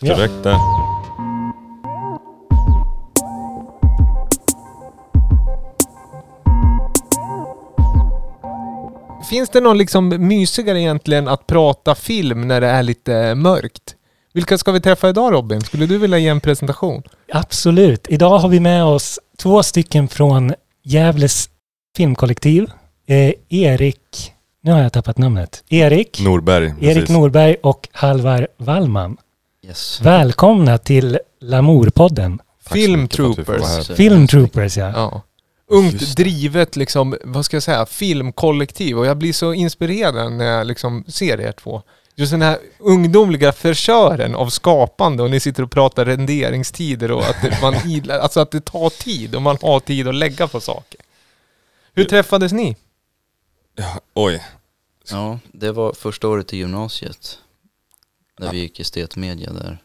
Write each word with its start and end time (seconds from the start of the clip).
Ja. 0.00 0.16
direkt 0.16 0.42
där. 0.42 0.56
Finns 9.30 9.50
det 9.50 9.60
någon 9.60 9.78
liksom 9.78 10.08
mysigare 10.08 10.80
egentligen 10.80 11.28
att 11.28 11.46
prata 11.46 11.94
film 11.94 12.48
när 12.48 12.60
det 12.60 12.66
är 12.66 12.82
lite 12.82 13.34
mörkt? 13.34 13.94
Vilka 14.34 14.58
ska 14.58 14.72
vi 14.72 14.80
träffa 14.80 15.08
idag 15.08 15.32
Robin? 15.32 15.60
Skulle 15.60 15.86
du 15.86 15.98
vilja 15.98 16.18
ge 16.18 16.28
en 16.28 16.40
presentation? 16.40 17.02
Absolut. 17.32 18.06
Idag 18.08 18.38
har 18.38 18.48
vi 18.48 18.60
med 18.60 18.84
oss 18.84 19.18
två 19.38 19.62
stycken 19.62 20.08
från 20.08 20.54
Gävles 20.84 21.50
filmkollektiv. 21.96 22.70
Eh, 23.06 23.32
Erik, 23.48 24.32
nu 24.62 24.72
har 24.72 24.80
jag 24.80 24.92
tappat 24.92 25.18
namnet. 25.18 25.64
Erik, 25.68 26.20
Norberg. 26.24 26.64
Erik 26.64 26.80
precis. 26.80 27.10
Norberg 27.10 27.56
och 27.62 27.88
Halvar 27.92 28.48
Wallman. 28.56 29.16
Yes. 29.62 30.00
Välkomna 30.00 30.78
till 30.78 31.18
Lamour-podden. 31.40 32.38
Tack 32.38 32.68
så 32.68 32.74
Film 32.74 33.02
mycket 33.02 33.16
för 33.16 33.24
att 33.30 33.38
vi 33.38 33.44
får 33.44 33.52
vara 33.52 33.66
här. 33.68 33.76
Troopers. 33.82 33.96
Film 33.96 34.26
Troopers 34.26 34.76
ja. 34.76 34.90
Ja. 34.94 35.22
Ungt 35.70 36.16
drivet 36.16 36.76
liksom, 36.76 37.16
vad 37.24 37.44
ska 37.44 37.56
jag 37.56 37.62
säga, 37.62 37.86
filmkollektiv 37.86 38.98
och 38.98 39.06
jag 39.06 39.16
blir 39.16 39.32
så 39.32 39.54
inspirerad 39.54 40.32
när 40.32 40.44
jag 40.44 40.66
liksom 40.66 41.04
ser 41.08 41.40
er 41.40 41.52
två. 41.52 41.82
Just 42.14 42.30
den 42.32 42.42
här 42.42 42.58
ungdomliga 42.78 43.52
förkören 43.52 44.34
av 44.34 44.48
skapande 44.48 45.22
och 45.22 45.30
ni 45.30 45.40
sitter 45.40 45.62
och 45.62 45.70
pratar 45.70 46.04
renderingstider 46.04 47.10
och 47.12 47.22
att 47.22 47.62
man, 47.62 47.74
idlar- 47.86 48.18
alltså 48.18 48.40
att 48.40 48.50
det 48.50 48.60
tar 48.64 48.90
tid 48.90 49.34
och 49.34 49.42
man 49.42 49.56
har 49.62 49.80
tid 49.80 50.08
att 50.08 50.14
lägga 50.14 50.48
på 50.48 50.60
saker. 50.60 51.00
Hur 51.94 52.04
träffades 52.04 52.52
ni? 52.52 52.76
Ja, 53.76 54.00
oj. 54.14 54.42
Ja, 55.10 55.38
det 55.52 55.72
var 55.72 55.92
första 55.92 56.28
året 56.28 56.52
i 56.52 56.56
gymnasiet. 56.56 57.38
När 58.38 58.52
vi 58.52 58.58
gick 58.58 58.80
estetmedia 58.80 59.52
där. 59.52 59.78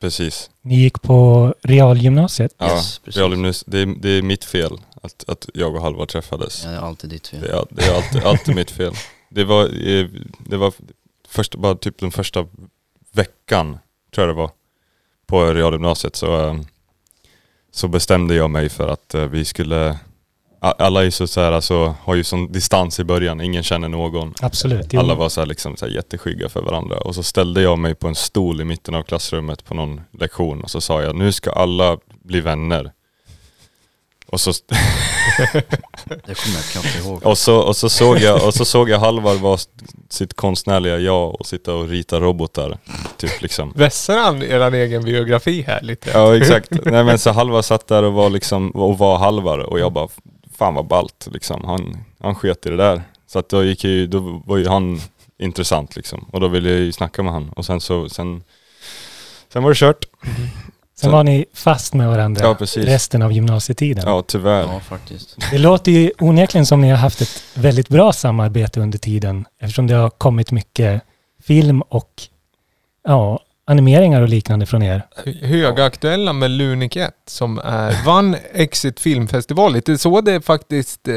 Precis. 0.00 0.50
Ni 0.62 0.80
gick 0.80 1.02
på 1.02 1.54
realgymnasiet. 1.62 2.54
Ja, 2.58 2.74
Yes, 2.76 2.98
precis. 2.98 3.22
realgymnas- 3.22 3.64
det, 3.66 3.78
är, 3.80 3.86
det 3.86 4.08
är 4.10 4.22
mitt 4.22 4.44
fel 4.44 4.72
att, 5.02 5.24
att 5.28 5.48
jag 5.54 5.74
och 5.74 5.82
Halvar 5.82 6.06
träffades. 6.06 6.64
Ja, 6.64 6.70
det 6.70 6.76
är 6.76 6.80
alltid 6.80 7.10
ditt 7.10 7.26
fel. 7.28 7.40
Det 7.40 7.48
är, 7.48 7.64
det 7.70 7.84
är 7.84 7.94
alltid, 7.96 8.22
alltid 8.24 8.54
mitt 8.54 8.70
fel. 8.70 8.92
Det 9.30 9.44
var, 9.44 9.68
det 10.38 10.56
var 10.56 10.72
först, 11.28 11.54
bara 11.54 11.74
typ 11.74 11.98
den 11.98 12.10
första 12.10 12.46
veckan, 13.12 13.78
tror 14.14 14.26
jag 14.26 14.36
det 14.36 14.40
var, 14.40 14.50
på 15.26 15.44
realgymnasiet 15.54 16.16
så, 16.16 16.46
eh, 16.48 16.60
så 17.72 17.88
bestämde 17.88 18.34
jag 18.34 18.50
mig 18.50 18.68
för 18.68 18.88
att 18.88 19.14
eh, 19.14 19.24
vi 19.26 19.44
skulle, 19.44 19.98
alla 20.60 21.04
är 21.04 21.10
så, 21.10 21.26
så 21.26 21.40
här, 21.40 21.52
alltså, 21.52 21.94
har 22.04 22.14
ju 22.14 22.24
sån 22.24 22.52
distans 22.52 23.00
i 23.00 23.04
början, 23.04 23.40
ingen 23.40 23.62
känner 23.62 23.88
någon. 23.88 24.34
Absolut. 24.40 24.94
Alla 24.94 25.14
var 25.14 25.28
så 25.28 25.40
här, 25.40 25.46
liksom, 25.46 25.76
så 25.76 25.86
här, 25.86 25.92
jätteskygga 25.92 26.48
för 26.48 26.62
varandra. 26.62 26.96
Och 26.98 27.14
så 27.14 27.22
ställde 27.22 27.62
jag 27.62 27.78
mig 27.78 27.94
på 27.94 28.08
en 28.08 28.14
stol 28.14 28.60
i 28.60 28.64
mitten 28.64 28.94
av 28.94 29.02
klassrummet 29.02 29.64
på 29.64 29.74
någon 29.74 30.00
lektion 30.18 30.62
och 30.62 30.70
så 30.70 30.80
sa 30.80 31.02
jag, 31.02 31.16
nu 31.16 31.32
ska 31.32 31.50
alla 31.50 31.98
bli 32.24 32.40
vänner. 32.40 32.92
Och 34.30 34.40
så, 34.40 34.52
Det 36.04 36.34
kommer 36.34 36.56
jag 36.56 36.64
knappt 36.72 36.98
ihåg. 36.98 37.26
och 37.26 37.38
så, 37.38 37.56
och 37.56 37.76
så, 37.76 37.88
såg, 37.88 38.18
jag, 38.18 38.46
och 38.46 38.54
så 38.54 38.64
såg 38.64 38.90
jag 38.90 38.98
Halvar 38.98 39.34
vara 39.34 39.58
sitt 40.08 40.34
konstnärliga 40.34 40.98
jag 40.98 41.40
och 41.40 41.46
sitta 41.46 41.74
och 41.74 41.88
rita 41.88 42.20
robotar. 42.20 42.78
Typ 43.16 43.42
liksom. 43.42 43.72
Vässar 43.76 44.18
han 44.18 44.42
er 44.42 44.74
egen 44.74 45.04
biografi 45.04 45.62
här 45.62 45.80
lite? 45.82 46.10
Ja 46.14 46.36
exakt. 46.36 46.70
Nej 46.84 47.04
men 47.04 47.18
så 47.18 47.30
Halvar 47.30 47.62
satt 47.62 47.86
där 47.86 48.02
och 48.02 48.12
var 48.12 48.30
liksom, 48.30 48.70
och 48.70 48.98
var 48.98 49.18
Halvar 49.18 49.58
och 49.58 49.80
jag 49.80 49.92
bara, 49.92 50.08
fan 50.58 50.74
vad 50.74 50.86
ballt 50.86 51.28
liksom. 51.32 51.64
Han, 51.64 51.98
han 52.20 52.34
sket 52.34 52.66
i 52.66 52.70
det 52.70 52.76
där. 52.76 53.02
Så 53.26 53.38
att 53.38 53.48
då 53.48 53.64
gick 53.64 53.84
jag 53.84 53.92
ju, 53.92 54.06
då 54.06 54.42
var 54.46 54.56
ju 54.56 54.68
han 54.68 55.00
intressant 55.38 55.96
liksom. 55.96 56.28
Och 56.32 56.40
då 56.40 56.48
ville 56.48 56.70
jag 56.70 56.78
ju 56.78 56.92
snacka 56.92 57.22
med 57.22 57.32
han. 57.32 57.48
Och 57.48 57.64
sen 57.64 57.80
så, 57.80 58.08
sen, 58.08 58.42
sen 59.52 59.62
var 59.62 59.70
det 59.70 59.76
kört. 59.76 60.04
Sen 61.00 61.12
var 61.12 61.24
ni 61.24 61.44
fast 61.54 61.94
med 61.94 62.08
varandra 62.08 62.56
Ja, 62.60 62.66
resten 62.76 63.22
av 63.22 63.32
gymnasietiden. 63.32 64.04
Ja 64.06 64.22
tyvärr. 64.22 64.62
Ja, 64.62 64.80
faktiskt. 64.80 65.36
Det 65.50 65.58
låter 65.58 65.92
ju 65.92 66.10
onekligen 66.18 66.66
som 66.66 66.80
ni 66.80 66.90
har 66.90 66.96
haft 66.96 67.20
ett 67.20 67.42
väldigt 67.54 67.88
bra 67.88 68.12
samarbete 68.12 68.80
under 68.80 68.98
tiden 68.98 69.46
eftersom 69.60 69.86
det 69.86 69.94
har 69.94 70.10
kommit 70.10 70.52
mycket 70.52 71.02
film 71.42 71.82
och 71.82 72.22
ja, 73.04 73.40
animeringar 73.68 74.22
och 74.22 74.28
liknande 74.28 74.66
från 74.66 74.82
er. 74.82 75.02
högaktuella 75.42 76.32
med 76.32 76.50
Lunik 76.50 76.96
1 76.96 77.10
som 77.26 77.58
är, 77.64 78.04
vann 78.04 78.36
Exit 78.52 79.00
filmfestival. 79.00 79.72
Lite 79.72 79.98
så 79.98 80.20
det 80.20 80.40
faktiskt 80.40 81.08
eh, 81.08 81.14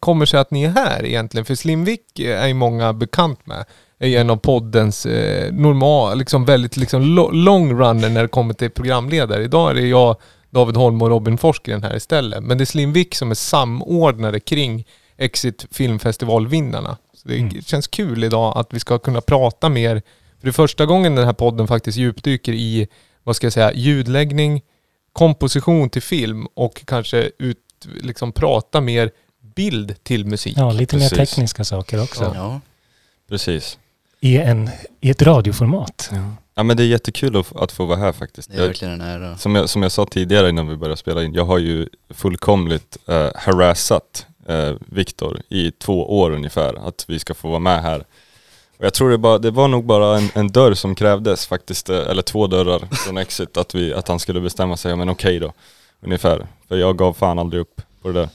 kommer 0.00 0.26
sig 0.26 0.40
att 0.40 0.50
ni 0.50 0.64
är 0.64 0.68
här 0.70 1.04
egentligen. 1.06 1.44
För 1.44 1.54
Slimvik 1.54 2.18
är 2.20 2.46
ju 2.46 2.54
många 2.54 2.92
bekant 2.92 3.46
med. 3.46 3.64
Är 3.98 4.08
ju 4.08 4.16
en 4.16 4.30
av 4.30 4.36
poddens 4.36 5.06
eh, 5.06 5.52
normal, 5.52 6.18
liksom 6.18 6.44
väldigt 6.44 6.76
liksom 6.76 7.02
lo- 7.02 7.30
long 7.30 7.72
runner 7.80 8.08
när 8.08 8.22
det 8.22 8.28
kommer 8.28 8.54
till 8.54 8.70
programledare. 8.70 9.44
Idag 9.44 9.70
är 9.70 9.74
det 9.74 9.86
jag, 9.88 10.16
David 10.50 10.76
Holm 10.76 11.02
och 11.02 11.08
Robin 11.08 11.38
Forsgren 11.38 11.82
här 11.82 11.96
istället. 11.96 12.42
Men 12.44 12.58
det 12.58 12.64
är 12.64 12.66
Slimvik 12.66 13.14
som 13.14 13.30
är 13.30 13.34
samordnare 13.34 14.40
kring 14.40 14.84
Exit 15.16 15.66
filmfestivalvinnarna. 15.70 16.96
Så 17.14 17.28
det 17.28 17.36
Mm. 17.38 17.62
känns 17.62 17.86
kul 17.86 18.24
idag 18.24 18.52
att 18.58 18.68
vi 18.74 18.80
ska 18.80 18.98
kunna 18.98 19.20
prata 19.20 19.68
mer. 19.68 20.02
För 20.44 20.46
det 20.46 20.50
är 20.50 20.52
första 20.52 20.86
gången 20.86 21.14
den 21.14 21.24
här 21.24 21.32
podden 21.32 21.66
faktiskt 21.66 21.98
djupdyker 21.98 22.52
i 22.52 22.88
vad 23.22 23.36
ska 23.36 23.46
jag 23.46 23.52
säga, 23.52 23.72
ljudläggning, 23.72 24.62
komposition 25.12 25.90
till 25.90 26.02
film 26.02 26.46
och 26.54 26.82
kanske 26.86 27.30
ut, 27.38 27.58
liksom 28.02 28.32
prata 28.32 28.80
mer 28.80 29.10
bild 29.54 29.94
till 30.02 30.26
musik. 30.26 30.54
Ja, 30.56 30.72
lite 30.72 30.96
mer 30.96 31.08
Precis. 31.08 31.30
tekniska 31.30 31.64
saker 31.64 32.02
också. 32.02 32.32
Ja, 32.34 32.60
Precis. 33.28 33.78
I, 34.20 34.36
en, 34.36 34.70
I 35.00 35.10
ett 35.10 35.22
radioformat. 35.22 36.10
Ja 36.54 36.62
men 36.62 36.76
det 36.76 36.82
är 36.82 36.86
jättekul 36.86 37.36
att, 37.36 37.56
att 37.56 37.72
få 37.72 37.84
vara 37.84 37.98
här 37.98 38.12
faktiskt. 38.12 38.50
det 38.50 38.56
är 38.56 38.66
verkligen 38.66 38.94
en 38.94 39.00
ära. 39.00 39.38
som, 39.38 39.54
jag, 39.54 39.68
som 39.68 39.82
jag 39.82 39.92
sa 39.92 40.06
tidigare 40.06 40.48
innan 40.48 40.68
vi 40.68 40.76
började 40.76 40.96
spela 40.96 41.24
in, 41.24 41.34
jag 41.34 41.44
har 41.44 41.58
ju 41.58 41.88
fullkomligt 42.10 42.98
eh, 43.06 43.30
harassat 43.34 44.26
eh, 44.48 44.72
Viktor 44.86 45.40
i 45.48 45.70
två 45.70 46.20
år 46.20 46.30
ungefär, 46.30 46.88
att 46.88 47.04
vi 47.08 47.18
ska 47.18 47.34
få 47.34 47.48
vara 47.48 47.58
med 47.58 47.82
här. 47.82 48.04
Och 48.78 48.84
jag 48.84 48.94
tror 48.94 49.10
det, 49.10 49.18
bara, 49.18 49.38
det 49.38 49.50
var 49.50 49.68
nog 49.68 49.84
bara 49.84 50.18
en, 50.18 50.28
en 50.34 50.48
dörr 50.48 50.74
som 50.74 50.94
krävdes 50.94 51.46
faktiskt, 51.46 51.90
eh, 51.90 51.96
eller 51.96 52.22
två 52.22 52.46
dörrar 52.46 52.88
från 52.90 53.18
Exit, 53.18 53.56
att, 53.56 53.74
vi, 53.74 53.94
att 53.94 54.08
han 54.08 54.18
skulle 54.18 54.40
bestämma 54.40 54.76
sig, 54.76 54.90
ja, 54.90 54.96
men 54.96 55.08
okej 55.08 55.38
då, 55.38 55.52
ungefär. 56.02 56.46
För 56.68 56.76
jag 56.76 56.98
gav 56.98 57.12
fan 57.12 57.38
aldrig 57.38 57.60
upp 57.60 57.80
på 58.02 58.08
det 58.08 58.14
där. 58.14 58.28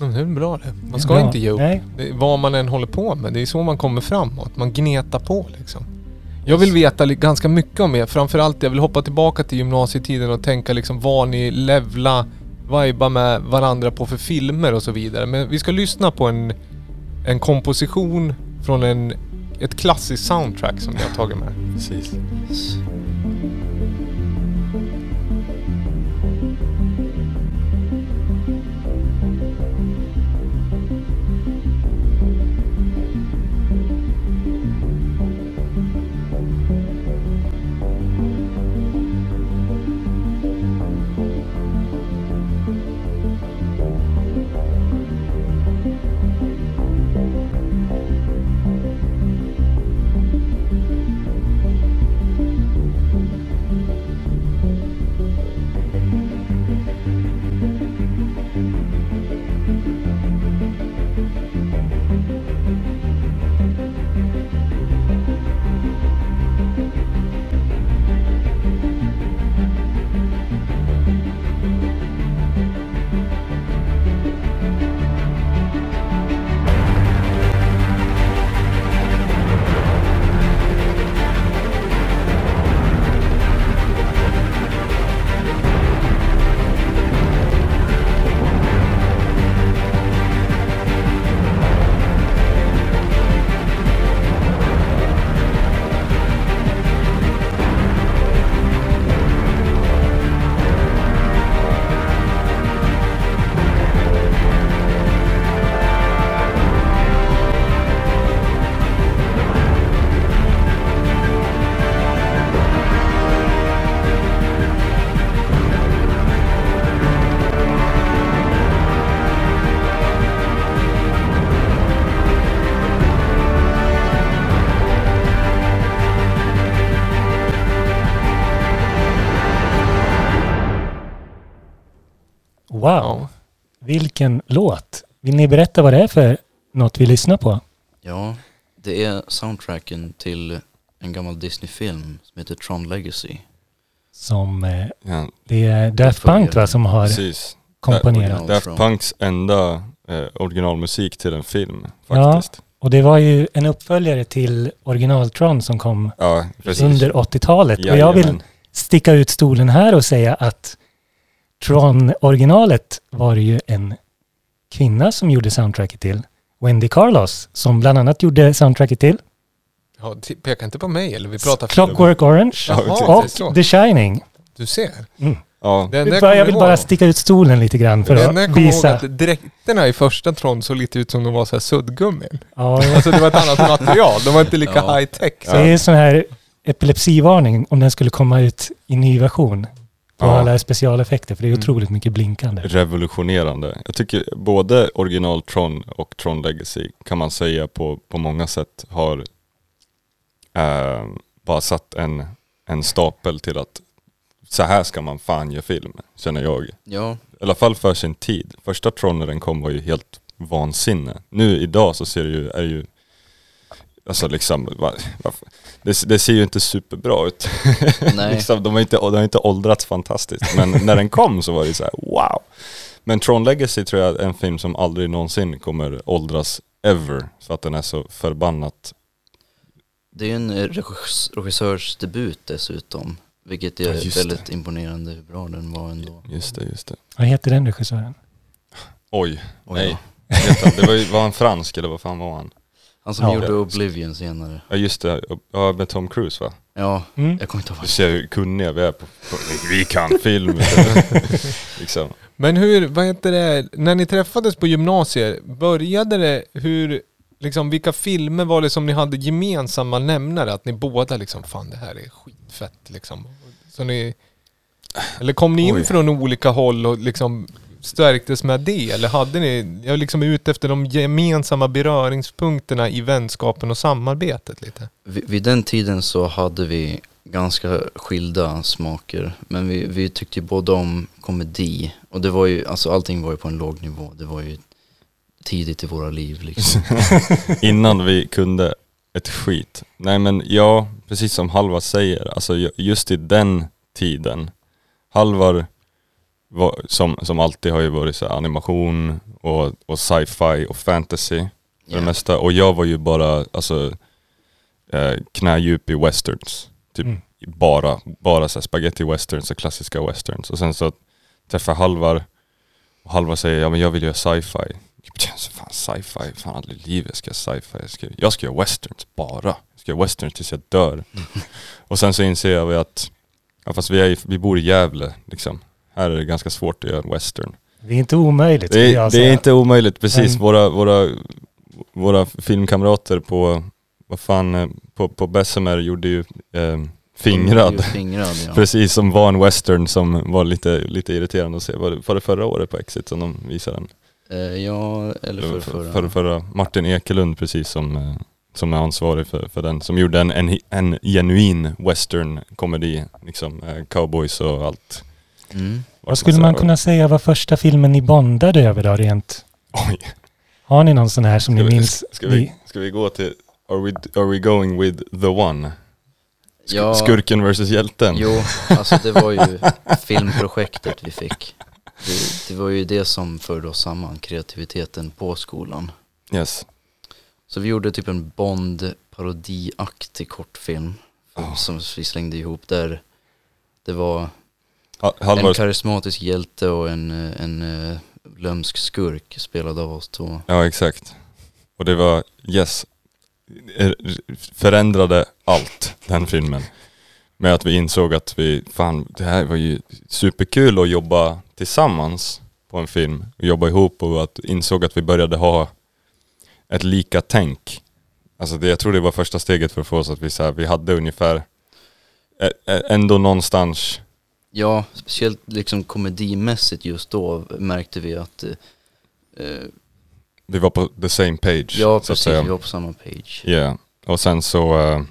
Mm, 0.00 0.14
det 0.14 0.20
är 0.20 0.24
bra 0.24 0.56
det. 0.56 0.74
Man 0.90 1.00
ska 1.00 1.14
bra. 1.14 1.20
inte 1.20 1.38
ge 1.38 1.50
upp. 1.50 1.58
Nej, 1.58 1.82
Det 1.96 2.12
vad 2.12 2.38
man 2.38 2.54
än 2.54 2.68
håller 2.68 2.86
på 2.86 3.14
med. 3.14 3.32
Det 3.32 3.40
är 3.40 3.46
så 3.46 3.62
man 3.62 3.78
kommer 3.78 4.00
framåt. 4.00 4.56
Man 4.56 4.72
gnetar 4.72 5.18
på 5.18 5.46
liksom. 5.58 5.84
Jag 6.46 6.58
vill 6.58 6.72
veta 6.72 7.06
ganska 7.06 7.48
mycket 7.48 7.80
om 7.80 7.94
er. 7.94 8.06
Framförallt 8.06 8.62
jag 8.62 8.70
vill 8.70 8.78
hoppa 8.78 9.02
tillbaka 9.02 9.44
till 9.44 9.58
gymnasietiden 9.58 10.30
och 10.30 10.42
tänka 10.42 10.72
liksom 10.72 11.00
vad 11.00 11.28
ni 11.28 11.50
levla, 11.50 12.26
viba 12.82 13.08
med 13.08 13.40
varandra 13.42 13.90
på 13.90 14.06
för 14.06 14.16
filmer 14.16 14.74
och 14.74 14.82
så 14.82 14.92
vidare. 14.92 15.26
Men 15.26 15.48
vi 15.48 15.58
ska 15.58 15.72
lyssna 15.72 16.10
på 16.10 16.26
en, 16.26 16.52
en 17.26 17.40
komposition 17.40 18.34
från 18.64 18.82
en, 18.82 19.14
ett 19.60 19.76
klassiskt 19.76 20.24
soundtrack 20.24 20.80
som 20.80 20.94
ni 20.94 21.02
har 21.02 21.10
tagit 21.10 21.38
med. 21.38 21.54
Precis. 21.74 22.12
Vilken 133.98 134.42
låt. 134.46 135.04
Vill 135.20 135.36
ni 135.36 135.48
berätta 135.48 135.82
vad 135.82 135.92
det 135.92 135.98
är 136.02 136.08
för 136.08 136.36
något 136.74 136.98
vi 137.00 137.06
lyssnar 137.06 137.36
på? 137.36 137.60
Ja, 138.00 138.34
det 138.82 139.04
är 139.04 139.22
soundtracken 139.28 140.12
till 140.18 140.58
en 141.00 141.12
gammal 141.12 141.38
Disney-film 141.38 142.18
som 142.22 142.38
heter 142.40 142.54
Tron 142.54 142.88
Legacy. 142.88 143.36
Som, 144.12 144.64
eh, 144.64 144.86
Ja, 145.02 145.26
det 145.48 145.66
är 145.66 145.90
Daft 145.90 146.22
Punk 146.22 146.54
va, 146.54 146.66
som 146.66 146.86
har 146.86 147.06
precis. 147.06 147.56
komponerat. 147.80 148.40
Ja, 148.48 148.54
Daft. 148.54 148.66
Punks 148.66 149.14
enda 149.18 149.82
eh, 150.08 150.24
originalmusik 150.34 151.16
till 151.16 151.34
en 151.34 151.44
film 151.44 151.86
Ja. 152.08 152.32
faktiskt. 152.32 152.62
Och 152.78 152.90
det 152.90 153.02
var 153.02 153.18
ju 153.18 153.48
en 153.54 153.66
uppföljare 153.66 154.24
till 154.24 154.72
originaltron 154.82 155.62
som 155.62 155.78
kom 155.78 156.10
Ja, 156.18 156.46
under 156.82 157.10
80-talet. 157.12 157.78
Och 157.78 157.96
jag 157.98 158.12
vill 158.12 158.42
sticka 158.72 159.12
ut 159.12 159.30
stolen 159.30 159.68
här 159.68 159.94
och 159.94 160.04
säga 160.04 160.34
att 160.34 160.76
Tron-originalet 161.66 163.00
var 163.10 163.34
det 163.34 163.40
ju 163.40 163.60
en 163.66 163.94
kvinna 164.72 165.12
som 165.12 165.30
gjorde 165.30 165.50
soundtracket 165.50 166.00
till. 166.00 166.22
Wendy 166.60 166.88
Carlos, 166.88 167.48
som 167.52 167.80
bland 167.80 167.98
annat 167.98 168.22
gjorde 168.22 168.54
soundtracket 168.54 169.00
till 169.00 169.18
Ja, 170.00 170.16
peka 170.44 170.64
inte 170.64 170.78
på 170.78 170.88
mig 170.88 171.14
eller 171.14 171.28
vi 171.28 171.38
pratar 171.38 171.66
film. 171.66 171.86
Clockwork 171.86 172.22
Orange 172.22 172.56
Jaha, 172.68 172.82
Ja, 172.86 173.24
och. 173.48 173.54
The 173.54 173.62
Shining. 173.62 174.20
Du 174.56 174.66
ser. 174.66 174.90
Ja, 175.62 175.88
Det 175.92 175.98
enda 175.98 175.98
Jag, 175.98 176.06
jag 176.06 176.10
bara, 176.10 176.20
kommer 176.20 176.34
jag 176.36 176.44
vill 176.44 176.54
ihåg- 176.54 176.60
bara 176.62 176.76
sticka 176.76 177.06
ut 177.06 177.16
stolen 177.16 177.60
lite 177.60 177.78
grann 177.78 178.04
för 178.04 178.14
Det 178.14 178.24
enda 178.24 178.40
jag 178.40 178.48
att 178.50 178.54
kommer 178.54 178.66
ihåg 178.66 178.74
visa. 178.74 178.94
att 178.94 179.18
dräkterna 179.18 179.88
i 179.88 179.92
första 179.92 180.32
Tron 180.32 180.62
såg 180.62 180.76
lite 180.76 180.98
ut 180.98 181.10
som 181.10 181.24
de 181.24 181.32
var 181.34 181.44
så 181.44 181.56
här 181.56 181.60
suddgummi. 181.60 182.26
Ja, 182.56 182.94
Alltså 182.94 183.10
det 183.10 183.20
var 183.20 183.28
ett 183.28 183.48
annat 183.48 183.58
material. 183.58 184.20
De 184.24 184.34
var 184.34 184.40
inte 184.40 184.56
lika 184.56 184.72
Ja. 184.86 184.96
high 184.98 185.06
tech. 185.06 185.32
så 185.44 185.52
det 185.52 185.58
är 185.68 185.78
sån 185.78 185.94
här 185.94 186.24
epilepsivarning 186.66 187.66
om 187.70 187.80
den 187.80 187.90
skulle 187.90 188.10
komma 188.10 188.40
ut 188.40 188.70
i 188.86 188.96
ny 188.96 189.18
version 189.18 189.66
på 190.16 190.26
Ja. 190.26 190.38
alla 190.38 190.58
specialeffekter, 190.58 191.34
för 191.34 191.42
det 191.42 191.48
är 191.48 191.52
Mm. 191.52 191.60
otroligt 191.60 191.90
mycket 191.90 192.12
blinkande. 192.12 192.62
revolutionerande. 192.62 193.82
Jag 193.86 193.94
tycker 193.94 194.24
både 194.36 194.88
original 194.88 195.42
Tron 195.42 195.82
och 195.82 196.16
Tron 196.16 196.42
Legacy 196.42 196.88
kan 197.04 197.18
man 197.18 197.30
säga 197.30 197.68
på, 197.68 197.96
på 198.08 198.18
många 198.18 198.46
sätt 198.46 198.84
har 198.88 199.24
eh, 200.52 201.04
bara 201.42 201.60
satt 201.60 201.94
en, 201.94 202.24
en 202.68 202.82
stapel 202.82 203.40
till 203.40 203.58
att 203.58 203.80
så 204.48 204.62
här 204.62 204.82
ska 204.82 205.02
man 205.02 205.18
fan 205.18 205.50
göra 205.50 205.62
film, 205.62 205.92
känner 206.16 206.42
jag. 206.42 206.66
Ja, 206.84 207.12
I 207.12 207.16
alla 207.44 207.54
fall 207.54 207.74
för 207.74 207.94
sin 207.94 208.14
tid. 208.14 208.54
Första 208.64 208.90
Tron 208.90 209.18
när 209.18 209.26
den 209.26 209.40
kom 209.40 209.60
var 209.60 209.70
ju 209.70 209.80
helt 209.80 210.20
vansinne. 210.36 211.22
Nu 211.28 211.56
idag 211.60 211.96
så 211.96 212.06
ser 212.06 212.24
det 212.24 212.30
ju, 212.30 212.48
är 212.50 212.62
det 212.62 212.68
ju 212.68 212.84
Alltså 214.06 214.28
liksom, 214.28 214.68
det, 215.82 216.02
det 216.06 216.18
ser 216.18 216.32
ju 216.32 216.42
inte 216.42 216.60
superbra 216.60 217.26
ut. 217.26 217.48
nej. 218.16 218.34
liksom, 218.34 218.62
de, 218.62 218.72
har 218.74 218.80
inte, 218.80 218.96
de 218.96 219.14
har 219.14 219.22
inte 219.22 219.38
åldrats 219.38 219.84
fantastiskt. 219.84 220.56
Men 220.56 220.70
när 220.70 220.96
den 220.96 221.08
kom 221.08 221.42
så 221.42 221.52
var 221.52 221.64
det 221.64 221.74
så 221.74 221.82
här: 221.84 221.92
wow. 222.02 222.38
Men 223.04 223.20
Tron 223.20 223.44
Legacy 223.44 223.84
tror 223.84 224.02
jag 224.02 224.20
är 224.20 224.24
en 224.24 224.34
film 224.34 224.58
som 224.58 224.76
aldrig 224.76 225.10
någonsin 225.10 225.58
kommer 225.60 226.00
åldras 226.10 226.60
ever. 226.82 227.28
För 227.40 227.54
att 227.54 227.62
den 227.62 227.74
är 227.74 227.82
så 227.82 228.06
förbannat 228.10 228.92
Det 230.16 230.30
är 230.30 230.36
en 230.36 230.50
eh, 230.50 230.68
regis- 230.68 231.30
regissörs 231.36 231.96
debut 231.96 232.38
dessutom. 232.44 233.16
Vilket 233.46 233.80
är 233.80 233.84
Ja, 233.94 234.10
väldigt 234.16 234.48
imponerande 234.48 235.12
hur 235.12 235.22
bra 235.22 235.48
den 235.48 235.72
var 235.72 235.90
ändå. 235.90 236.22
Just 236.30 236.54
det, 236.54 236.64
just 236.64 236.86
det. 236.86 236.94
Vad 237.16 237.26
heter 237.26 237.50
den 237.50 237.66
regissören? 237.66 238.14
Oj, 239.10 239.42
Och 239.64 239.74
nej. 239.76 239.96
ja, 240.28 240.70
det 240.76 240.86
var, 240.86 240.94
ju- 240.94 241.04
var 241.04 241.22
han 241.22 241.32
fransk 241.32 241.76
eller 241.76 241.88
vad 241.88 242.00
fan 242.00 242.18
var 242.18 242.34
han? 242.36 242.50
Han 243.04 243.14
som 243.14 243.26
Ja. 243.26 243.34
gjorde 243.34 243.52
Oblivion 243.52 244.14
senare. 244.14 244.60
Ja 244.68 244.76
just 244.76 245.00
det, 245.00 245.20
ja 245.52 245.72
med 245.72 245.88
Tom 245.88 246.08
Cruise 246.08 246.44
va? 246.44 246.52
Ja, 246.74 247.02
Mm. 247.14 247.36
jag 247.40 247.48
kommer 247.48 247.62
inte 247.62 247.72
ihåg 247.72 247.76
Du 247.78 247.80
vad 247.80 247.88
ser 247.88 248.10
hur 248.10 248.26
kunniga 248.26 248.72
vi 248.72 248.82
är 248.82 248.92
på, 248.92 249.06
på 249.06 249.36
vi 249.70 249.84
kan 249.84 250.18
film. 250.22 250.58
liksom. 251.80 252.08
Men 252.36 252.56
hur, 252.56 252.86
vad 252.88 253.04
heter 253.06 253.32
det, 253.32 253.68
när 253.72 253.94
ni 253.94 254.06
träffades 254.06 254.56
på 254.56 254.66
gymnasiet, 254.66 255.44
började 255.44 256.16
det, 256.18 256.44
hur, 256.52 257.02
liksom 257.40 257.70
vilka 257.70 257.92
filmer 257.92 258.44
var 258.44 258.62
det 258.62 258.70
som 258.70 258.86
ni 258.86 258.92
hade 258.92 259.16
gemensamma 259.16 259.98
nämnare? 259.98 260.52
Att 260.52 260.64
ni 260.64 260.72
båda 260.72 261.16
liksom, 261.16 261.42
fan 261.42 261.70
det 261.70 261.76
här 261.76 261.94
är 261.94 262.08
skitfett 262.08 262.78
liksom. 262.90 263.28
Så 263.72 263.84
ni, 263.84 264.14
eller 265.20 265.32
kom 265.32 265.56
ni 265.56 265.62
in 265.68 265.74
Oj. 265.76 265.84
från 265.84 266.08
olika 266.08 266.50
håll 266.50 266.86
och 266.86 266.98
liksom 266.98 267.46
stärktes 267.84 268.44
med 268.44 268.60
det? 268.60 268.90
Eller 268.90 269.08
hade 269.08 269.40
ni, 269.40 269.80
jag 269.84 269.92
är 269.92 269.96
liksom 269.96 270.22
ute 270.22 270.50
efter 270.50 270.68
de 270.68 270.86
gemensamma 270.86 271.68
beröringspunkterna 271.68 272.88
i 272.88 273.00
vänskapen 273.00 273.70
och 273.70 273.78
samarbetet 273.78 274.62
lite? 274.62 274.88
Vid, 275.04 275.28
vid 275.28 275.42
den 275.42 275.62
tiden 275.62 276.02
så 276.02 276.26
hade 276.26 276.66
vi 276.66 277.00
ganska 277.24 277.80
skilda 277.94 278.62
smaker. 278.62 279.32
Men 279.48 279.68
vi, 279.68 279.86
vi 279.86 280.08
tyckte 280.08 280.40
ju 280.40 280.46
båda 280.46 280.72
om 280.72 281.06
komedi. 281.20 281.94
Och 282.10 282.20
det 282.20 282.30
var 282.30 282.46
ju, 282.46 282.66
alltså 282.66 282.90
allting 282.92 283.22
var 283.22 283.30
ju 283.30 283.36
på 283.36 283.48
en 283.48 283.58
låg 283.58 283.82
nivå. 283.82 284.12
Det 284.18 284.24
var 284.24 284.40
ju 284.40 284.56
tidigt 285.44 285.84
i 285.84 285.86
våra 285.86 286.10
liv 286.10 286.42
liksom. 286.42 286.82
Innan 287.62 288.04
vi 288.04 288.26
kunde 288.26 288.74
ett 289.18 289.28
skit. 289.28 289.82
Nej 289.96 290.18
men 290.18 290.42
ja, 290.46 290.88
precis 291.08 291.32
som 291.32 291.50
Halvar 291.50 291.80
säger, 291.80 292.34
alltså 292.34 292.56
ju- 292.56 292.70
just 292.76 293.10
i 293.10 293.16
den 293.16 293.64
tiden. 293.96 294.50
Halvar 295.10 295.52
var, 295.54 295.66
som, 296.86 297.16
som 297.22 297.38
alltid 297.40 297.72
har 297.72 297.80
ju 297.80 297.88
varit 297.88 298.16
så 298.16 298.28
här 298.28 298.36
animation 298.36 299.20
och, 299.40 299.72
och 299.86 299.98
sci-fi 299.98 300.66
och 300.68 300.76
fantasy 300.76 301.38
för 301.38 301.48
Ja. 301.86 301.96
det 301.98 302.04
mesta. 302.04 302.38
Och 302.38 302.52
jag 302.52 302.74
var 302.74 302.84
ju 302.84 302.98
bara 302.98 303.44
alltså 303.52 303.92
eh, 304.92 305.12
knädjup 305.32 305.90
i 305.90 305.94
westerns. 305.94 306.68
Typ 306.94 307.06
Mm. 307.06 307.20
bara, 307.58 308.00
bara 308.20 308.48
så 308.48 308.58
här 308.58 308.62
spaghetti 308.62 309.04
westerns 309.04 309.50
och 309.50 309.56
klassiska 309.56 310.06
westerns. 310.06 310.50
Och 310.50 310.58
sen 310.58 310.74
så 310.74 310.92
träffar 311.50 311.72
jag 311.72 311.76
Halvar 311.78 312.24
och 313.04 313.10
Halvar 313.12 313.36
säger 313.36 313.60
ja 313.60 313.68
men 313.68 313.80
jag 313.80 313.90
vill 313.90 314.02
göra 314.02 314.14
sci-fi. 314.14 314.72
Så 315.36 315.50
fan 315.50 315.68
sci-fi, 315.70 316.32
fan 316.40 316.56
aldrig 316.56 316.78
i 316.78 316.90
livet 316.90 317.16
ska 317.16 317.28
jag 317.28 317.36
sci-fi. 317.36 317.78
Jag 317.80 317.90
ska, 317.90 318.06
jag 318.18 318.32
ska 318.32 318.46
göra 318.46 318.56
westerns 318.60 319.06
bara. 319.16 319.48
Jag 319.72 319.80
ska 319.80 319.92
göra 319.92 320.02
westerns 320.02 320.34
tills 320.34 320.50
jag 320.52 320.60
dör. 320.68 321.04
och 321.88 321.98
sen 321.98 322.14
så 322.14 322.22
inser 322.22 322.50
jag 322.50 322.74
att, 322.74 323.10
ja 323.64 323.72
fast 323.72 323.90
vi, 323.90 324.00
är, 324.00 324.18
vi 324.22 324.38
bor 324.38 324.58
i 324.58 324.62
Gävle 324.62 325.14
liksom. 325.26 325.60
Här 325.94 326.10
är 326.10 326.16
det 326.16 326.24
ganska 326.24 326.50
svårt 326.50 326.84
att 326.84 326.90
göra 326.90 327.02
en 327.02 327.10
western. 327.10 327.56
Det 327.80 327.94
är 327.94 327.98
inte 327.98 328.16
omöjligt 328.16 328.72
Det 328.72 328.80
är, 328.80 328.92
jag 328.92 329.12
det 329.12 329.24
är 329.28 329.32
inte 329.32 329.52
omöjligt, 329.52 330.00
precis. 330.00 330.32
Men- 330.32 330.42
Våra, 330.42 330.68
våra, 330.68 331.08
våra 331.92 332.26
filmkamrater 332.26 333.20
på, 333.20 333.62
vad 334.06 334.20
fan, 334.20 334.54
eh, 334.54 334.66
på, 334.94 335.08
på 335.08 335.26
Bessemer 335.26 335.78
gjorde 335.78 336.08
ju 336.08 336.20
eh, 336.54 336.78
Fingrad. 337.16 337.84
Fingrad 337.84 338.36
ja. 338.46 338.52
Precis, 338.54 338.92
som 338.92 339.10
var 339.10 339.28
en 339.28 339.38
western 339.40 339.86
som 339.88 340.32
var 340.32 340.44
lite, 340.44 340.78
lite 340.80 341.12
irriterande 341.12 341.56
att 341.56 341.62
se. 341.62 341.76
Var 341.76 341.90
det, 341.90 342.08
var 342.08 342.14
det 342.14 342.20
förra 342.20 342.46
året 342.46 342.70
på 342.70 342.78
Exit 342.78 343.08
som 343.08 343.20
de 343.20 343.36
visade 343.48 343.76
den? 343.76 343.88
Eh, 344.30 344.62
ja, 344.64 345.12
eller 345.22 345.42
för, 345.42 345.60
förra. 345.60 345.92
Förra, 345.92 346.10
förra. 346.10 346.44
Martin 346.54 346.86
Ekelund 346.86 347.38
precis 347.38 347.68
som, 347.68 347.96
eh, 347.96 348.14
som 348.54 348.72
är 348.72 348.76
ansvarig 348.76 349.26
för, 349.26 349.48
för 349.48 349.62
den. 349.62 349.80
Som 349.80 349.98
gjorde 349.98 350.20
en, 350.20 350.30
en, 350.30 350.58
en 350.70 350.98
genuin 351.02 351.68
western 351.78 352.40
komedi. 352.56 353.04
Liksom 353.26 353.62
eh, 353.62 353.84
cowboys 353.84 354.40
och 354.40 354.66
allt. 354.66 355.04
Mm. 355.50 355.84
Vad 356.00 356.18
skulle 356.18 356.38
man 356.38 356.54
kunna 356.54 356.76
säga 356.76 357.08
var 357.08 357.18
första 357.18 357.56
filmen 357.56 357.92
ni 357.92 358.02
bondade 358.02 358.60
över 358.60 358.82
då 358.82 358.96
rent? 358.96 359.44
Oj, 359.88 359.98
Har 360.64 360.84
ni 360.84 360.94
någon 360.94 361.10
sån 361.10 361.24
här 361.24 361.38
som 361.38 361.54
ska 361.54 361.62
ni 361.62 361.68
vi, 361.68 361.74
minns? 361.76 362.04
ska, 362.16 362.28
vi, 362.28 362.52
ska 362.66 362.80
vi 362.80 362.90
gå 362.90 363.08
till, 363.10 363.34
are 363.68 363.78
we, 363.78 363.92
are 364.20 364.26
we 364.30 364.38
going 364.38 364.80
with 364.80 365.02
the 365.20 365.26
one? 365.26 365.68
Sk- 365.68 365.72
Ja. 366.76 366.94
Skurken 366.94 367.42
versus 367.42 367.68
hjälten? 367.68 368.14
Jo, 368.18 368.42
alltså 368.68 368.98
det 369.02 369.12
var 369.12 369.30
ju 369.32 369.58
filmprojektet 370.06 370.98
vi 371.02 371.10
fick. 371.10 371.54
Det, 372.06 372.48
det 372.48 372.54
var 372.54 372.68
ju 372.68 372.84
det 372.84 373.04
som 373.04 373.38
förde 373.38 373.68
oss 373.68 373.80
samman, 373.82 374.18
kreativiteten 374.18 375.10
på 375.10 375.34
skolan. 375.34 375.90
Yes. 376.32 376.66
Så 377.46 377.60
vi 377.60 377.68
gjorde 377.68 377.90
typ 377.90 378.08
en 378.08 378.32
Bond-parodiaktig 378.36 380.28
kortfilm 380.28 380.94
Ja. 381.36 381.54
som 381.56 381.80
vi 381.96 382.04
slängde 382.04 382.36
ihop 382.36 382.68
där 382.68 383.02
det 383.84 383.92
var 383.92 384.28
Ha- 385.00 385.14
en 385.38 385.54
karismatisk 385.54 386.22
hjälte 386.22 386.68
och 386.68 386.90
en, 386.90 387.10
eh, 387.32 387.40
en 387.42 387.90
eh, 387.92 387.98
lömsk 388.38 388.76
skurk 388.76 389.34
spelad 389.38 389.78
av 389.78 389.92
oss 389.92 390.08
två. 390.08 390.40
ja 390.46 390.66
exakt. 390.66 391.14
Och 391.78 391.84
det 391.84 391.94
var, 391.94 392.24
yes, 392.48 392.86
Er- 393.76 393.94
förändrade 394.54 395.24
allt 395.44 395.94
den 396.06 396.26
filmen. 396.26 396.62
Med 397.36 397.54
att 397.54 397.66
vi 397.66 397.72
insåg 397.74 398.14
att 398.14 398.38
vi, 398.38 398.62
fan 398.72 399.06
det 399.16 399.24
här 399.24 399.44
var 399.44 399.56
ju 399.56 399.80
superkul 400.08 400.78
att 400.78 400.88
jobba 400.88 401.38
tillsammans 401.54 402.40
på 402.70 402.78
en 402.78 402.86
film. 402.86 403.24
Och 403.38 403.44
jobba 403.44 403.68
ihop 403.68 404.02
och 404.02 404.22
att 404.22 404.38
insåg 404.38 404.84
att 404.84 404.96
vi 404.96 405.02
började 405.02 405.36
ha 405.36 405.68
ett 406.68 406.82
lika 406.84 407.20
tänk. 407.20 407.82
Alltså 408.36 408.56
det, 408.56 408.68
jag 408.68 408.78
tror 408.78 408.92
det 408.92 409.00
var 409.00 409.12
första 409.12 409.38
steget 409.38 409.72
för 409.72 409.80
att 409.80 409.86
få 409.86 409.98
oss 409.98 410.10
att 410.10 410.18
vi, 410.22 410.30
så 410.30 410.42
här, 410.42 410.52
vi 410.52 410.66
hade 410.66 410.94
ungefär 410.94 411.42
ändå 412.88 413.18
någonstans 413.18 414.00
Ja, 414.56 414.84
speciellt 414.92 415.40
liksom 415.44 415.84
komedimässigt 415.84 416.84
just 416.84 417.10
då 417.10 417.44
märkte 417.58 418.00
vi 418.00 418.14
att 418.16 418.44
eh, 419.36 419.46
vi 420.46 420.58
var 420.58 420.70
på 420.70 420.88
the 421.00 421.08
same 421.08 421.36
page. 421.36 421.76
Ja, 421.78 422.00
så 422.00 422.12
precis. 422.12 422.26
Vi 422.26 422.48
var 422.48 422.58
på 422.58 422.68
samma 422.68 422.92
page. 422.92 423.42
Ja, 423.44 423.78
och 424.06 424.20
sen 424.20 424.42
så 424.42 424.80
eh, 424.80 425.02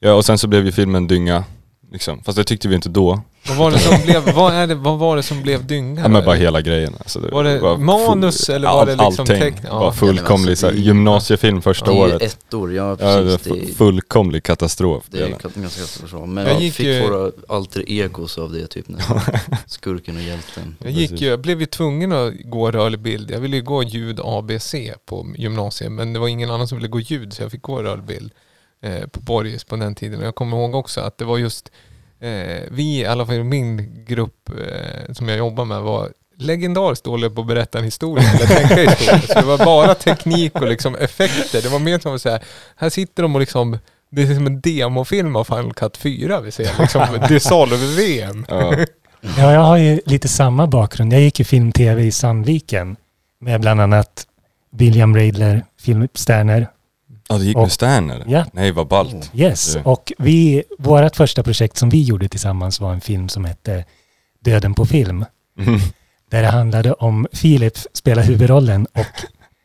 Ja, 0.00 0.14
och 0.14 0.24
sen 0.24 0.38
så 0.38 0.46
blev 0.46 0.66
ju 0.66 0.72
filmen 0.72 1.06
dynga 1.06 1.44
liksom. 1.90 2.22
Fast 2.24 2.38
det 2.38 2.44
tyckte 2.44 2.68
vi 2.68 2.74
inte 2.74 2.88
då. 2.88 3.20
Vad 3.48 3.56
var 3.56 3.70
det 3.70 3.78
som 3.78 4.02
blev, 4.04 4.34
vad 4.34 4.54
är 4.54 4.66
det, 4.66 4.74
vad 4.74 4.98
var 4.98 5.16
det 5.16 5.22
som 5.22 5.42
blev 5.42 5.66
dynga? 5.66 6.00
Ja 6.02 6.08
men 6.08 6.24
bara 6.24 6.34
hela 6.34 6.60
grejen. 6.60 6.94
Alltså, 6.98 7.20
Var 7.32 7.44
det 7.44 7.78
manus 7.78 8.48
eller 8.48 8.68
var 8.68 8.86
det 8.86 8.92
liksom 8.96 9.26
allting. 9.30 9.60
ja. 9.66 9.78
var 9.78 9.92
fullkomlig 9.92 10.50
alltså, 10.50 10.60
så 10.60 10.66
här, 10.66 10.74
det 10.74 10.80
är- 10.80 10.82
gymnasiefilm 10.82 11.62
första 11.62 11.86
Det 11.90 11.96
är 11.96 12.00
året. 12.00 12.22
ettor, 12.22 12.74
ja 12.74 12.96
Ja, 13.00 13.16
det 13.20 13.38
precis. 13.38 13.76
fullkomlig 13.76 14.42
katastrof. 14.42 15.04
Det 15.10 15.18
är 15.18 15.22
Det 15.22 15.28
ganska 15.30 15.48
katastrofalt. 15.48 16.28
Men 16.28 16.46
Jag 16.46 16.62
jag 16.62 16.72
fick 16.72 16.86
ju- 16.86 17.00
våra 17.02 17.32
alter 17.48 17.84
egos 17.86 18.38
av 18.38 18.52
det 18.52 18.66
typ 18.66 18.88
nästan. 18.88 19.20
Skurken 19.66 20.16
och 20.16 20.22
hjälten. 20.22 20.76
Jag, 20.82 20.90
gick 20.92 21.10
Precis. 21.10 21.22
ju, 21.26 21.28
jag 21.30 21.40
blev 21.40 21.60
ju 21.60 21.66
tvungen 21.66 22.12
att 22.12 22.32
gå 22.44 22.70
rörlig 22.70 23.00
bild. 23.00 23.30
Jag 23.30 23.40
ville 23.40 23.56
ju 23.56 23.62
gå 23.62 23.82
ljud 23.82 24.20
ABC 24.24 24.74
på 25.06 25.26
gymnasiet 25.36 25.92
men 25.92 26.12
det 26.12 26.18
var 26.18 26.28
ingen 26.28 26.50
annan 26.50 26.68
som 26.68 26.78
ville 26.78 26.88
gå 26.88 27.00
ljud 27.00 27.32
så 27.32 27.42
jag 27.42 27.50
fick 27.50 27.62
gå 27.62 27.82
rörlig 27.82 28.04
bild 28.04 28.32
eh, 28.82 29.06
på 29.06 29.20
Borges 29.20 29.64
på 29.64 29.76
den 29.76 29.94
tiden. 29.94 30.20
Och 30.20 30.26
jag 30.26 30.34
kommer 30.34 30.56
ihåg 30.56 30.74
också 30.74 31.00
att 31.00 31.18
det 31.18 31.24
var 31.24 31.38
just 31.38 31.70
eh, 32.20 32.62
vi, 32.70 33.00
i 33.00 33.06
alla 33.06 33.26
fall 33.26 33.44
min 33.44 34.04
grupp 34.04 34.50
eh, 34.50 35.12
som 35.12 35.28
jag 35.28 35.38
jobbar 35.38 35.64
med 35.64 35.80
var 35.80 36.08
legendariskt 36.36 37.04
dåliga 37.04 37.30
på 37.30 37.40
att 37.40 37.46
berätta 37.46 37.78
en 37.78 37.84
historia 37.84 38.30
eller 38.30 38.46
tänka 38.46 38.90
historia. 38.90 39.20
Så 39.28 39.34
det 39.40 39.46
var 39.46 39.58
bara 39.58 39.94
teknik 39.94 40.54
och 40.54 40.68
liksom 40.68 40.94
effekter. 40.94 41.62
Det 41.62 41.68
var 41.68 41.78
mer 41.78 41.98
som 41.98 42.14
att 42.14 42.22
säga, 42.22 42.40
här 42.76 42.90
sitter 42.90 43.22
de 43.22 43.34
och 43.34 43.40
liksom 43.40 43.78
det 44.10 44.22
är 44.22 44.34
som 44.34 44.46
en 44.46 44.60
demofilm 44.60 45.36
av 45.36 45.44
Final 45.44 45.74
Cut 45.74 45.96
4 45.96 46.40
vi 46.40 46.50
ser. 46.50 46.70
Liksom, 46.80 47.02
Dissolve-VM. 47.28 48.46
Ja, 48.48 48.74
Ja, 49.20 49.52
jag 49.52 49.60
har 49.60 49.76
ju 49.76 50.00
lite 50.06 50.28
samma 50.28 50.66
bakgrund. 50.66 51.12
Jag 51.12 51.20
gick 51.20 51.38
ju 51.38 51.44
film-tv 51.44 52.02
i 52.02 52.12
Sandviken 52.12 52.96
med 53.40 53.60
bland 53.60 53.80
annat 53.80 54.26
William 54.70 55.16
Reidler, 55.16 55.64
Philip 55.84 56.18
Sterner. 56.18 56.68
Ja 57.28 57.38
det 57.38 57.44
gick 57.44 57.56
Och- 57.56 57.62
med 57.62 57.72
Sterner. 57.72 58.24
Ja, 58.26 58.44
Nej 58.52 58.72
vad 58.72 58.86
ballt. 58.86 59.30
yes. 59.34 59.74
Det- 59.74 59.82
Och 59.84 60.12
vi, 60.18 60.62
vårt 60.78 61.16
första 61.16 61.42
projekt 61.42 61.76
som 61.76 61.88
vi 61.88 62.02
gjorde 62.02 62.28
tillsammans 62.28 62.80
var 62.80 62.92
en 62.92 63.00
film 63.00 63.28
som 63.28 63.44
hette 63.44 63.84
Döden 64.44 64.74
på 64.74 64.86
film. 64.86 65.24
Mm. 65.58 65.80
Där 66.30 66.42
det 66.42 66.48
handlade 66.48 66.92
om 66.92 67.26
Filip 67.32 67.72
spelar 67.92 68.22
huvudrollen 68.22 68.86
och 68.94 69.06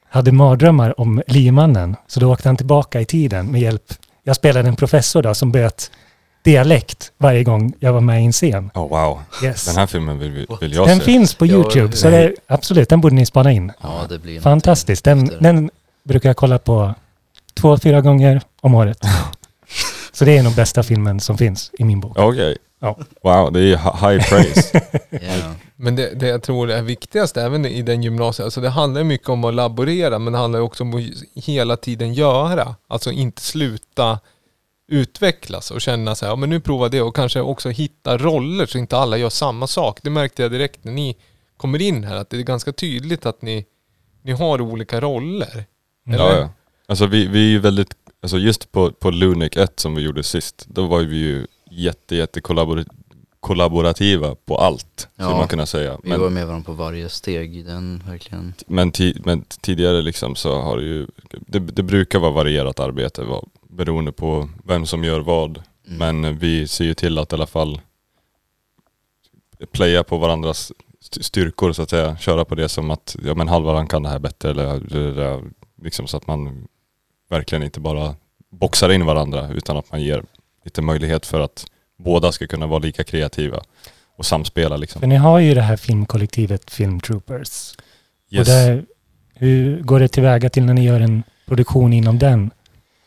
hade 0.10 0.32
mardrömmar 0.32 1.00
om 1.00 1.22
liemannen. 1.28 1.96
Så 2.08 2.20
då 2.20 2.32
åkte 2.34 2.50
han 2.50 2.58
tillbaka 2.58 3.02
i 3.02 3.06
tiden 3.06 3.46
med 3.52 3.62
hjälp. 3.62 3.84
Jag 4.24 4.36
spelade 4.36 4.68
en 4.70 4.76
professor 4.76 5.22
då 5.22 5.34
som 5.34 5.52
böt 5.52 5.92
dialekt 6.44 7.12
varje 7.18 7.44
gång 7.44 7.74
jag 7.80 7.94
var 7.94 8.02
med 8.02 8.22
i 8.22 8.26
en 8.26 8.32
scen. 8.32 8.72
Oh, 8.74 8.90
wow, 8.90 9.20
Yes. 9.44 9.66
den 9.66 9.76
här 9.76 9.88
filmen 9.88 10.20
vill, 10.20 10.32
vi- 10.32 10.48
vill 10.62 10.74
jag 10.74 10.88
Den 10.88 10.98
se. 11.00 11.04
finns 11.06 11.36
på 11.36 11.46
Ja, 11.46 11.54
YouTube, 11.54 11.96
så 11.98 12.10
nej. 12.10 12.28
det, 12.28 12.36
absolut, 12.54 12.90
den 12.90 13.02
borde 13.02 13.16
ni 13.16 13.26
spana 13.26 13.52
in. 13.52 13.72
Ja, 13.82 14.02
det 14.10 14.20
blir 14.20 14.40
Fantastiskt. 14.42 15.04
Den, 15.06 15.32
den 15.40 15.70
brukar 16.04 16.30
jag 16.30 16.36
kolla 16.38 16.60
på 16.60 16.94
två, 17.54 17.78
fyra 17.78 18.02
gånger 18.02 18.42
om 18.62 18.76
året. 18.76 19.00
Så 20.12 20.26
det 20.26 20.38
är 20.38 20.44
nog 20.44 20.56
bästa 20.56 20.84
filmen 20.84 21.20
som 21.20 21.38
finns 21.38 21.72
i 21.80 21.84
min 21.84 22.00
bok. 22.00 22.18
Okej. 22.20 22.58
Ja. 22.80 22.98
Wow, 23.24 23.52
det 23.54 23.60
är 23.60 23.78
hi- 23.78 24.10
high 24.12 24.30
praise. 24.30 24.82
Ja. 25.10 25.54
Men 25.76 25.96
det, 25.96 26.20
det 26.20 26.28
jag 26.28 26.44
tror 26.44 26.72
är 26.72 26.82
viktigast 26.82 27.38
även 27.38 27.66
i 27.66 27.82
den 27.82 28.04
gymnasiet, 28.04 28.44
alltså 28.44 28.62
det 28.62 28.70
handlar 28.70 29.04
mycket 29.04 29.30
om 29.30 29.44
att 29.44 29.54
laborera 29.54 30.20
men 30.20 30.34
det 30.34 30.40
handlar 30.40 30.60
också 30.60 30.84
om 30.84 30.94
att 30.94 31.44
hela 31.44 31.78
tiden 31.78 32.14
göra. 32.14 32.76
Alltså 32.88 33.12
inte 33.12 33.42
sluta 33.42 34.20
utvecklas 34.88 35.72
och 35.72 35.82
känna 35.82 36.16
så 36.16 36.26
här, 36.26 36.32
ja 36.32 36.36
men 36.36 36.50
nu 36.50 36.60
provar 36.60 36.90
det 36.90 37.02
och 37.02 37.16
kanske 37.16 37.42
också 37.42 37.70
hitta 37.70 38.18
roller 38.18 38.66
så 38.66 38.78
inte 38.78 38.98
alla 38.98 39.18
gör 39.18 39.30
samma 39.30 39.68
sak. 39.68 40.00
Det 40.04 40.10
märkte 40.10 40.42
jag 40.42 40.52
direkt 40.52 40.84
när 40.84 40.92
ni 40.92 41.18
kommer 41.58 41.82
in 41.82 42.04
här 42.04 42.16
att 42.16 42.30
det 42.30 42.38
är 42.38 42.42
ganska 42.42 42.72
tydligt 42.72 43.26
att 43.26 43.42
ni, 43.42 43.66
ni 44.24 44.32
har 44.32 44.62
olika 44.62 45.02
roller. 45.02 45.66
Eller? 46.08 46.18
ja, 46.18 46.38
ja. 46.40 46.50
Alltså 46.88 47.06
vi, 47.06 47.26
vi 47.28 47.40
är 47.40 47.50
ju 47.50 47.60
väldigt, 47.60 47.94
alltså 48.22 48.38
just 48.38 48.72
på, 48.72 48.92
på 48.92 49.12
Lunic 49.12 49.58
1 49.58 49.80
som 49.80 49.96
vi 49.96 50.02
gjorde 50.02 50.24
sist, 50.24 50.66
då 50.70 50.88
var 50.88 51.00
vi 51.00 51.18
ju 51.18 51.48
jätte, 51.72 52.16
jätte 52.16 52.40
kollabor- 52.42 52.86
kollaborativa 53.40 54.36
på 54.36 54.58
allt, 54.58 55.08
skulle 55.14 55.30
Ja. 55.30 55.38
man 55.38 55.48
kunna 55.48 55.66
säga. 55.66 55.98
Vi 56.04 56.10
var 56.18 56.30
med 56.30 56.48
varandra 56.48 56.66
på 56.66 56.74
varje 56.74 57.10
steg 57.10 57.56
i 57.58 57.64
den 57.64 58.04
verkligen. 58.08 58.54
men, 58.68 58.92
ti, 58.92 59.22
men 59.26 59.42
tidigare 59.62 60.02
liksom 60.02 60.36
så 60.36 60.62
har 60.62 60.78
det 60.78 60.84
ju, 60.84 61.08
det, 61.48 61.60
det 61.60 61.84
brukar 61.84 62.20
vara 62.20 62.32
varierat 62.32 62.80
arbete 62.80 63.24
va, 63.24 63.44
beroende 63.70 64.12
på 64.12 64.50
vem 64.64 64.86
som 64.86 65.04
gör 65.04 65.20
vad. 65.20 65.62
Mm. 65.88 66.22
Men 66.22 66.38
vi 66.38 66.68
ser 66.68 66.86
ju 66.86 66.94
till 66.94 67.18
att 67.18 67.32
i 67.32 67.36
alla 67.36 67.48
fall 67.48 67.82
playa 69.72 70.04
på 70.04 70.18
varandras 70.18 70.72
st- 71.02 71.24
styrkor 71.24 71.74
så 71.74 71.82
att 71.82 71.90
säga. 71.90 72.18
Köra 72.18 72.46
på 72.46 72.56
det 72.56 72.70
som 72.70 72.92
att 72.92 73.16
ja, 73.26 73.36
men 73.36 73.48
Halvaran 73.48 73.88
kan 73.88 74.04
det 74.04 74.10
här 74.10 74.20
bättre 74.20 74.50
eller 74.50 74.80
där, 75.14 75.42
liksom 75.82 76.08
så 76.08 76.18
att 76.18 76.28
man 76.28 76.68
verkligen 77.34 77.64
inte 77.64 77.80
bara 77.80 78.16
boxar 78.52 78.92
in 78.92 79.06
varandra 79.06 79.50
utan 79.54 79.78
att 79.78 79.92
man 79.92 80.02
ger 80.02 80.24
lite 80.66 80.82
möjlighet 80.82 81.26
för 81.26 81.40
att 81.40 81.66
båda 81.98 82.32
ska 82.32 82.48
kunna 82.48 82.68
vara 82.68 82.80
lika 82.80 83.04
kreativa 83.04 83.62
och 84.18 84.26
samspela 84.26 84.70
För 84.76 84.78
liksom. 84.78 85.10
ni 85.10 85.16
har 85.16 85.40
ju 85.40 85.54
det 85.54 85.62
här 85.62 85.76
filmkollektivet 85.78 86.72
Film 86.72 87.00
Troopers. 87.00 87.74
Och 88.28 88.34
Yes. 88.38 88.48
där, 88.48 88.86
hur 89.36 89.82
går 89.82 90.00
det 90.00 90.08
tillväga 90.08 90.50
till 90.50 90.66
när 90.66 90.74
ni 90.74 90.84
gör 90.86 91.00
en 91.00 91.24
produktion 91.46 91.94
inom 91.94 92.20
den? 92.20 92.52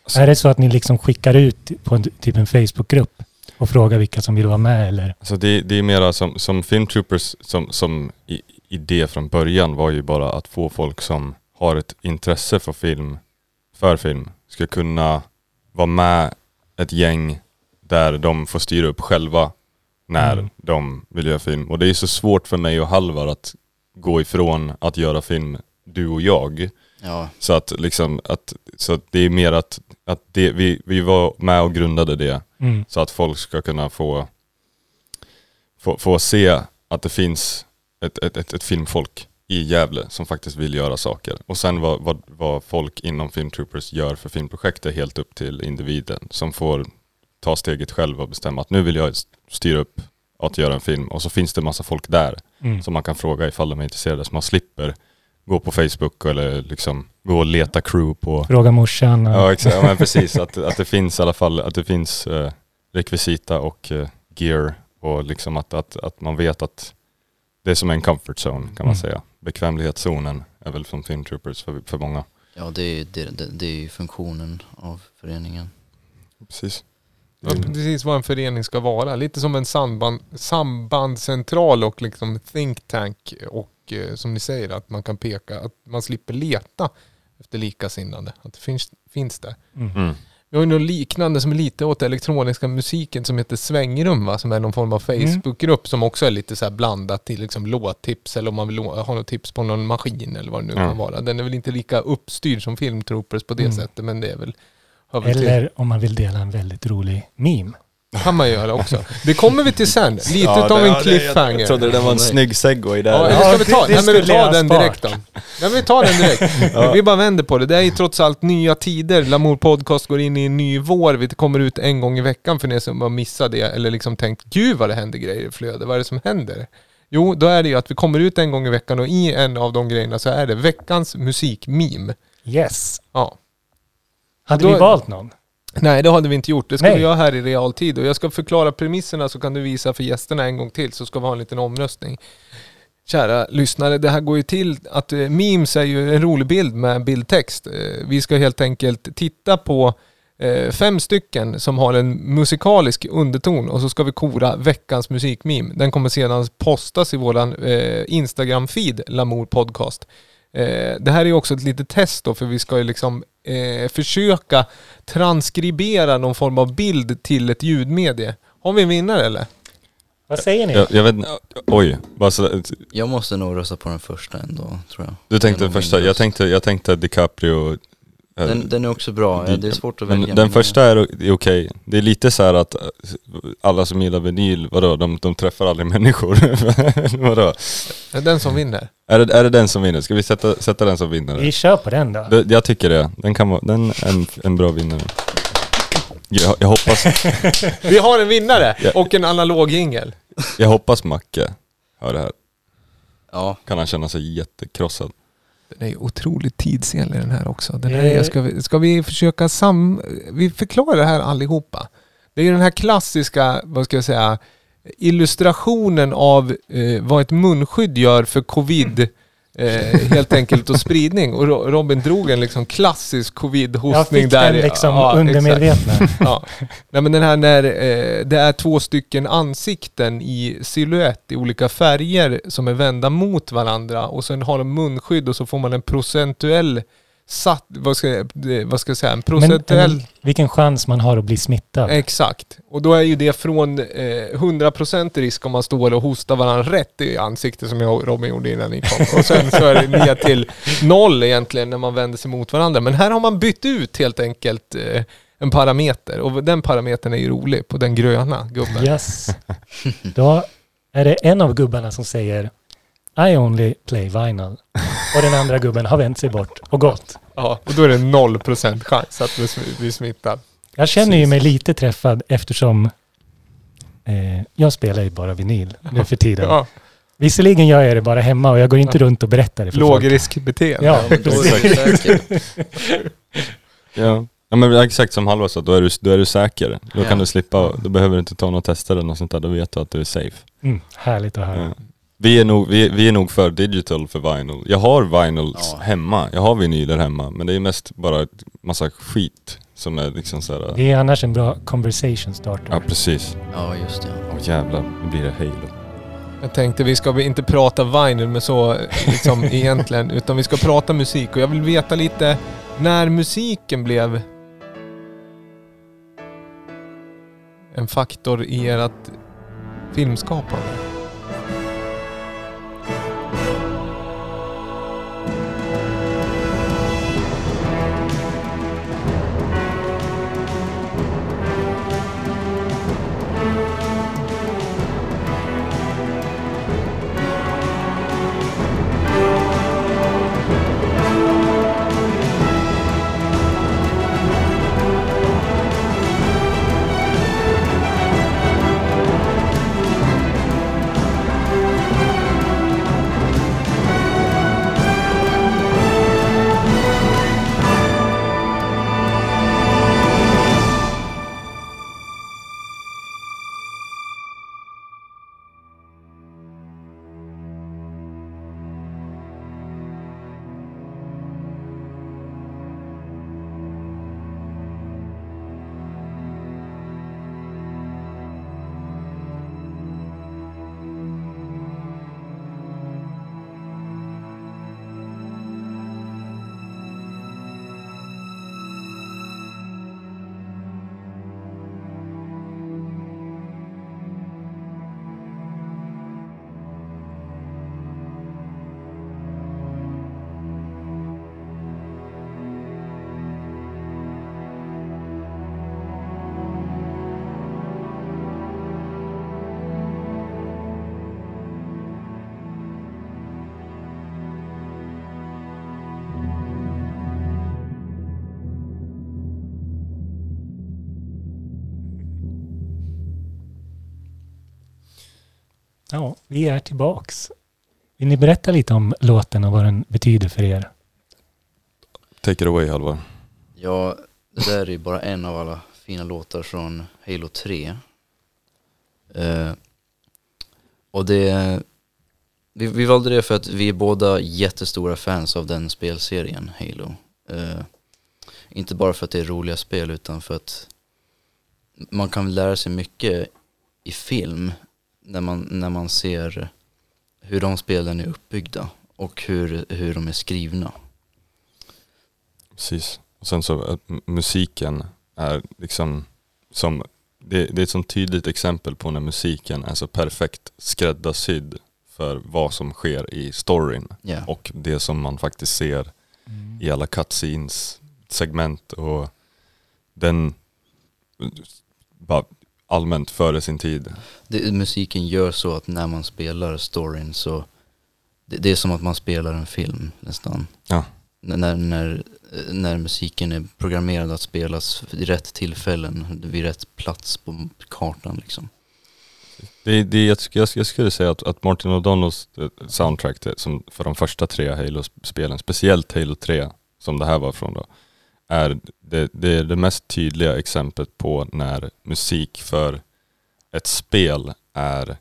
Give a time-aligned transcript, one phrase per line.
[0.04, 3.22] Alltså- är det så att ni liksom skickar ut på en, typ en Facebookgrupp
[3.58, 5.14] och frågar vilka som vill vara med eller?
[5.18, 9.90] Alltså det, det är mera som, som filmtroopers som, som i, idé från början var
[9.90, 13.18] ju bara att få folk som har ett intresse för film,
[13.76, 15.22] för film, ska kunna
[15.72, 16.34] vara med
[16.76, 17.40] ett gäng
[17.80, 19.52] där de får styra upp själva
[20.08, 20.50] när Mm.
[20.56, 21.70] de vill göra film.
[21.70, 23.54] Och det är så svårt för mig och Halvar att
[23.94, 26.68] gå ifrån att göra film, du och jag.
[27.02, 31.00] Ja, Så att liksom, att, så att det är mer att, att det, vi, vi
[31.00, 32.84] var med och grundade det Mm.
[32.88, 34.28] så att folk ska kunna få,
[35.80, 37.66] få, få se att det finns
[38.04, 41.36] ett, ett, ett, ett filmfolk i Gävle som faktiskt vill göra saker.
[41.46, 45.62] Och sen vad, vad, vad folk inom Filmtroopers gör för filmprojekt är helt upp till
[45.62, 46.86] individen som får
[47.40, 49.14] ta steget själv och bestämma att nu vill jag
[49.50, 50.00] styra upp
[50.38, 51.08] att göra en film.
[51.08, 52.82] Och så finns det massa folk där Mm.
[52.82, 54.94] som man kan fråga ifall de är intresserade så man slipper
[55.44, 59.26] gå på Facebook eller liksom gå och leta crew på Fråga morsan.
[59.26, 60.36] Ja exakt, ja, men precis.
[60.36, 62.52] Att, att det finns i alla fall, att det finns eh,
[62.94, 66.94] rekvisita och eh, gear och liksom att, att, att man vet att
[67.64, 68.96] det är som en comfort zone kan man Mm.
[68.96, 69.22] säga.
[69.46, 72.24] Bekvämlighetszonen är väl som Film Troopers för, för många.
[72.54, 75.70] ja det, är, det, det, det är ju funktionen av föreningen.
[76.48, 76.84] Precis.
[77.40, 79.16] Ja, precis vad en förening ska vara.
[79.16, 84.90] Lite som en samband, sambandscentral och liksom think tank och eh, som ni säger att
[84.90, 86.90] man kan peka, att man slipper leta
[87.38, 88.32] efter likasinnade.
[88.42, 89.54] Att det finns, finns där.
[89.76, 90.14] Mm.
[90.50, 90.50] Mm.
[90.50, 94.38] Vi har ju något liknande som är lite åt elektroniska musiken som heter Svängrum va?
[94.38, 98.36] Som är någon form av Facebookgrupp som också är lite så blandat till liksom låttips
[98.36, 100.88] eller om man vill ha något tips på någon maskin eller vad det nu Ja.
[100.88, 101.20] kan vara.
[101.20, 103.72] Den är väl inte lika uppstyrd som Filmtroopers på det Mm.
[103.76, 104.52] sättet men det är väl
[105.12, 105.46] till.
[105.46, 107.72] Eller om man vill dela en väldigt rolig meme.
[108.24, 109.04] Kan man göra också.
[109.24, 110.14] Det kommer vi till sen.
[110.14, 111.58] Lite utav en cliffhanger.
[111.58, 113.12] Jag trodde det var en snygg segway där.
[113.12, 115.08] Ja, eller ska vi ta, nej, men vi jag tar den direkt då.
[115.60, 116.94] Nej, vi tar den direkt.
[116.94, 117.66] Vi bara vänder på det.
[117.66, 119.24] Det är ju trots allt nya tider.
[119.24, 121.14] Lamour Podcast går in i en ny vår.
[121.14, 124.16] Vi kommer ut en gång i veckan för er som har missat det eller liksom
[124.16, 125.88] tänkt gud vad det händer grejer i flödet.
[125.88, 126.66] Vad är det som händer?
[127.10, 129.32] Jo, då är det ju att vi kommer ut en gång i veckan och i
[129.32, 132.14] en av de grejerna så är det veckans musikmeme.
[132.44, 133.00] Yes.
[133.12, 133.38] Ja.
[134.44, 135.30] Hade Då- vi valt någon?
[135.82, 136.70] Nej, det hade vi inte gjort.
[136.70, 136.96] Det ska Nej.
[136.96, 137.98] vi göra här i realtid.
[137.98, 141.06] Och jag ska förklara premisserna så kan du visa för gästerna en gång till så
[141.06, 142.18] ska vi ha en liten omröstning.
[143.08, 146.74] Kära lyssnare, det här går ju till att eh, memes är ju en rolig bild
[146.74, 147.66] med bildtext.
[147.66, 147.72] Eh,
[148.08, 149.94] vi ska helt enkelt titta på
[150.38, 155.74] eh, fem stycken som har en musikalisk underton och så ska vi kora veckans musikmeme.
[155.74, 157.54] Den kommer sedan postas i våran
[158.08, 160.06] Instagram-feed, Lamour Podcast.
[160.56, 163.88] Eh, det här är också ett litet test då för vi ska ju liksom eh,
[163.88, 164.66] försöka
[165.04, 168.34] transkribera någon form av bild till ett ljudmedie.
[168.62, 169.46] Har vi en vinnare eller?
[170.26, 170.72] Vad säger ni?
[170.72, 171.28] Jag, jag vet inte,
[171.66, 171.98] oj.
[172.14, 175.14] Bara så, Jag måste nog rösta på den första ändå, tror jag.
[175.28, 177.78] du tänkte den första, jag tänkte, jag tänkte DiCaprio.
[178.40, 180.26] Eh, Den, den är också bra, ja, det är svårt att välja.
[180.26, 181.70] den men- första är, är okej.
[181.84, 182.80] Det är lite så här att eh,
[183.60, 186.36] alla som gillar vinyl, vadå, de, de träffar aldrig människor.
[187.28, 187.42] vadå?
[187.48, 187.54] Är
[188.12, 188.88] det den som vinner?
[189.08, 190.00] Är det, är det den som vinner?
[190.00, 191.40] Ska vi sätta, sätta den som vinnare?
[191.40, 192.26] Vi kör på den då.
[192.30, 193.10] Det, jag tycker det.
[193.16, 195.00] Den kan den är en, en bra vinnare.
[196.28, 197.06] Jag, jag, hoppas,
[197.82, 200.14] Vi har en vinnare och en analog jingel.
[200.58, 201.54] jag hoppas Macke
[202.00, 202.32] hör det här.
[203.32, 205.10] Ja, Kan han känna sig jättekrossad.
[205.68, 207.72] Den är ju otroligt tidsenlig den här också.
[207.72, 208.22] Den här Eh.
[208.22, 210.00] ska, vi, ska vi försöka sam...
[210.32, 211.88] Vi förklarar det här allihopa.
[212.34, 214.38] Det är ju den här klassiska, vad ska jag säga,
[214.98, 219.08] illustrationen av eh, vad ett munskydd gör för covid.
[219.58, 221.34] Eh, helt enkelt och spridning.
[221.34, 224.52] Och Ro- Robin drog en liksom klassisk Jag covid-hostning fick där.
[224.52, 225.92] den liksom Ja, undermedvetna.
[226.20, 226.44] Ja.
[226.90, 231.68] Nej men den här när eh, det är två stycken ansikten i silhuett i olika
[231.68, 235.72] färger som är vända mot varandra och sen har de munskydd och så får man
[235.72, 236.82] en procentuell
[237.28, 238.24] satt, vad ska
[238.64, 241.90] vad ska jag säga, en procentuell men vilken chans man har att bli smittad.
[241.90, 242.58] Exakt.
[242.70, 246.72] Och då är ju det från eh, 100% risk om man står och hostar varandra
[246.72, 249.18] rätt i ansiktet som jag och Robin gjorde innan ni kom.
[249.18, 250.50] Och sen så är det ner till
[250.82, 252.80] noll egentligen när man vänder sig mot varandra.
[252.80, 255.02] Men här har man bytt ut helt enkelt eh,
[255.38, 256.20] en parameter.
[256.20, 258.84] Och den parametern är ju rolig på den gröna gubben.
[258.84, 259.28] Yes.
[260.02, 260.42] Då
[260.92, 262.50] är det en av gubbarna som säger
[263.18, 264.56] I only play vinyl.
[265.16, 267.18] Och den andra gubben har vänt sig bort och gått.
[267.34, 270.40] Ja, och då är det 0% chans att bli sm- bli smittad.
[270.76, 272.90] Jag känner ju mig lite träffad eftersom
[274.04, 276.48] eh, jag spelar ju bara vinyl nu för tiden.
[276.48, 276.66] Ja,
[277.18, 279.04] Visserligen gör jag det bara hemma och jag går inte Ja.
[279.04, 279.90] runt och berättar det för folk.
[280.02, 280.86] lågriskbeteende.
[280.86, 281.00] Ja.
[283.94, 284.26] Ja.
[284.48, 286.78] Ja men exakt som Halva sa, då är du, då är du säker.
[286.94, 287.08] Då Ja.
[287.08, 289.48] kan du slippa, då behöver du inte ta några tester eller något sånt där, då
[289.48, 290.36] vet du att du är safe.
[290.62, 291.74] Mm, härligt att höra.
[292.18, 294.62] Vi, är nog, vi, vi är nog för digital för vinyl.
[294.66, 295.78] Jag har vinyls Ja.
[295.82, 298.26] hemma, jag har vinyler hemma, men det är mest bara
[298.62, 300.72] massa skit som är liksom såhär...
[300.76, 302.66] Det är annars en bra conversation starter.
[302.70, 303.36] Ja precis.
[303.52, 304.08] Ja, just det.
[304.32, 305.52] Åh jävlar, nu blir det Halo.
[306.42, 308.76] Jag tänkte vi ska inte prata vinyl med så
[309.06, 312.38] liksom egentligen, utan vi ska prata musik och jag vill veta lite
[312.78, 314.20] när musiken blev
[317.74, 318.92] en faktor i ert
[319.92, 320.66] filmskapande.
[425.90, 427.32] Ja, vi är tillbaks.
[427.96, 430.70] Vill ni berätta lite om låten och vad den betyder för er?
[432.20, 432.98] Take it away Halvar.
[433.54, 433.96] Ja,
[434.30, 437.76] Det där är bara en av alla fina låtar från Halo 3.
[439.14, 439.52] Eh,
[440.90, 441.62] och det,
[442.52, 446.94] vi, vi valde det för att vi är båda jättestora fans av den spelserien Halo.
[447.28, 447.60] Eh,
[448.48, 450.68] inte bara för att det är roliga spel utan för att
[451.90, 453.28] man kan lära sig mycket
[453.84, 454.52] i film
[455.06, 456.48] när man, när man ser
[457.20, 460.72] hur de spelen är uppbyggda och hur, hur de är skrivna.
[462.50, 463.00] Precis.
[463.18, 464.84] Och sen så att m- musiken
[465.16, 466.04] är liksom
[466.50, 466.82] som,
[467.18, 472.22] det, det är ett sånt tydligt exempel på när musiken är så perfekt skräddarsydd för
[472.24, 474.24] vad som sker i storyn Ja.
[474.26, 475.92] och det som man faktiskt ser
[476.28, 476.58] Mm.
[476.62, 479.08] i alla cutscenes, segment och
[479.94, 480.34] den
[481.98, 482.24] bara
[482.68, 483.88] allmänt före sin tid.
[484.28, 487.44] Det, musiken gör så att när man spelar storyn så
[488.26, 490.46] det, det är som att man spelar en film nästan.
[490.68, 490.84] Ja.
[491.26, 492.02] N- När, när,
[492.50, 498.48] när musiken är programmerad att spelas vid rätt tillfällen, vid rätt plats på kartan liksom.
[499.64, 503.84] Det, det, jag, jag, jag skulle säga att, att Martin O'Donnells eh, soundtrack som för
[503.84, 506.48] de första tre Halo-spelen, speciellt Halo 3
[506.78, 507.66] som det här var från då,
[508.28, 512.82] är det, det, är det mest tydliga exemplet på när musik för
[513.52, 514.96] ett spel är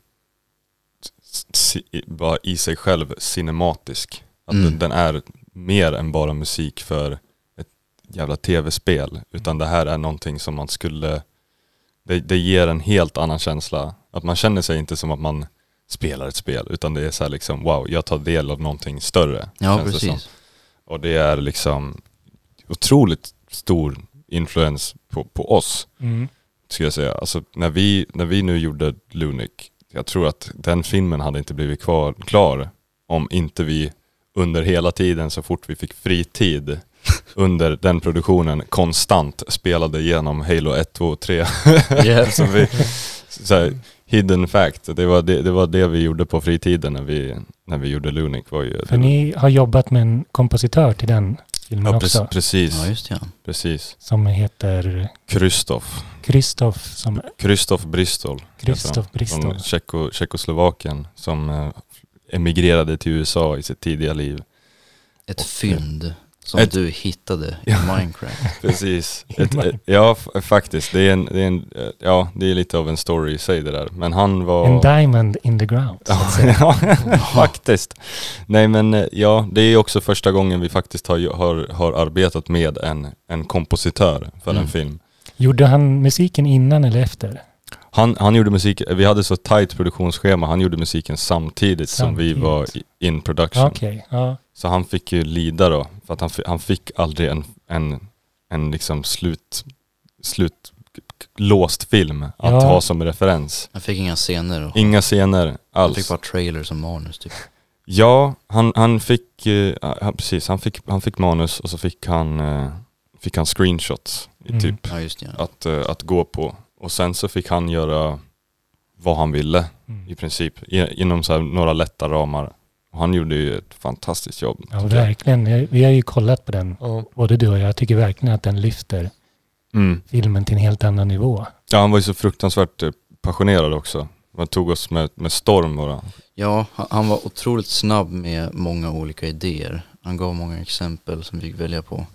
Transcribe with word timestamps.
bara 2.06 2.38
i 2.42 2.56
sig 2.56 2.76
själv 2.76 3.14
cinematisk. 3.18 4.24
Att 4.44 4.54
Mm. 4.54 4.78
den, 4.78 4.92
är 4.92 5.22
mer 5.52 5.92
än 5.92 6.12
bara 6.12 6.32
musik 6.32 6.80
för 6.82 7.12
ett 7.56 7.68
jävla 8.08 8.36
tv-spel. 8.36 9.20
Utan 9.30 9.58
det 9.58 9.66
här 9.66 9.86
är 9.86 9.98
någonting 9.98 10.40
som 10.40 10.54
man 10.54 10.68
skulle 10.68 11.22
det, 12.04 12.20
det 12.20 12.36
ger 12.36 12.68
en 12.68 12.80
helt 12.80 13.16
annan 13.16 13.38
känsla. 13.38 13.94
Att 14.10 14.22
man 14.22 14.36
känner 14.36 14.62
sig 14.62 14.78
inte 14.78 14.96
som 14.96 15.10
att 15.10 15.18
man 15.18 15.46
spelar 15.88 16.28
ett 16.28 16.36
spel 16.36 16.66
utan 16.70 16.94
det 16.94 17.02
är 17.06 17.10
så 17.10 17.24
här 17.24 17.30
liksom 17.30 17.62
wow, 17.62 17.90
jag 17.90 18.04
tar 18.04 18.18
del 18.18 18.50
av 18.50 18.60
någonting 18.60 19.00
större. 19.00 19.48
Ja, 19.58 19.78
känns 19.78 19.84
det 19.84 20.08
precis. 20.08 20.28
Och 20.84 21.00
det 21.00 21.16
är 21.16 21.36
liksom 21.36 22.02
otroligt 22.68 23.30
stor 23.50 23.96
influens 24.28 24.94
på, 25.10 25.24
på 25.24 25.52
oss, 25.56 25.88
Mm. 26.00 26.28
skulle 26.70 26.86
jag 26.86 26.92
säga. 26.92 27.12
Alltså 27.12 27.42
när 27.54 27.70
vi, 27.70 28.06
när 28.14 28.24
vi 28.24 28.42
nu 28.42 28.58
gjorde 28.58 28.94
Lunic, 29.10 29.50
jag 29.92 30.06
tror 30.06 30.26
att 30.28 30.50
den 30.54 30.82
filmen 30.82 31.20
hade 31.20 31.38
inte 31.38 31.54
blivit 31.54 31.82
kvar, 31.82 32.14
klar 32.26 32.70
om 33.08 33.28
inte 33.30 33.64
vi 33.64 33.92
under 34.34 34.62
hela 34.62 34.92
tiden 34.92 35.30
så 35.30 35.42
fort 35.42 35.68
vi 35.68 35.76
fick 35.76 35.94
fritid 35.94 36.80
under 37.34 37.78
den 37.82 38.00
produktionen 38.00 38.62
konstant 38.68 39.42
spelade 39.48 40.00
igenom 40.00 40.40
Halo 40.40 40.72
1, 40.74 40.92
2, 40.92 41.16
3. 41.16 41.34
Yeah. 42.04 42.28
så 42.30 42.44
vi, 42.44 42.68
så 43.28 43.54
här, 43.54 43.78
hidden 44.06 44.48
fact, 44.48 44.96
det 44.96 45.06
var 45.06 45.22
det, 45.22 45.42
det 45.42 45.50
var 45.50 45.66
det 45.66 45.86
vi 45.88 46.00
gjorde 46.02 46.26
på 46.26 46.40
fritiden 46.40 46.92
när 46.92 47.02
vi, 47.02 47.34
när 47.66 47.78
vi 47.78 47.88
gjorde 47.88 48.10
Lunic. 48.10 48.44
Var 48.50 48.62
ju, 48.62 48.86
För 48.86 48.96
ni 48.96 49.34
har 49.36 49.48
jobbat 49.48 49.90
med 49.90 50.02
en 50.02 50.24
kompositör 50.32 50.92
till 50.92 51.08
den 51.08 51.36
filmen 51.66 51.92
ja, 51.92 51.96
också. 51.96 52.26
precis, 52.30 52.74
Ja, 52.74 52.86
just 52.86 53.08
det, 53.08 53.18
ja. 53.20 53.28
precis. 53.44 53.96
Som 53.98 54.26
heter 54.26 55.08
Kristoff. 55.26 56.04
Kristoff 56.22 56.94
som 56.94 57.20
Kristoff 57.38 57.84
Bristol. 57.84 58.42
Kristoff 58.60 59.12
Bristol. 59.12 59.42
Från 59.42 59.60
Tjecko, 59.60 60.10
Tjeckoslovakien 60.10 61.08
som 61.14 61.50
eh, 61.50 61.68
emigrerade 62.32 62.98
till 62.98 63.12
USA 63.12 63.56
i 63.56 63.62
sitt 63.62 63.80
tidiga 63.80 64.12
liv. 64.12 64.42
Ett 65.26 65.40
Och, 65.40 65.46
fynd 65.46 66.14
som 66.46 66.60
ett- 66.60 66.72
du 66.72 66.88
hittade 66.88 67.46
i 67.46 67.70
Ja. 67.70 67.78
Minecraft. 67.96 68.42
Precis. 68.62 69.24
Ett, 69.36 69.54
ett, 69.54 69.74
ja, 69.84 70.14
faktiskt. 70.42 70.92
Det 70.92 71.00
är, 71.00 71.12
en, 71.12 71.24
det, 71.24 71.40
är 71.42 71.46
en, 71.46 71.64
ja, 71.98 72.28
det 72.34 72.50
är 72.50 72.54
lite 72.54 72.78
av 72.78 72.88
en 72.88 72.96
story 72.96 73.34
i 73.34 73.38
sig 73.38 73.62
det 73.62 73.70
där. 73.70 73.88
Men 73.92 74.12
han 74.12 74.44
var... 74.44 74.66
En 74.66 74.80
diamond 74.80 75.36
in 75.42 75.58
the 75.58 75.66
ground. 75.66 75.98
Ja, 76.60 76.74
faktiskt. 77.34 77.94
Nej 78.46 78.68
men 78.68 78.94
eh, 78.94 79.04
ja, 79.12 79.48
det 79.52 79.60
är 79.60 79.76
också 79.76 80.00
första 80.00 80.32
gången 80.32 80.60
vi 80.60 80.68
faktiskt 80.68 81.06
har, 81.06 81.34
har, 81.34 81.68
har 81.72 81.92
arbetat 81.92 82.48
med 82.48 82.78
en, 82.78 83.06
en 83.28 83.44
kompositör 83.44 84.30
för 84.44 84.50
en 84.50 84.56
Mm. 84.56 84.68
film. 84.68 84.98
Gjorde 85.36 85.66
han 85.66 86.02
musiken 86.02 86.46
innan 86.46 86.84
eller 86.84 87.00
efter? 87.02 87.42
Han, 87.96 88.16
han 88.20 88.34
gjorde 88.34 88.50
musik, 88.50 88.82
vi 88.90 89.04
hade 89.04 89.24
så 89.24 89.36
tajt 89.36 89.76
produktionsschema, 89.76 90.46
han 90.46 90.60
gjorde 90.60 90.76
musiken 90.76 91.16
samtidigt, 91.16 91.88
som 91.90 92.06
Samtidigt. 92.06 92.36
vi 92.36 92.40
var 92.40 92.66
in 92.98 93.20
production. 93.22 93.66
Okej, 93.66 94.06
ja. 94.10 94.36
Så 94.54 94.68
han 94.68 94.84
fick 94.84 95.12
ju 95.12 95.24
lida 95.24 95.68
då, 95.68 95.86
för 96.06 96.14
att 96.14 96.20
han, 96.20 96.30
han 96.46 96.58
fick 96.58 96.90
aldrig 96.96 97.28
en, 97.28 97.44
en, 97.68 98.00
en 98.50 98.70
liksom 98.70 99.04
slut, 99.04 99.64
slut 100.22 100.72
låst 101.38 101.84
film 101.90 102.22
att 102.22 102.32
Ja. 102.38 102.60
ha 102.60 102.80
som 102.80 103.04
referens. 103.04 103.68
Jag 103.72 103.82
fick 103.82 103.98
inga 103.98 104.16
scener 104.16 104.66
och 104.68 104.76
Inga 104.76 105.00
scener 105.02 105.56
alls. 105.72 105.96
fick 105.96 106.08
bara 106.08 106.18
trailer 106.18 106.62
som 106.62 106.80
manus 106.80 107.18
typ. 107.18 107.32
Ja, 107.84 108.34
han, 108.46 108.72
han 108.76 109.00
fick, 109.00 109.46
ja, 109.80 110.12
precis, 110.16 110.48
han 110.48 110.58
fick, 110.58 110.78
han 110.86 111.00
fick 111.00 111.18
manus 111.18 111.60
och 111.60 111.70
så 111.70 111.78
fick 111.78 112.06
han, 112.06 112.40
eh, 112.40 112.68
fick 113.20 113.36
han 113.36 113.46
screenshots 113.46 114.28
Mm. 114.48 114.60
typ 114.60 114.88
Ja, 114.90 115.00
just 115.00 115.20
det. 115.20 115.34
Ja. 115.38 115.44
att, 115.44 115.66
eh, 115.66 115.90
att 115.90 116.02
gå 116.02 116.24
på. 116.24 116.56
Och 116.86 116.92
sen 116.92 117.14
så 117.14 117.28
fick 117.28 117.48
han 117.48 117.68
göra 117.68 118.18
vad 118.98 119.16
han 119.16 119.32
ville 119.32 119.64
Mm. 119.88 120.08
i 120.08 120.14
princip, 120.14 120.54
inom 120.72 121.22
så 121.22 121.32
här 121.32 121.40
några 121.40 121.72
lätta 121.72 122.08
ramar. 122.08 122.52
Och 122.92 122.98
han 122.98 123.14
gjorde 123.14 123.34
ju 123.34 123.58
ett 123.58 123.74
fantastiskt 123.78 124.42
jobb. 124.42 124.64
Ja, 124.70 124.80
verkligen. 124.86 125.46
Jag- 125.46 125.66
Vi 125.70 125.84
har 125.84 125.90
ju 125.90 126.02
kollat 126.02 126.44
på 126.44 126.52
den, 126.52 126.76
Ja. 126.80 127.04
både 127.14 127.36
du 127.36 127.48
och 127.48 127.58
jag. 127.58 127.68
Jag 127.68 127.76
tycker 127.76 127.96
verkligen 127.96 128.34
att 128.34 128.42
den 128.42 128.60
lyfter 128.60 129.10
Mm. 129.74 130.00
filmen 130.06 130.44
till 130.44 130.54
en 130.54 130.60
helt 130.60 130.84
annan 130.84 131.08
nivå. 131.08 131.46
Ja, 131.70 131.78
han 131.78 131.90
var 131.90 131.98
ju 131.98 132.02
så 132.02 132.14
fruktansvärt 132.14 132.82
eh, 132.82 132.90
passionerad 133.22 133.72
också. 133.72 134.08
Man 134.36 134.46
tog 134.46 134.68
oss 134.70 134.90
med, 134.90 135.10
med 135.14 135.32
storm 135.32 135.76
bara. 135.76 136.00
Ja, 136.34 136.66
han- 136.74 136.86
han 136.90 137.08
var 137.08 137.26
otroligt 137.26 137.66
snabb 137.66 138.10
med 138.10 138.54
många 138.54 138.90
olika 138.90 139.26
idéer. 139.26 139.82
Han 140.02 140.16
gav 140.16 140.34
många 140.34 140.58
exempel 140.58 141.24
som 141.24 141.38
vi 141.38 141.46
fick 141.50 141.60
välja 141.60 141.82
på. 141.82 142.06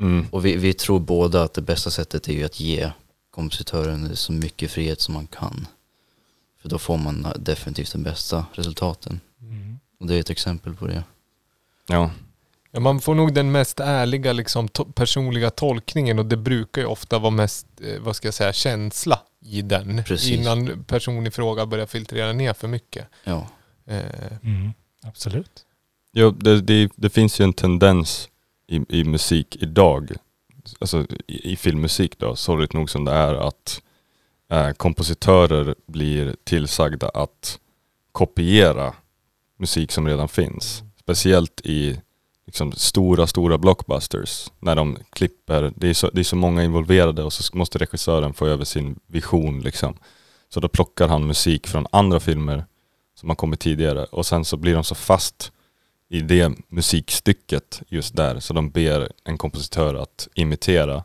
Mm. 0.00 0.26
Och 0.30 0.44
vi, 0.46 0.56
vi 0.56 0.74
tror 0.74 1.00
båda 1.00 1.42
att 1.42 1.54
det 1.54 1.62
bästa 1.62 1.90
sättet 1.90 2.28
är 2.28 2.32
ju 2.32 2.44
att 2.44 2.60
ge 2.60 2.90
kompositören 3.32 4.16
så 4.16 4.32
mycket 4.32 4.70
frihet 4.70 5.00
som 5.00 5.14
man 5.14 5.26
kan. 5.26 5.66
För 6.62 6.68
då 6.68 6.78
får 6.78 6.98
man 6.98 7.26
definitivt 7.38 7.92
de 7.92 8.02
bästa 8.02 8.46
resultaten. 8.52 9.20
Mm. 9.40 9.78
Och 10.00 10.06
det 10.06 10.14
är 10.14 10.20
ett 10.20 10.30
exempel 10.30 10.74
på 10.74 10.86
det. 10.86 11.04
Ja. 11.88 12.10
Ja, 12.70 12.80
man 12.80 13.00
får 13.00 13.14
nog 13.14 13.34
den 13.34 13.52
mest 13.52 13.80
ärliga 13.80 14.32
liksom, 14.32 14.68
to- 14.68 14.92
personliga 14.92 15.50
tolkningen 15.50 16.18
och 16.18 16.26
det 16.26 16.36
brukar 16.36 16.80
ju 16.82 16.86
ofta 16.86 17.18
vara 17.18 17.30
mest, 17.30 17.66
eh, 17.80 18.00
vad 18.00 18.16
ska 18.16 18.26
jag 18.26 18.34
säga, 18.34 18.52
känsla 18.52 19.20
i 19.40 19.62
den. 19.62 20.04
Precis. 20.04 20.30
Innan 20.30 20.84
person 20.84 21.26
i 21.26 21.30
fråga 21.30 21.66
börjar 21.66 21.86
filtrera 21.86 22.32
ner 22.32 22.52
för 22.52 22.68
mycket. 22.68 23.08
Ja, 23.24 23.46
Eh, 23.86 24.02
Mm. 24.42 24.72
Absolut. 25.02 25.64
Ja, 26.12 26.30
det, 26.40 26.60
det, 26.60 26.90
det 26.96 27.10
finns 27.10 27.40
ju 27.40 27.44
en 27.44 27.52
tendens 27.52 28.28
i, 28.68 28.98
i 29.00 29.04
musik 29.04 29.56
idag, 29.60 30.12
alltså 30.80 31.06
i, 31.26 31.52
i 31.52 31.56
filmmusik 31.56 32.18
då, 32.18 32.36
sorgligt 32.36 32.72
nog 32.72 32.90
som 32.90 33.04
det 33.04 33.12
är, 33.12 33.34
att 33.34 33.82
eh, 34.50 34.70
kompositörer 34.70 35.74
blir 35.86 36.36
tillsagda 36.44 37.08
att 37.08 37.58
kopiera 38.12 38.94
musik 39.58 39.92
som 39.92 40.08
redan 40.08 40.28
finns. 40.28 40.82
Speciellt 41.00 41.60
i 41.64 42.00
liksom, 42.46 42.72
stora, 42.72 43.26
stora 43.26 43.58
blockbusters. 43.58 44.50
När 44.60 44.76
de 44.76 44.98
klipper, 45.10 45.72
det 45.76 45.88
är, 45.88 45.94
så, 45.94 46.10
det 46.10 46.20
är 46.20 46.24
så 46.24 46.36
många 46.36 46.64
involverade 46.64 47.22
och 47.22 47.32
så 47.32 47.56
måste 47.56 47.78
regissören 47.78 48.34
få 48.34 48.46
över 48.46 48.64
sin 48.64 49.00
vision 49.06 49.60
liksom. 49.60 49.94
Så 50.48 50.60
då 50.60 50.68
plockar 50.68 51.08
han 51.08 51.26
musik 51.26 51.66
från 51.66 51.86
andra 51.92 52.20
filmer 52.20 52.64
som 53.14 53.28
har 53.28 53.36
kommit 53.36 53.60
tidigare 53.60 54.04
och 54.04 54.26
sen 54.26 54.44
så 54.44 54.56
blir 54.56 54.74
de 54.74 54.84
så 54.84 54.94
fast 54.94 55.52
i 56.12 56.20
det 56.20 56.52
musikstycket 56.68 57.82
just 57.88 58.16
där 58.16 58.40
så 58.40 58.52
de 58.54 58.70
ber 58.70 59.12
en 59.24 59.38
kompositör 59.38 59.94
att 59.94 60.28
imitera. 60.34 61.04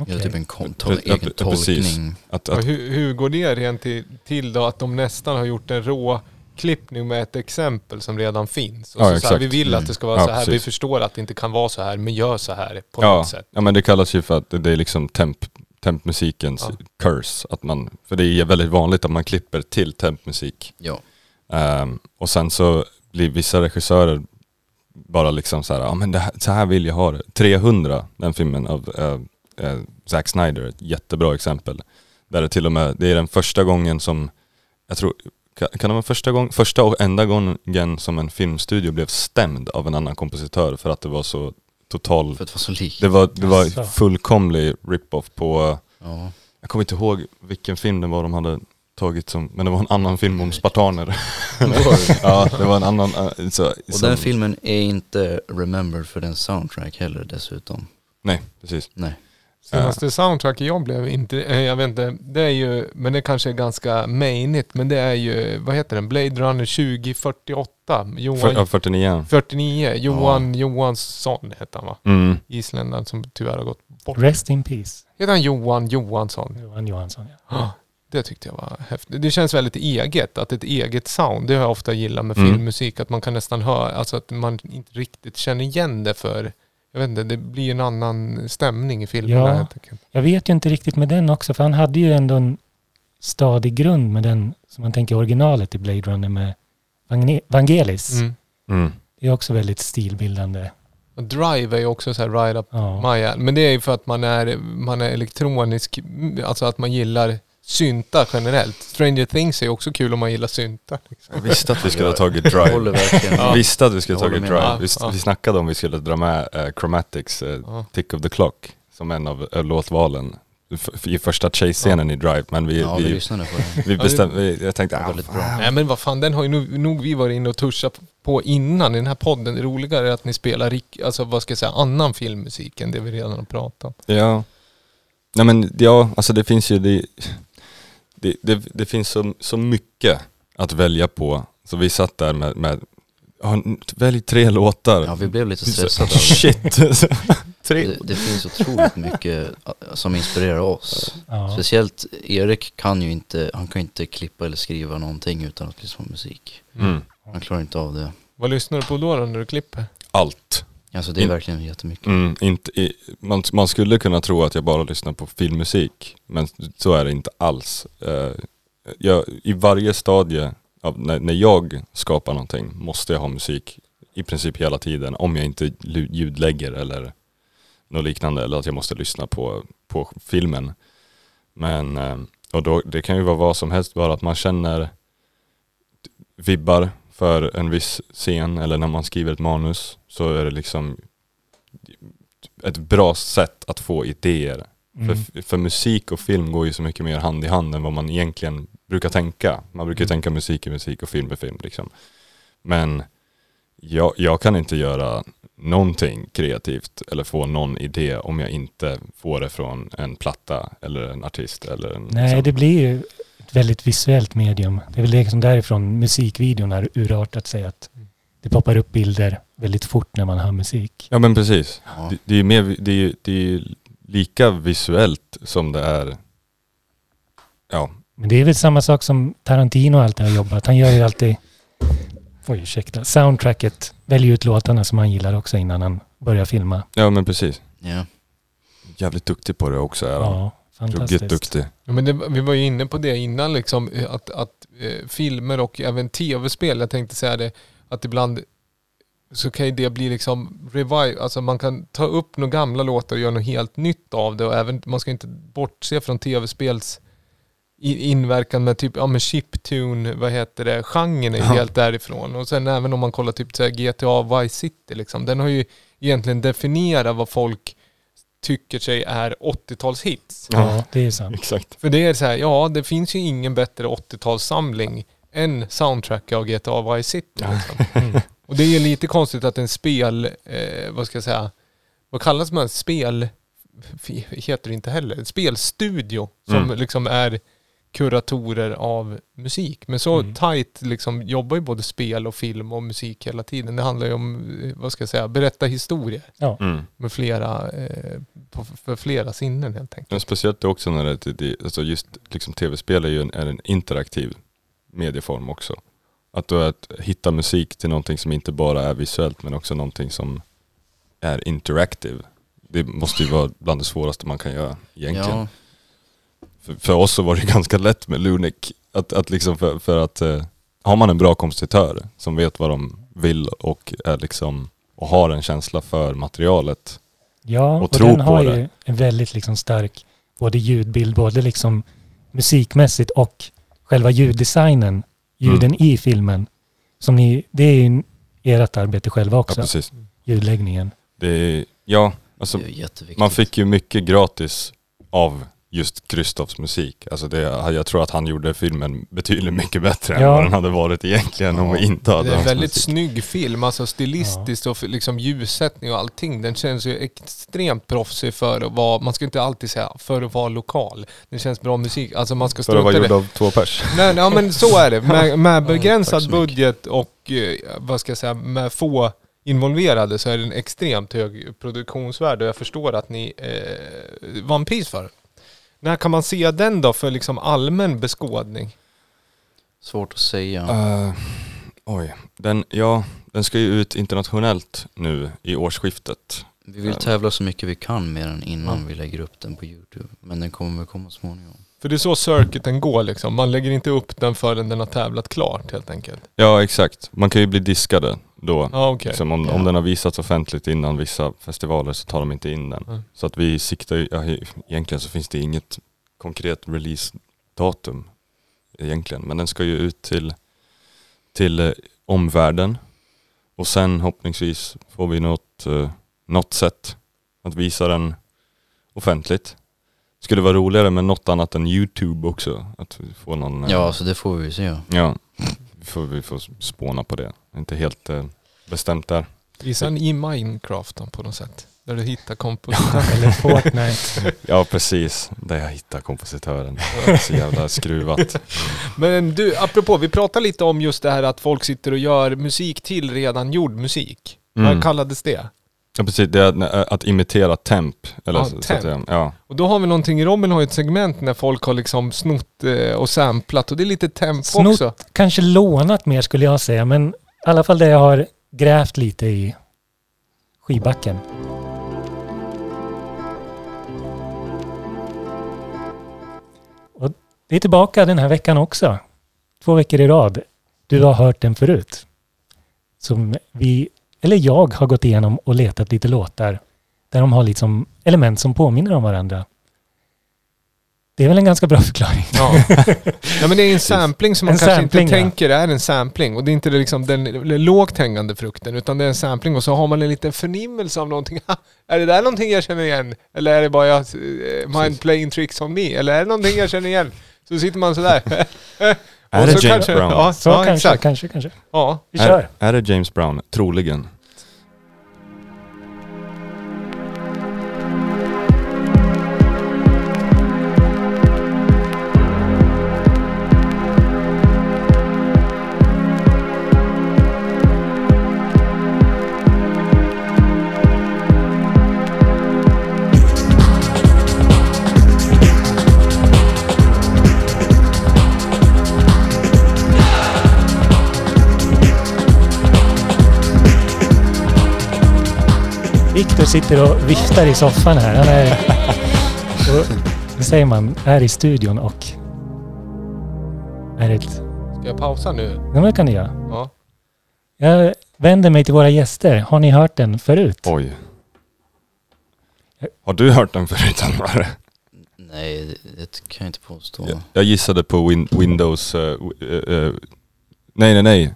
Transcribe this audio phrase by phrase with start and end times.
[0.00, 0.14] Okej.
[0.14, 1.86] göra typ en kon- Ja, tol- ja, egen precis.
[1.86, 2.14] tolkning.
[2.30, 5.70] Att, att, hur, hur går det rent till, till då att de nästan har gjort
[5.70, 6.20] en rå
[6.54, 8.94] utklippning med ett exempel som redan finns.
[8.96, 10.26] Och Ja, så så här, vi vill att det ska vara Mm.
[10.26, 12.52] så Ja, här, vi förstår att det inte kan vara så här, men gör så
[12.52, 13.48] här på Ja, något sätt.
[13.50, 15.38] ja men det kallas ju för att det är liksom temp,
[15.80, 16.76] tempmusikens Ja.
[17.02, 17.46] curse.
[17.50, 20.72] Att man, för det är väldigt vanligt att man klipper till tempmusik.
[20.78, 21.00] Ja.
[21.52, 24.22] Ehm, och sen så blir vissa regissörer
[24.94, 27.22] bara liksom så här, ja men det här, så här vill jag ha det.
[27.32, 31.82] 300, den filmen av uh, Zack Snyder, ett jättebra exempel.
[32.28, 34.30] Där det till och med, det är den första gången som,
[34.88, 35.14] jag tror,
[35.54, 39.86] kan, det vara första, gång, första och enda gången som en filmstudio blev stämd av
[39.86, 41.52] en annan kompositör för att det var så
[41.88, 43.00] total För att vara så lik.
[43.00, 43.84] det var, det var Asså.
[43.84, 46.32] fullkomlig rip-off på, Ja.
[46.60, 48.58] jag kommer inte ihåg vilken film det var de hade
[48.98, 51.16] tagit som, men det var en annan film om spartaner.
[52.22, 56.20] ja, det var en annan, äh, så, Och som, den filmen är inte remembered för
[56.20, 57.86] den soundtrack heller dessutom.
[58.24, 58.90] Nej, precis.
[58.94, 59.12] Nej.
[59.70, 63.50] Senaste soundtracket jag blev inte, eh, jag vet inte, det är ju, men det kanske
[63.50, 68.52] är ganska mainigt, men det är ju, vad heter den, Blade Runner 2048, Johan, För,
[68.52, 69.24] ja, 49.
[69.28, 71.96] 49, Johan Johansson hette han va?
[72.04, 72.36] Mm.
[72.46, 74.18] Isländaren som tyvärr har gått bort.
[74.18, 75.04] Rest in peace.
[75.18, 76.56] Heter han Johan Johansson?
[76.62, 77.26] Johan Johansson.
[77.50, 77.56] Ja.
[77.58, 77.72] Ja,
[78.10, 79.22] Det tyckte jag var häftigt.
[79.22, 82.50] Det känns väldigt eget, att ett eget sound, det har jag ofta gillat med Mm.
[82.50, 86.52] filmmusik, att man kan nästan höra, alltså att man inte riktigt känner igen det för,
[86.92, 89.46] jag vet inte, det blir en annan stämning i filmerna Ja.
[89.54, 90.00] helt enkelt.
[90.10, 92.58] Jag vet ju inte riktigt med den också, för han hade ju ändå en
[93.20, 96.54] stadig grund med den, som man tänker originalet i Blade Runner med
[97.08, 98.12] Vange- Vangelis.
[98.12, 98.34] Mm.
[98.70, 98.92] Mm.
[99.20, 100.70] Det är också väldigt stilbildande.
[101.14, 103.00] Och Drive är ju också så här ride up Ja.
[103.00, 103.44] my alley.
[103.44, 105.98] Men det är ju för att man är, man är elektronisk,
[106.44, 108.82] alltså att man gillar syntar generellt.
[108.82, 110.98] Stranger Things är också kul om man gillar syntar.
[111.08, 111.34] Liksom.
[111.34, 112.72] Jag visste att vi skulle ha tagit Jag Drive.
[112.72, 114.42] håller verkligen Jag visste att vi skulle ha Jag tagit.
[114.48, 114.62] Drive.
[114.62, 115.08] Ja, Vi, ja.
[115.08, 117.84] vi snackade om vi skulle dra med eh, Chromatics eh, Ja.
[117.92, 118.54] Tick of the Clock
[118.96, 120.36] som en av uh, låtvalen
[121.04, 122.44] i första chase-scenen i Drive.
[122.48, 123.84] Men vi, Ja, vi vi, lyssnade på den.
[123.86, 125.56] vi bestämde, vi, jag tänkte, ah, bra.
[125.58, 128.42] Nej men vad fan, den har ju nog, nog vi varit inne och tuschat på
[128.42, 129.54] innan i den här podden.
[129.54, 133.00] Det roligare är att ni spelar, alltså vad ska jag säga, annan filmmusik än det
[133.00, 134.14] vi redan har pratat om.
[134.16, 134.44] Ja.
[135.36, 137.02] Nej men ja, alltså det finns ju det,
[138.20, 140.20] det, det, det finns så, så mycket
[140.56, 141.46] att välja på.
[141.64, 142.80] Så vi satt där med, med
[143.42, 143.62] ja,
[143.96, 145.02] välj tre låtar.
[145.04, 146.08] Ja, vi blev lite Så- stressade.
[146.18, 146.78] Shit!
[147.68, 149.48] Det, det finns otroligt mycket
[149.94, 151.14] som inspirerar oss.
[151.26, 151.52] Ja.
[151.52, 156.04] Speciellt Erik kan ju inte, han kan inte klippa eller skriva någonting utan att lyssna
[156.04, 156.62] på musik.
[156.74, 157.00] Mm.
[157.32, 158.12] Han klarar inte av det.
[158.36, 159.84] Vad lyssnar du på då, då när du klipper?
[160.10, 160.64] Allt.
[160.92, 162.06] Alltså det är verkligen jättemycket.
[162.06, 166.48] Mm, inte, i, man, man skulle kunna tro att jag bara lyssnar på filmmusik, men
[166.76, 167.86] så är det inte alls.
[168.00, 168.32] Eh,
[168.98, 173.78] jag, I varje stadie, av, när, när jag skapar någonting, måste jag ha musik
[174.14, 177.12] i princip hela tiden, om jag inte ljudlägger eller
[177.88, 180.72] något liknande, eller att jag måste lyssna på, på filmen.
[181.54, 182.18] Men, eh,
[182.52, 184.88] och då, det kan ju vara vad som helst, bara att man känner
[186.36, 190.96] vibbar för en viss scen, eller när man skriver ett manus, så är det liksom
[192.62, 194.66] ett bra sätt att få idéer.
[194.98, 195.16] Mm.
[195.16, 197.92] För, för musik och film går ju så mycket mer hand i hand än vad
[197.92, 199.60] man egentligen brukar tänka.
[199.72, 200.08] Man brukar Mm.
[200.08, 201.58] tänka musik är musik och film är film.
[201.62, 201.90] Liksom.
[202.62, 203.02] Men
[203.76, 205.24] jag, jag kan inte göra
[205.56, 211.02] någonting kreativt eller få någon idé om jag inte får det från en platta eller
[211.02, 211.64] en artist.
[211.64, 212.42] Eller en, Nej, liksom.
[212.42, 213.02] det blir ju
[213.48, 214.80] ett väldigt visuellt medium.
[214.94, 217.90] Det är väl liksom därifrån musikvideon har urartat sig att
[218.42, 221.08] det poppar upp bilder väldigt fort när man hör musik.
[221.10, 221.82] Ja men precis.
[221.96, 222.08] Ja.
[222.10, 223.74] Det, det är ju mer, det är, det är
[224.08, 226.16] lika visuellt som det är,
[227.72, 230.66] ja, Men det är väl samma sak som Tarantino alltid har jobbat.
[230.66, 231.36] Han gör ju alltid,
[232.46, 236.82] oj ursäkta, soundtracket, väljer ut låtarna som han gillar också innan han börjar filma.
[236.94, 237.62] ja men precis.
[237.78, 238.06] Ja.
[238.96, 240.22] Jävligt duktig på det också är han.
[240.22, 241.12] Ja, fantastiskt.
[241.22, 241.64] Ruggigt duktig.
[241.84, 245.60] Ja, men det, vi var ju inne på det innan, liksom, att, att eh, filmer
[245.60, 247.52] och även tv-spel, jag tänkte säga det,
[247.88, 248.40] att ibland
[249.32, 253.16] så kan ju det bli liksom revive, alltså man kan ta upp några gamla låtar
[253.16, 257.00] och göra något helt nytt av det och även, man ska inte bortse från tv-spels
[257.80, 261.44] inverkan med typ, ja men chiptune, vad heter det, genren är Ja.
[261.44, 262.36] helt därifrån.
[262.36, 265.64] Och sen även om man kollar typ så GTA Vice City liksom, den har ju
[266.00, 267.76] egentligen definierat vad folk
[268.42, 270.48] tycker sig är 80-talshits.
[270.52, 271.34] Ja, det är sant.
[271.34, 271.80] Exakt.
[271.80, 276.44] För det är så här, ja det finns ju ingen bättre 80-talssamling än soundtrack av
[276.46, 277.26] GTA Vice City.
[277.54, 278.02] Liksom.
[278.02, 278.20] Mm.
[278.46, 281.50] Och det är ju lite konstigt att en spel, eh, vad ska jag säga,
[282.10, 282.68] vad kallas man?
[282.68, 283.28] Spel,
[284.30, 286.78] heter det inte heller, spelstudio som Mm.
[286.78, 287.40] liksom är
[287.92, 289.88] kuratorer av musik.
[289.88, 290.34] Men så Mm.
[290.34, 293.76] tight liksom jobbar ju både spel och film och musik hela tiden.
[293.76, 296.22] Det handlar ju om, eh, vad ska jag säga, berätta historier
[296.60, 296.82] Mm.
[296.96, 298.20] med flera, eh,
[298.50, 300.10] på, för flera sinnen helt enkelt.
[300.10, 303.60] Men speciellt också när det, det alltså just liksom tv-spel är ju en, är en
[303.64, 304.34] interaktiv
[304.92, 305.74] medieform också.
[306.32, 310.10] Att, då att hitta musik till någonting som inte bara är visuellt men också någonting
[310.10, 310.40] som
[311.20, 312.22] är interactive.
[312.70, 315.38] Det måste ju vara bland det svåraste man kan göra egentligen.
[315.38, 315.46] Ja,
[316.62, 318.54] För, för oss så var det ganska lätt med Lunic.
[318.92, 320.42] Att, att liksom för, för att eh,
[320.82, 325.30] har man en bra kompositör som vet vad de vill och är liksom och har
[325.30, 327.00] en känsla för materialet.
[327.42, 328.56] Ja, Och och, den på har det.
[328.56, 330.06] ju en väldigt liksom stark
[330.38, 331.82] både ljudbild, både liksom
[332.32, 333.44] musikmässigt och
[333.84, 335.02] själva ljuddesignen,
[335.38, 335.76] ljuden Mm.
[335.80, 336.46] i filmen.
[336.98, 338.02] Som ni, det är ju
[338.42, 339.92] ert arbete själva Ja, också, precis.
[340.24, 340.90] ljudläggningen.
[341.20, 343.18] Det är, ja, alltså det är jätteviktigt.
[343.18, 344.72] man fick ju mycket gratis
[345.10, 347.06] av just Krystofs musik.
[347.10, 347.40] Alltså det,
[347.72, 350.32] jag tror att han gjorde filmen betydligt mycket bättre än Ja.
[350.34, 352.82] vad den hade varit egentligen om vi inte hade Det är en väldigt musik.
[352.84, 356.42] snygg film, alltså stilistiskt och för- liksom ljussättning och allting.
[356.42, 360.34] Den känns ju extremt proffsig för att vara, man ska inte alltid säga för att
[360.34, 361.06] vara lokal.
[361.28, 363.38] Det känns bra musik, alltså man ska För att vara strunta i gjord det.
[363.44, 363.82] av två pers.
[363.96, 365.00] Nej, nej, men så är det.
[365.00, 369.12] Med, med begränsad budget och eh, vad ska jag säga, med få
[369.44, 374.64] involverade så är det en extremt hög produktionsvärde och jag förstår att ni eh, vann
[374.64, 375.10] pris för den.
[375.80, 378.76] När kan man se den då för liksom allmän beskådning?
[379.80, 380.62] Svårt att säga.
[380.62, 381.12] Eh,
[381.84, 386.44] oj, den, ja, den ska ju ut internationellt nu i årsskiftet.
[386.64, 389.64] Vi vill tävla så mycket vi kan med den innan vi lägger upp den på
[389.64, 390.08] Youtube.
[390.20, 391.56] Men den kommer väl komma småningom.
[391.82, 393.34] För det är så circuiten går liksom.
[393.34, 396.20] Man lägger inte upp den förrän den har tävlat klart helt enkelt.
[396.36, 398.68] Ja exakt, man kan ju bli diskade då.
[398.72, 399.08] Ja okej.
[399.10, 402.70] Liksom om, om den har visats offentligt innan vissa festivaler så tar de inte in
[402.70, 402.84] den.
[402.88, 403.00] Mm.
[403.14, 404.24] Så att vi siktar ju, ja,
[404.68, 405.78] egentligen så finns det inget
[406.18, 408.04] konkret release-datum
[408.78, 409.22] egentligen.
[409.22, 410.34] Men den ska ju ut till,
[411.32, 411.70] till eh,
[412.06, 412.78] omvärlden.
[413.56, 415.90] Och sen hoppningsvis får vi något, eh,
[416.26, 416.96] något sätt
[417.44, 418.14] att visa den
[418.94, 419.56] offentligt.
[420.20, 422.66] Skulle vara roligare med något annat än Youtube också.
[422.78, 423.64] Att får någon...
[423.64, 424.76] eh, Ja, så det får vi se.
[424.88, 425.14] Ja,
[425.88, 427.32] får, vi får spåna på det.
[427.56, 428.24] Inte helt eh,
[428.70, 429.26] bestämt där.
[429.62, 431.66] Visa den i Minecraft då, på något sätt.
[431.84, 433.04] Där du hittar kompositören.
[433.14, 434.36] Eller Fortnite.
[434.42, 436.78] Ja precis, där jag hittar kompositören.
[437.20, 438.36] Så jävla skruvat.
[438.96, 442.36] Men du, apropå, vi pratade lite om just det här att folk sitter och gör
[442.36, 444.38] musik till redan gjord musik.
[444.56, 444.74] Mm.
[444.74, 445.46] Vad kallades det?
[445.98, 447.96] Ja precis, det är att, att imitera temp.
[448.24, 448.82] Eller Ja, så, så att temp.
[448.82, 449.00] säga.
[449.06, 449.32] Ja.
[449.46, 452.64] Och då har vi någonting, Robin har ju ett segment när folk har liksom snott
[452.64, 454.66] eh, och samplat och det är lite temp Snott.
[454.66, 454.92] också.
[455.12, 457.08] Kanske lånat mer skulle jag säga, men
[457.46, 459.54] i alla fall det jag har grävt lite i
[460.60, 461.18] skivbacken.
[466.94, 467.10] Och
[467.48, 468.98] det är tillbaka den här veckan också.
[469.64, 470.38] Två veckor i rad.
[470.86, 472.06] Du har hört den förut.
[472.98, 473.88] Som vi,
[474.20, 476.60] eller jag, har gått igenom och letat lite låtar
[477.12, 479.44] där de har liksom element som påminner om varandra.
[481.16, 482.26] Det är väl en ganska bra förklaring.
[482.32, 482.64] Ja.
[483.40, 485.22] ja men det är en sampling som man En kanske sampling, inte ja.
[485.22, 486.36] tänker är en sampling.
[486.36, 487.24] Och det är inte liksom den
[487.64, 491.00] lågt hängande frukten utan det är en sampling och så har man en liten förnimmelse
[491.00, 491.40] av någonting.
[491.88, 493.14] Är det där någonting jag känner igen?
[493.34, 495.94] Eller är det bara jag, eh, mind playing tricks on me?
[495.94, 497.12] Eller är det någonting jag känner igen?
[497.48, 498.22] Så sitter man sådär.
[499.30, 500.10] Är det James kanske, Brown?
[500.10, 501.02] Ja, Så ja kanske, exakt.
[501.02, 501.50] kanske, kanske.
[501.72, 501.98] Ja.
[502.10, 502.48] Vi kör.
[502.58, 503.40] Är, är det James Brown?
[503.54, 504.08] Troligen.
[536.38, 538.14] Viktor sitter och viftar i soffan här.
[538.14, 538.58] Han är...
[540.38, 540.94] Och, säger man?
[541.04, 542.06] Är i studion och...
[543.98, 544.30] Är ett...
[544.30, 545.70] Ska jag pausa nu?
[545.74, 546.30] Ja, det kan ni göra.
[546.50, 546.70] Ja.
[547.56, 549.38] Jag vänder mig till våra gäster.
[549.38, 550.60] Har ni hört den förut?
[550.66, 550.92] Oj.
[553.04, 554.46] Har du hört den förut Alvar?
[555.16, 557.08] Nej, det, kan jag inte påstå.
[557.08, 558.94] Jag, jag gissade på win, Windows...
[558.94, 559.92] eh, eh, eh,
[560.74, 561.34] nej nej nej.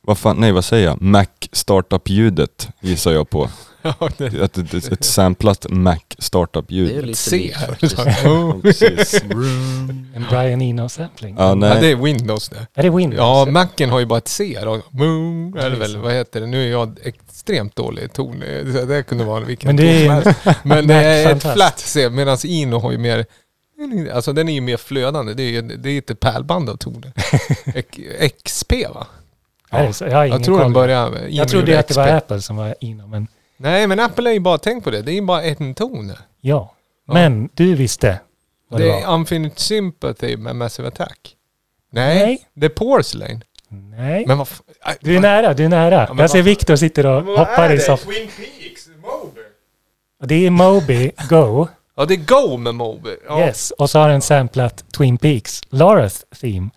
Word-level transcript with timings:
Vad 0.00 0.18
fan, 0.18 0.36
nej 0.36 0.52
vad 0.52 0.64
säger 0.64 0.86
jag? 0.86 1.02
Mac 1.02 1.26
startup-ljudet 1.52 2.68
gissar 2.80 3.12
jag 3.12 3.30
på. 3.30 3.48
Ja, 3.82 3.94
Ett, 4.18 4.58
ett, 4.58 4.74
ett, 4.74 4.92
ett 4.92 5.04
samplat 5.04 5.66
Mac 5.70 5.94
Det 6.08 6.16
är 6.18 6.22
startup-ljud. 6.22 7.06
lite 7.06 7.18
C. 7.18 7.54
Precis. 8.62 9.22
En 10.14 10.26
Brian 10.30 10.62
Eno-sampling? 10.62 11.34
Ja, 11.38 11.48
ja, 11.48 11.54
nej. 11.54 11.80
det 11.80 11.86
är 11.86 11.96
Windows 11.96 12.48
det. 12.48 12.66
Är 12.74 12.82
det 12.82 12.90
Windows? 12.90 13.18
Ja, 13.18 13.46
Macen 13.50 13.90
har 13.90 13.98
ju 14.00 14.06
bara 14.06 14.18
ett 14.18 14.28
C 14.28 14.58
då. 14.62 14.80
Moon, 14.90 15.58
eller 15.58 15.76
väl, 15.76 15.96
vad 15.96 16.12
heter 16.12 16.40
det? 16.40 16.46
Nu 16.46 16.66
är 16.66 16.70
jag 16.70 16.98
extremt 17.02 17.76
dålig 17.76 18.02
i 18.02 18.08
ton. 18.08 18.40
Det 18.40 18.84
det 18.84 19.02
kunde 19.02 19.24
vara 19.24 19.40
vilken 19.40 19.66
Men 19.66 19.76
det 19.76 19.82
ton 20.06 20.16
är 20.16 20.22
helst. 20.22 20.40
Men 20.64 20.86
det 20.86 20.94
är 20.94 21.32
ett 21.36 21.52
flat 21.52 21.78
C, 21.78 22.10
medan 22.10 22.38
Ino 22.44 22.78
har 22.78 22.92
ju 22.92 22.98
mer... 22.98 23.26
Alltså 24.12 24.32
den 24.32 24.48
är 24.48 24.52
ju 24.52 24.60
mer 24.60 24.76
flödande. 24.76 25.34
Det 25.34 25.42
är 25.42 25.50
ju 25.50 25.62
det 25.62 25.90
är 25.90 25.98
ett 25.98 26.20
pärlband 26.20 26.70
av 26.70 26.76
toner. 26.76 27.12
XP 28.44 28.72
va? 28.94 29.06
Så? 29.92 30.04
Jag 30.04 30.28
Jag 30.28 30.44
tror 30.44 30.58
den 30.58 30.72
börjar 30.72 31.18
Jag 31.28 31.48
trodde 31.48 31.78
att 31.78 31.88
det 31.88 31.96
var. 31.96 32.08
Apple 32.08 32.40
som 32.40 32.56
var 32.56 32.74
Eno, 32.80 33.06
men 33.06 33.26
Nej, 33.58 33.86
men 33.86 34.00
Apple 34.00 34.30
är 34.30 34.34
ju 34.34 34.40
bara, 34.40 34.58
tänk 34.58 34.84
på 34.84 34.90
det. 34.90 35.02
Det 35.02 35.12
är 35.12 35.14
ju 35.14 35.22
bara 35.22 35.42
en 35.42 35.74
ton. 35.74 36.08
ja. 36.40 36.74
Ja. 37.06 37.14
Men 37.14 37.48
du 37.54 37.74
visste 37.74 38.20
vad 38.70 38.80
det, 38.80 38.84
Det 38.86 38.92
var? 38.92 38.98
är 39.00 39.14
Unfinished 39.14 39.58
Sympathy 39.58 40.36
med 40.36 40.56
Massive 40.56 40.88
Attack. 40.88 41.34
Nej, 41.92 42.18
Nej. 42.26 42.48
det 42.54 42.66
är 42.66 42.70
Porcelain. 42.70 43.44
Nej. 43.68 44.24
Men 44.26 44.38
vad 44.38 44.46
f- 44.50 44.60
Aj, 44.82 44.96
Du 45.00 45.16
är 45.16 45.20
nära, 45.20 45.54
du 45.54 45.64
är 45.64 45.68
nära. 45.68 46.06
men 46.08 46.18
jag 46.18 46.30
ser 46.30 46.38
vad- 46.38 46.44
Viktor 46.44 46.76
sitter 46.76 47.06
och 47.06 47.24
Men 47.24 47.26
vad 47.34 47.38
hoppar 47.38 47.64
är 47.68 47.72
i 47.72 47.76
det? 47.76 47.82
soffan. 47.82 48.12
Twin 48.12 48.28
Peaks? 48.36 48.88
Moby? 49.02 49.40
Det 50.24 50.46
är 50.46 50.50
Moby 50.50 51.10
Go. 51.28 51.68
Ja, 51.96 52.04
det 52.04 52.14
är 52.14 52.16
Go 52.48 52.56
med 52.56 52.74
Moby. 52.74 53.16
Ja, 53.28 53.40
Yes. 53.40 53.70
Och 53.70 53.90
så 53.90 53.98
har 53.98 54.08
den 54.08 54.20
samplat 54.20 54.84
Twin 54.98 55.18
Peaks. 55.18 55.60
Laras 55.68 56.24
theme. 56.40 56.70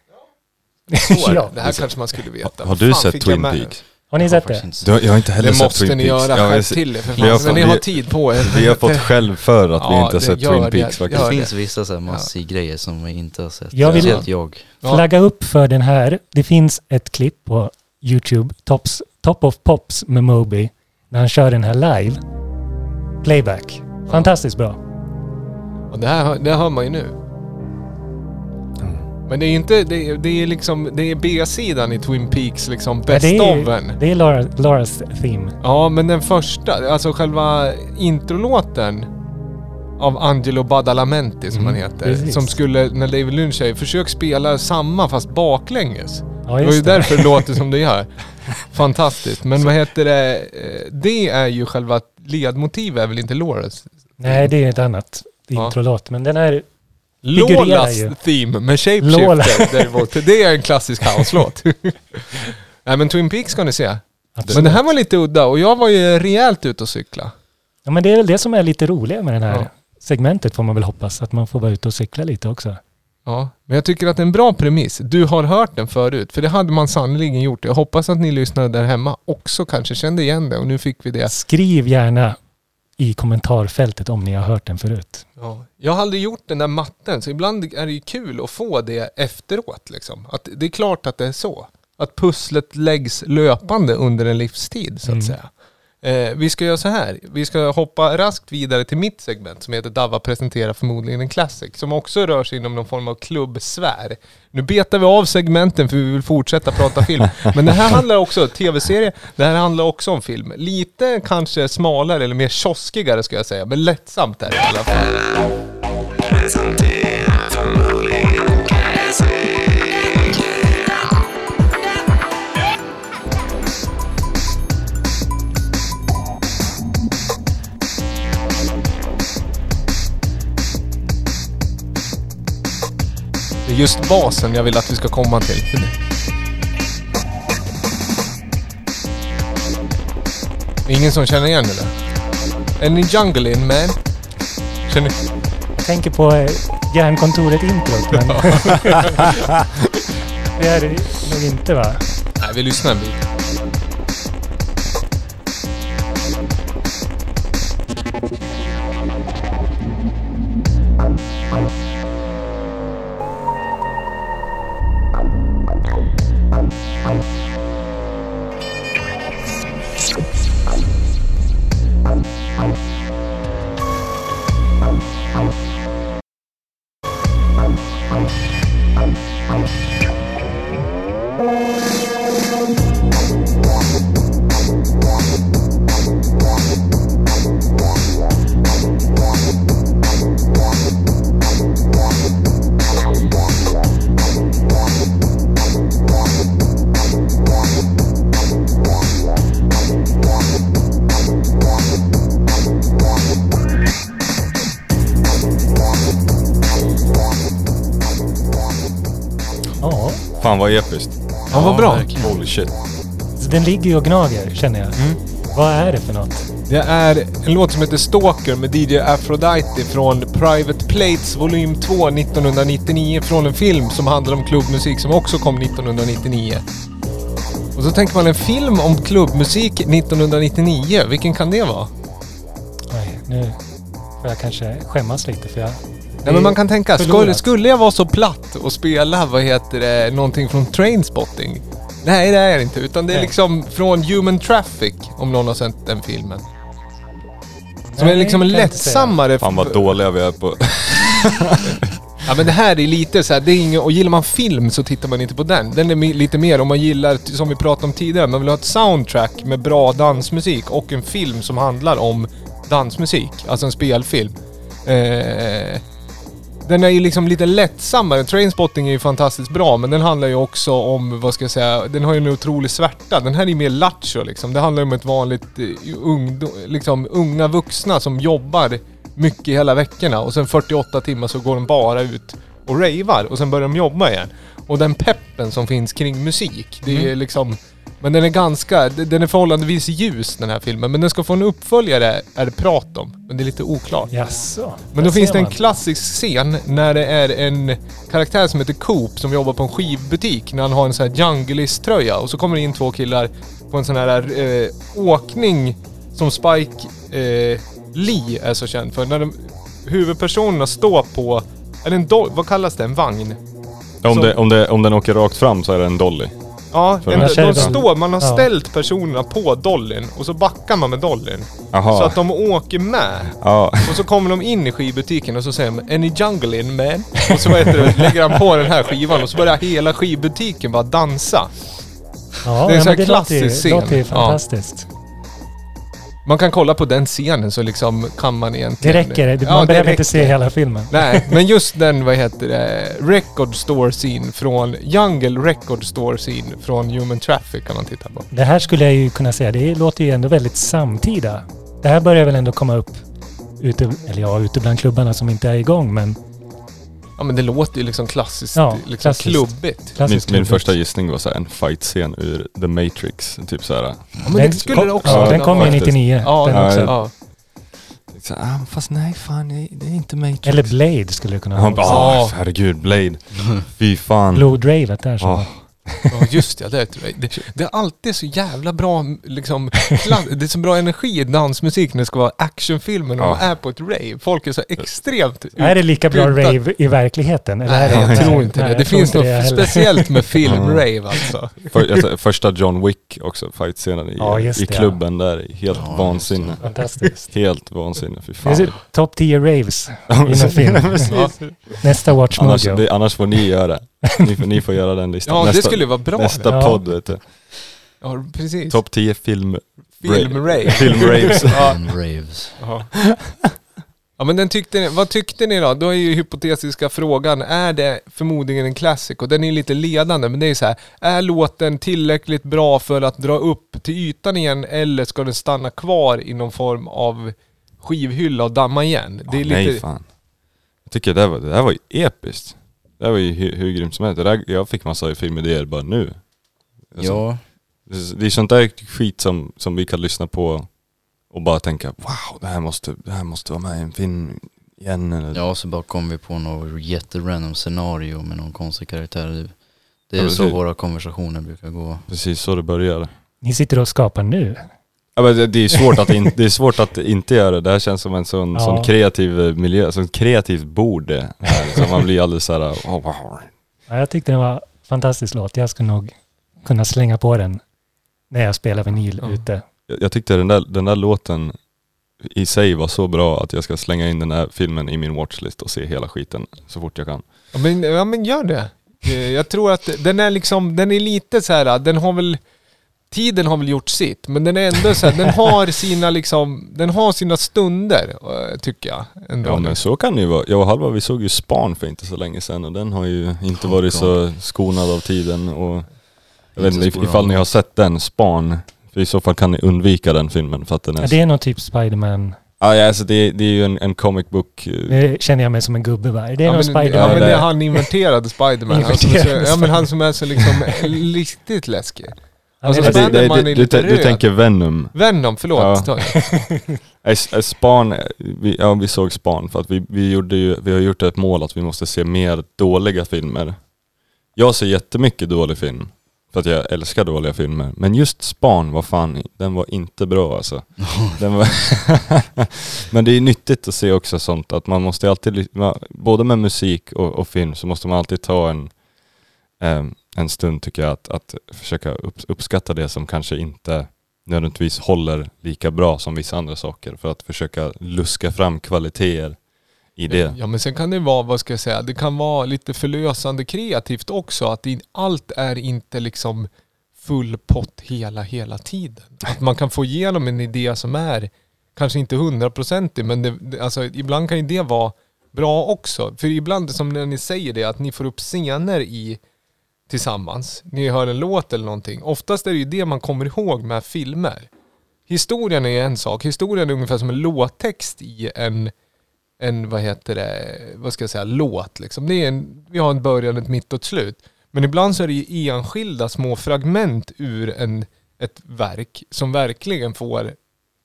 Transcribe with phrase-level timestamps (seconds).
[1.08, 1.34] så är det.
[1.36, 1.50] Ja.
[1.56, 2.66] Det här kanske man skulle veta.
[2.66, 3.84] Har du Fan, sett fick jag Twin med- Peaks?
[4.12, 4.86] Har ni Jag sett det?
[4.86, 6.28] Du, jag har inte heller Det sett måste Twin ni Peaks.
[6.28, 6.38] göra.
[6.38, 7.38] Ja, jag Skärp ser- till er för vi fan.
[7.38, 8.44] fått- Men ni vi- har tid på er.
[8.58, 10.72] Vi har fått skäll för att vi Ja, inte har det sett Twin det.
[10.72, 11.22] Peaks faktiskt.
[11.22, 11.36] Det det.
[11.36, 13.74] finns vissa så här massig-grejer som vi inte har sett.
[13.74, 14.58] Jag vill- jag.
[14.82, 14.94] Ja.
[14.96, 16.20] Flagga upp för den här.
[16.34, 17.72] Det finns ett klipp på
[18.04, 20.70] YouTube, Tops, Top of Pops med Moby,
[21.10, 22.16] när han kör den här live.
[23.24, 23.82] Playback.
[24.12, 24.76] Fantastiskt bra.
[25.92, 27.06] Och det här det hör man ju nu.
[29.32, 32.68] Men det är inte, det är, det är liksom, det är B-sidan i Twin Peaks
[32.68, 33.92] liksom, Ja, best det, är, en.
[34.00, 35.52] det är Laura, Laras theme.
[35.64, 39.06] Ja, men den första, alltså själva introlåten
[40.00, 42.06] av Angelo Badalamenti som Mm, han heter.
[42.06, 42.34] precis.
[42.34, 46.24] Som skulle, när David Lynch säger, försök spela samma fast baklänges.
[46.48, 46.92] Ja, det var ju det.
[46.92, 48.06] därför det låter som det gör.
[48.72, 49.44] Fantastiskt.
[49.44, 50.36] Men vad heter det?
[50.38, 53.84] eh, Det är ju själva ledmotivet är väl inte Laurens?
[54.16, 55.66] Nej, det är ett annat Ja.
[55.66, 56.10] introlåt.
[56.10, 56.64] Men den är...
[57.22, 59.44] Lolas theme med Lola.
[59.44, 60.14] Shapeshifter däremot.
[60.26, 61.64] Det är en klassisk house-låt.
[62.84, 63.96] Nej men Twin Peaks ska ni se.
[64.36, 64.56] Absolut.
[64.56, 67.32] Men det här var lite udda och jag var ju rejält ute och cykla.
[67.86, 69.66] Ja, men det är väl det som är lite roligt med den här Ja.
[70.00, 71.22] segmentet får man väl hoppas.
[71.22, 72.76] Att man får vara ute och cykla lite också.
[73.26, 74.98] Ja, men jag tycker att det är en bra premiss.
[75.04, 77.66] Du har hört den förut, för det hade man sannoliken gjort.
[77.66, 80.98] Jag hoppas att ni lyssnare där hemma också kanske kände igen det och nu fick
[81.04, 81.30] vi det.
[81.32, 82.36] Skriv gärna
[83.02, 85.26] i kommentarfältet om ni har hört den förut.
[85.34, 85.66] Ja.
[85.78, 88.82] Jag har aldrig gjort den där matten, så ibland är det ju kul att få
[88.82, 89.90] det efteråt.
[89.90, 90.28] Liksom.
[90.32, 91.68] Att det är klart att det är så.
[91.98, 95.22] Att pusslet läggs löpande under en livstid, så att Mm.
[95.22, 95.50] säga.
[96.06, 97.20] Eh, vi ska göra så här.
[97.22, 101.78] Vi ska hoppa raskt vidare till mitt segment som heter Dava presenterar förmodligen en classic.
[101.78, 104.16] Som också rör sig inom någon form av klubbsfär.
[104.52, 107.28] Nu betar vi av segmenten för vi vill fortsätta prata film.
[107.56, 110.54] Men det här handlar också, tv-serie, det här handlar också om film.
[110.58, 113.66] Lite kanske smalare eller mer kioskigare ska jag säga.
[113.66, 115.06] Men lättsamt är det i alla fall.
[133.82, 135.64] Just basen jag vill att vi ska komma till.
[140.88, 141.88] Ingen som känner igen det där?
[142.86, 143.90] Är ni jungle in man?
[144.94, 145.12] Känner
[145.78, 146.50] Jag tänker på eh,
[146.96, 148.28] Järnkontoret-introt, men...
[150.62, 150.90] det är det
[151.34, 151.96] nog inte va?
[152.40, 153.21] Nej, vi lyssnar en bit.
[213.62, 214.88] Den ligger ju och gnager, känner jag.
[214.88, 215.16] Mm.
[215.58, 216.54] Vad är det för något?
[216.70, 222.08] Det är en låt som heter Stalker med DJ Aphrodite från Private Plates volym 2
[222.08, 226.58] 1999 från en film som handlar om klubbmusik som också kom 1999.
[227.78, 231.88] Och så tänker man en film om klubbmusik 1999, vilken kan det vara?
[232.94, 233.52] Nej, nu
[234.22, 235.70] får jag kanske skämmas lite för jag...
[236.24, 239.80] Nej men man kan tänka, skulle, skulle jag vara så platt och spela, vad heter
[239.80, 241.62] det, någonting från Trainspotting?
[242.06, 243.26] Nej det är det inte, utan det är Nej.
[243.26, 246.40] liksom från Human Traffic, om någon har sett den filmen.
[247.98, 248.94] Som Nej, är liksom en kan jag inte säga.
[248.94, 249.40] lättsammare...
[249.40, 250.56] Fan vad dåliga vi är på...
[252.28, 254.72] Ja men det här är lite så här, det är inget, och gillar man film
[254.72, 255.72] så tittar man inte på den.
[255.72, 258.48] Den är mi- lite mer om man gillar, som vi pratade om tidigare, man vill
[258.50, 262.28] ha ett soundtrack med bra dansmusik och en film som handlar om
[262.70, 263.30] dansmusik.
[263.48, 264.34] Alltså en spelfilm.
[264.86, 265.80] Eh,
[266.72, 268.24] den är ju liksom lite lättsammare.
[268.24, 271.88] Trainspotting är ju fantastiskt bra men den handlar ju också om, vad ska jag säga,
[271.88, 273.20] den har ju en otrolig svärta.
[273.20, 274.54] Den här är mer lattjo liksom.
[274.54, 278.78] Det handlar ju om ett vanligt eh, ungdom, liksom unga vuxna som jobbar
[279.16, 282.34] mycket hela veckorna och sen 48 timmar så går de bara ut
[282.66, 284.28] och och ravar och sen börjar de jobba igen.
[284.68, 287.20] Och den peppen som finns kring musik, det är Mm.
[287.20, 287.58] liksom...
[288.02, 290.92] Men den är ganska, den är förhållandevis ljus den här filmen.
[290.92, 293.14] Men den ska få en uppföljare är det prat om.
[293.28, 294.12] Men det är lite oklart.
[294.12, 294.74] Jaså?
[294.94, 295.52] Men då finns det en man.
[295.52, 297.76] klassisk scen när det är en
[298.12, 301.16] karaktär som heter Coop som jobbar på en skivbutik när han har en sån här
[301.16, 303.30] Junglist-tröja och så kommer det in två killar
[303.72, 305.78] på en sån här eh, åkning
[306.14, 307.60] som Spike eh,
[307.94, 309.06] Lee är så känd för.
[309.06, 309.34] När de,
[309.86, 311.42] huvudpersonerna står på,
[311.86, 312.84] eller en do, vad kallas det?
[312.84, 313.36] En vagn?
[314.04, 316.26] Om, Så- det, om, det, om den åker rakt fram så är det en dolly.
[316.74, 318.34] Ja, en, de står, man har Ja.
[318.34, 321.46] ställt personerna på dollyn och så backar man med dollyn.
[321.72, 321.98] Jaha.
[321.98, 323.20] Så att de åker med.
[323.44, 323.68] Ja.
[323.90, 327.04] Och så kommer de in i skivbutiken och så säger de Any jungle in man?
[327.34, 329.94] Och så vad heter det, lägger han på den här skivan och så börjar hela
[329.94, 331.48] skivbutiken bara dansa.
[332.46, 333.72] Ja, det är en sån här klassisk scen.
[333.72, 334.06] låter ju Ja.
[334.06, 334.88] fantastiskt.
[336.32, 338.94] Man kan kolla på den scenen så liksom kan man Det egentligen...
[338.94, 339.28] räcker.
[339.28, 340.04] Det- Ja, Man det behöver inte räcker.
[340.04, 340.84] se hela filmen.
[340.92, 344.76] Nej, men just den, vad heter det, record store scene från...
[344.82, 348.24] Jungle record store scene från Human Traffic kan man titta på.
[348.30, 351.42] Det här skulle jag ju kunna säga, det låter ju ändå väldigt samtida.
[351.82, 352.92] Det här börjar väl ändå komma upp
[353.62, 356.16] ute, eller ja, ute bland klubbarna som inte är igång, men
[357.18, 359.30] Ja men det låter ju liksom klassiskt, Ja, liksom klassiskt.
[359.30, 359.80] klubbigt.
[359.86, 360.50] Min, klassiskt min klubbigt.
[360.50, 363.40] första gissning var så här, en fight-scen ur The Matrix.
[363.48, 363.84] Typ så här.
[363.84, 363.96] Ja,
[364.30, 365.72] men det skulle kom, det också ja, Den kom ju vara.
[365.72, 366.22] 99.
[366.26, 366.80] Ja, den ja, också.
[366.80, 367.10] ja.
[368.24, 370.48] så ah, fast nej, fan det är, inte Matrix.
[370.48, 371.74] Eller Blade skulle det kunna Ja, vara.
[371.76, 372.22] Ja.
[372.24, 373.16] ah, herregud, Blade.
[373.78, 374.36] Fy fan.
[374.36, 375.28] Blue-Dravet där så.
[375.28, 375.46] Ah,
[376.04, 379.72] Ja just det, det, det, det är alltid så jävla bra liksom,
[380.32, 383.38] det är så bra energi i dansmusik när det ska vara actionfilmer och Ja.
[383.40, 384.20] de är på ett rave.
[384.20, 386.56] Folk är så extremt Är det lika bra Utbildad.
[386.56, 387.62] rave i verkligheten?
[387.62, 388.78] Eller Nej, är det jag tror inte Nej, det.
[388.78, 391.50] Det finns inte något det speciellt med film-rave alltså.
[391.72, 394.66] för, säger, första John Wick också, fight-scenen i, Ja, i det, ja.
[394.66, 395.48] klubben där.
[395.56, 396.54] Helt Ja, vansinne.
[396.62, 397.36] Fantastiskt.
[397.36, 398.68] Helt vansinne, fy Det fan.
[398.92, 400.78] topp 10 raves i en film.
[401.84, 402.76] Nästa Watch Annars, Mojo.
[402.78, 403.80] det, annars får ni göra.
[404.20, 405.36] Ni, får- ni får göra den listan.
[405.36, 406.56] ja det nästa, skulle vara bra nästa det.
[406.58, 406.62] Ja.
[406.62, 407.18] podd vet du.
[408.02, 408.72] Ja, precis.
[408.74, 409.58] Topp 10 film...
[410.02, 410.72] Film-rave.
[410.72, 411.44] Film-raves.
[411.46, 411.72] Ja.
[411.72, 412.52] Mm, raves.
[412.62, 412.86] Ja.
[414.18, 415.74] Ja men den tyckte ni, vad tyckte ni då?
[415.74, 419.18] Då är ju hypotetiska frågan, är det förmodligen en classic?
[419.18, 423.02] Och den är lite ledande, men det är så här, är låten tillräckligt bra för
[423.02, 427.34] att dra upp till ytan igen eller ska den stanna kvar i någon form av
[427.80, 429.22] skivhylla och damma igen?
[429.32, 429.56] Det är Ah, lite...
[429.72, 430.04] Nej fan.
[430.84, 432.56] Jag tycker det, var, det här var ju episkt.
[433.02, 434.18] Det här var ju hur, hur grymt som helst.
[434.18, 436.14] Det där, jag fick massa filmidéer bara nu.
[436.96, 437.38] Alltså, Ja,
[438.16, 440.68] det, är- sånt där skit som, som vi kan lyssna på
[441.30, 444.40] och bara tänka wow, det här måste, det här måste vara med i en film
[444.78, 445.14] igen.
[445.14, 449.28] Eller, ja, så bara kom vi på något jätterandom scenario med någon konstig karaktär.
[449.28, 449.50] Det,
[450.10, 451.98] det är Ja, så våra konversationer brukar gå.
[452.08, 453.08] Precis så det börjar.
[453.40, 454.56] Ni sitter och skapar nu.
[455.16, 457.62] Ja, men det, är svårt att in, det är svårt att inte göra det.
[457.62, 458.60] Det här känns som en sån, Ja.
[458.60, 461.66] sån kreativ eh, miljö, sån kreativt bord här.
[461.76, 463.40] Så man blir alldeles såhär, oh, wow.
[463.90, 465.58] Ja, jag tyckte det var fantastisk låt.
[465.58, 466.12] Jag skulle nog
[466.66, 467.60] kunna slänga på den
[468.30, 469.32] när jag spelar vinyl Ja.
[469.32, 469.62] ute.
[469.88, 471.52] Jag, jag tyckte den där, den där låten
[472.24, 475.14] i sig var så bra att jag ska slänga in den här filmen i min
[475.16, 477.22] watchlist och se hela skiten så fort jag kan.
[477.54, 478.70] Ja men, ja men gör det.
[479.06, 482.38] Eh, Jag tror att den är liksom, den är lite så här, den har väl
[483.16, 486.70] Tiden har väl gjort sitt, men den är ändå så här, den har sina liksom,
[486.74, 489.06] den har sina stunder, eh, tycker jag.
[489.30, 489.50] Ändå.
[489.50, 490.44] Ja men så kan det ju vara.
[490.48, 493.06] Jag och Halva vi såg ju Span för inte så länge sedan och den har
[493.06, 495.84] ju inte varit så skonad av tiden och
[496.54, 498.58] jag vet Inte ifall ni har sett den, Span.
[498.94, 501.02] För i så fall kan ni undvika den filmen för att den är...
[501.02, 502.36] Ja, det är nog typ Spiderman.
[502.60, 504.68] Ja, ja alltså det, det är ju en, en comic book.
[504.68, 506.22] eh, Det känner jag mig som en gubbe va?
[506.22, 507.00] Det är ja, nog men, Spiderman.
[507.00, 508.84] ja men det är han inverterade Spiderman.
[508.84, 510.64] Han som är så, Inverterade ja men han som är så liksom
[511.14, 512.06] riktigt läskig.
[512.64, 514.02] Alltså, det, det, Spiderman det, är du, lite tän- du röd.
[514.04, 514.90] tänker Venom.
[514.94, 515.88] Venom, förlåt.
[515.88, 515.98] Ja.
[517.04, 520.80] Nej, Span, vi, ja vi såg Span för att vi, vi, gjorde ju, vi har
[520.80, 523.54] gjort ett mål att vi måste se mer dåliga filmer.
[524.36, 525.90] Jag ser jättemycket dålig film,
[526.34, 527.72] för att jag älskar dåliga filmer.
[527.78, 530.62] Men just Span var fan, den var inte bra alltså.
[531.20, 531.48] Den var
[532.94, 535.48] Men det är nyttigt att se också sånt, att man måste alltid,
[535.90, 538.70] både med musik och, och film så måste man alltid ta en,
[539.62, 543.88] em, en stund tycker jag att, att försöka upp, uppskatta det som kanske inte
[544.26, 549.38] nödvändigtvis håller lika bra som vissa andra saker för att försöka luska fram kvaliteter
[549.96, 550.36] i det.
[550.38, 553.46] Ja men sen kan det vara, vad ska jag säga, det kan vara lite förlösande
[553.46, 554.46] kreativt också.
[554.46, 556.48] Att det, allt är inte liksom
[556.98, 559.04] full pott hela, hela tiden.
[559.28, 561.30] Att man kan få igenom en idé som är
[561.74, 564.92] kanske inte hundraprocentig men det, alltså, ibland kan ju det vara
[565.32, 566.16] bra också.
[566.18, 569.20] För ibland som när ni säger det, att ni får upp scener i
[569.92, 570.64] tillsammans.
[570.66, 572.04] Ni hör en låt eller någonting.
[572.04, 574.50] Oftast är det ju det man kommer ihåg med filmer.
[575.08, 576.26] Historien är en sak.
[576.26, 578.72] Historien är ungefär som en låttext i en
[579.42, 582.08] en, vad heter det, vad ska jag säga, låt liksom.
[582.08, 584.24] Det är en, vi har en början, ett mitt och ett slut.
[584.52, 587.86] Men ibland så är det ju enskilda små fragment ur en,
[588.20, 590.36] ett verk som verkligen får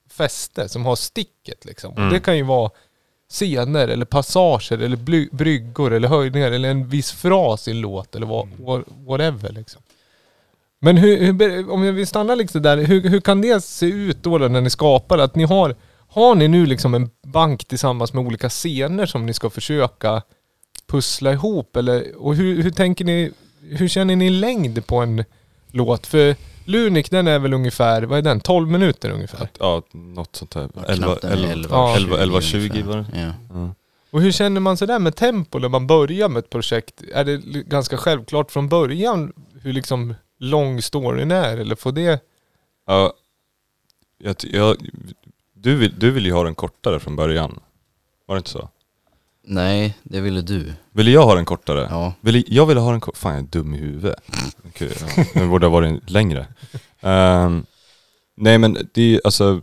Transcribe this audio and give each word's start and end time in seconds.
fäste, 0.09 0.69
som 0.69 0.85
har 0.85 0.95
sticket 0.95 1.65
liksom. 1.65 1.97
Mm. 1.97 2.09
det 2.09 2.19
kan 2.19 2.37
ju 2.37 2.43
vara 2.43 2.71
scener 3.31 3.87
eller 3.87 4.05
passager 4.05 4.77
eller 4.77 4.97
bly, 4.97 5.29
bryggor 5.31 5.93
eller 5.93 6.07
höjningar 6.07 6.51
eller 6.51 6.69
en 6.69 6.87
viss 6.87 7.11
fras 7.11 7.67
i 7.67 7.71
en 7.71 7.81
låt 7.81 8.15
eller 8.15 8.27
vad, 8.27 8.47
what- 8.47 9.05
whatever 9.07 9.51
liksom. 9.51 9.81
Men 10.79 10.97
hur, 10.97 11.17
hur, 11.17 11.71
om 11.71 11.95
vi 11.95 12.05
stannar 12.05 12.35
liksom 12.35 12.61
där, 12.61 12.77
hur, 12.77 13.09
hur 13.09 13.19
kan 13.21 13.41
det 13.41 13.63
se 13.63 13.85
ut 13.85 14.23
då, 14.23 14.37
då 14.37 14.47
när 14.47 14.61
ni 14.61 14.69
skapar 14.69 15.17
att 15.17 15.35
ni 15.35 15.43
har, 15.43 15.75
har 16.09 16.35
ni 16.35 16.47
nu 16.47 16.65
liksom 16.65 16.93
en 16.93 17.09
bank 17.27 17.65
tillsammans 17.65 18.13
med 18.13 18.25
olika 18.25 18.49
scener 18.49 19.05
som 19.05 19.25
ni 19.25 19.33
ska 19.33 19.49
försöka 19.49 20.21
pussla 20.87 21.31
ihop 21.33 21.75
eller, 21.75 22.15
och 22.17 22.35
hur, 22.35 22.63
hur 22.63 22.71
tänker 22.71 23.05
ni, 23.05 23.31
hur 23.61 23.87
känner 23.87 24.15
ni 24.15 24.29
längd 24.29 24.87
på 24.87 24.97
en 24.97 25.23
låt? 25.71 26.07
För 26.07 26.35
Lunik 26.67 27.11
den 27.11 27.27
är 27.27 27.39
väl 27.39 27.53
ungefär, 27.53 28.01
vad 28.03 28.17
är 28.17 28.21
den, 28.21 28.39
12 28.39 28.67
minuter 28.67 29.09
ungefär? 29.09 29.49
Ja, 29.59 29.81
något 29.91 30.35
sånt 30.35 30.51
där. 30.51 30.69
11, 30.87 31.05
Knappt 31.05 31.23
en 31.23 31.31
11, 31.31 31.51
11, 31.51 31.69
Ja. 31.71 31.95
11, 31.95 32.17
11 32.17 32.41
20 32.41 32.69
20 32.69 32.81
var 32.81 32.97
det. 32.97 33.33
Ja. 33.53 33.69
Och 34.11 34.21
hur 34.21 34.31
känner 34.31 34.61
man 34.61 34.77
sådär 34.77 34.99
med 34.99 35.15
tempo 35.15 35.59
när 35.59 35.69
man 35.69 35.87
börjar 35.87 36.29
med 36.29 36.39
ett 36.39 36.49
projekt? 36.49 37.03
Är 37.13 37.25
det 37.25 37.37
ganska 37.63 37.97
självklart 37.97 38.51
från 38.51 38.69
början 38.69 39.33
hur 39.61 39.73
liksom 39.73 40.13
lång 40.39 40.81
storyn 40.81 41.31
är 41.31 41.57
eller 41.57 41.75
får 41.75 41.91
det... 41.91 42.23
Ja, 42.87 43.13
jag, 44.17 44.35
jag, 44.39 44.77
du, 45.53 45.75
vill, 45.75 45.99
du 45.99 46.11
vill 46.11 46.25
ju 46.25 46.31
ha 46.33 46.43
den 46.43 46.55
kortare 46.55 46.99
från 46.99 47.15
början. 47.15 47.59
Var 48.25 48.35
det 48.35 48.39
inte 48.39 48.49
så? 48.49 48.69
Nej, 49.49 49.97
det 50.03 50.21
ville 50.21 50.41
du. 50.41 50.73
Ville 50.91 51.11
jag 51.11 51.25
ha 51.25 51.35
den 51.35 51.45
kortare? 51.45 51.87
Ja. 51.89 52.13
Vill, 52.21 52.43
jag 52.47 52.65
ville 52.65 52.79
ha 52.79 52.91
den 52.91 52.99
kortare. 53.01 53.19
Fan 53.19 53.33
jag 53.33 53.43
är 53.43 53.47
dum 53.47 53.73
i 53.73 53.77
huvudet. 53.77 54.15
Okej, 54.67 54.91
ja. 55.17 55.23
Den 55.33 55.49
borde 55.49 55.65
ha 55.65 55.71
varit 55.71 56.09
längre. 56.09 56.47
Ehm, 57.01 57.65
nej 58.37 58.57
men 58.57 58.77
det 58.93 59.15
är 59.15 59.21
alltså, 59.23 59.61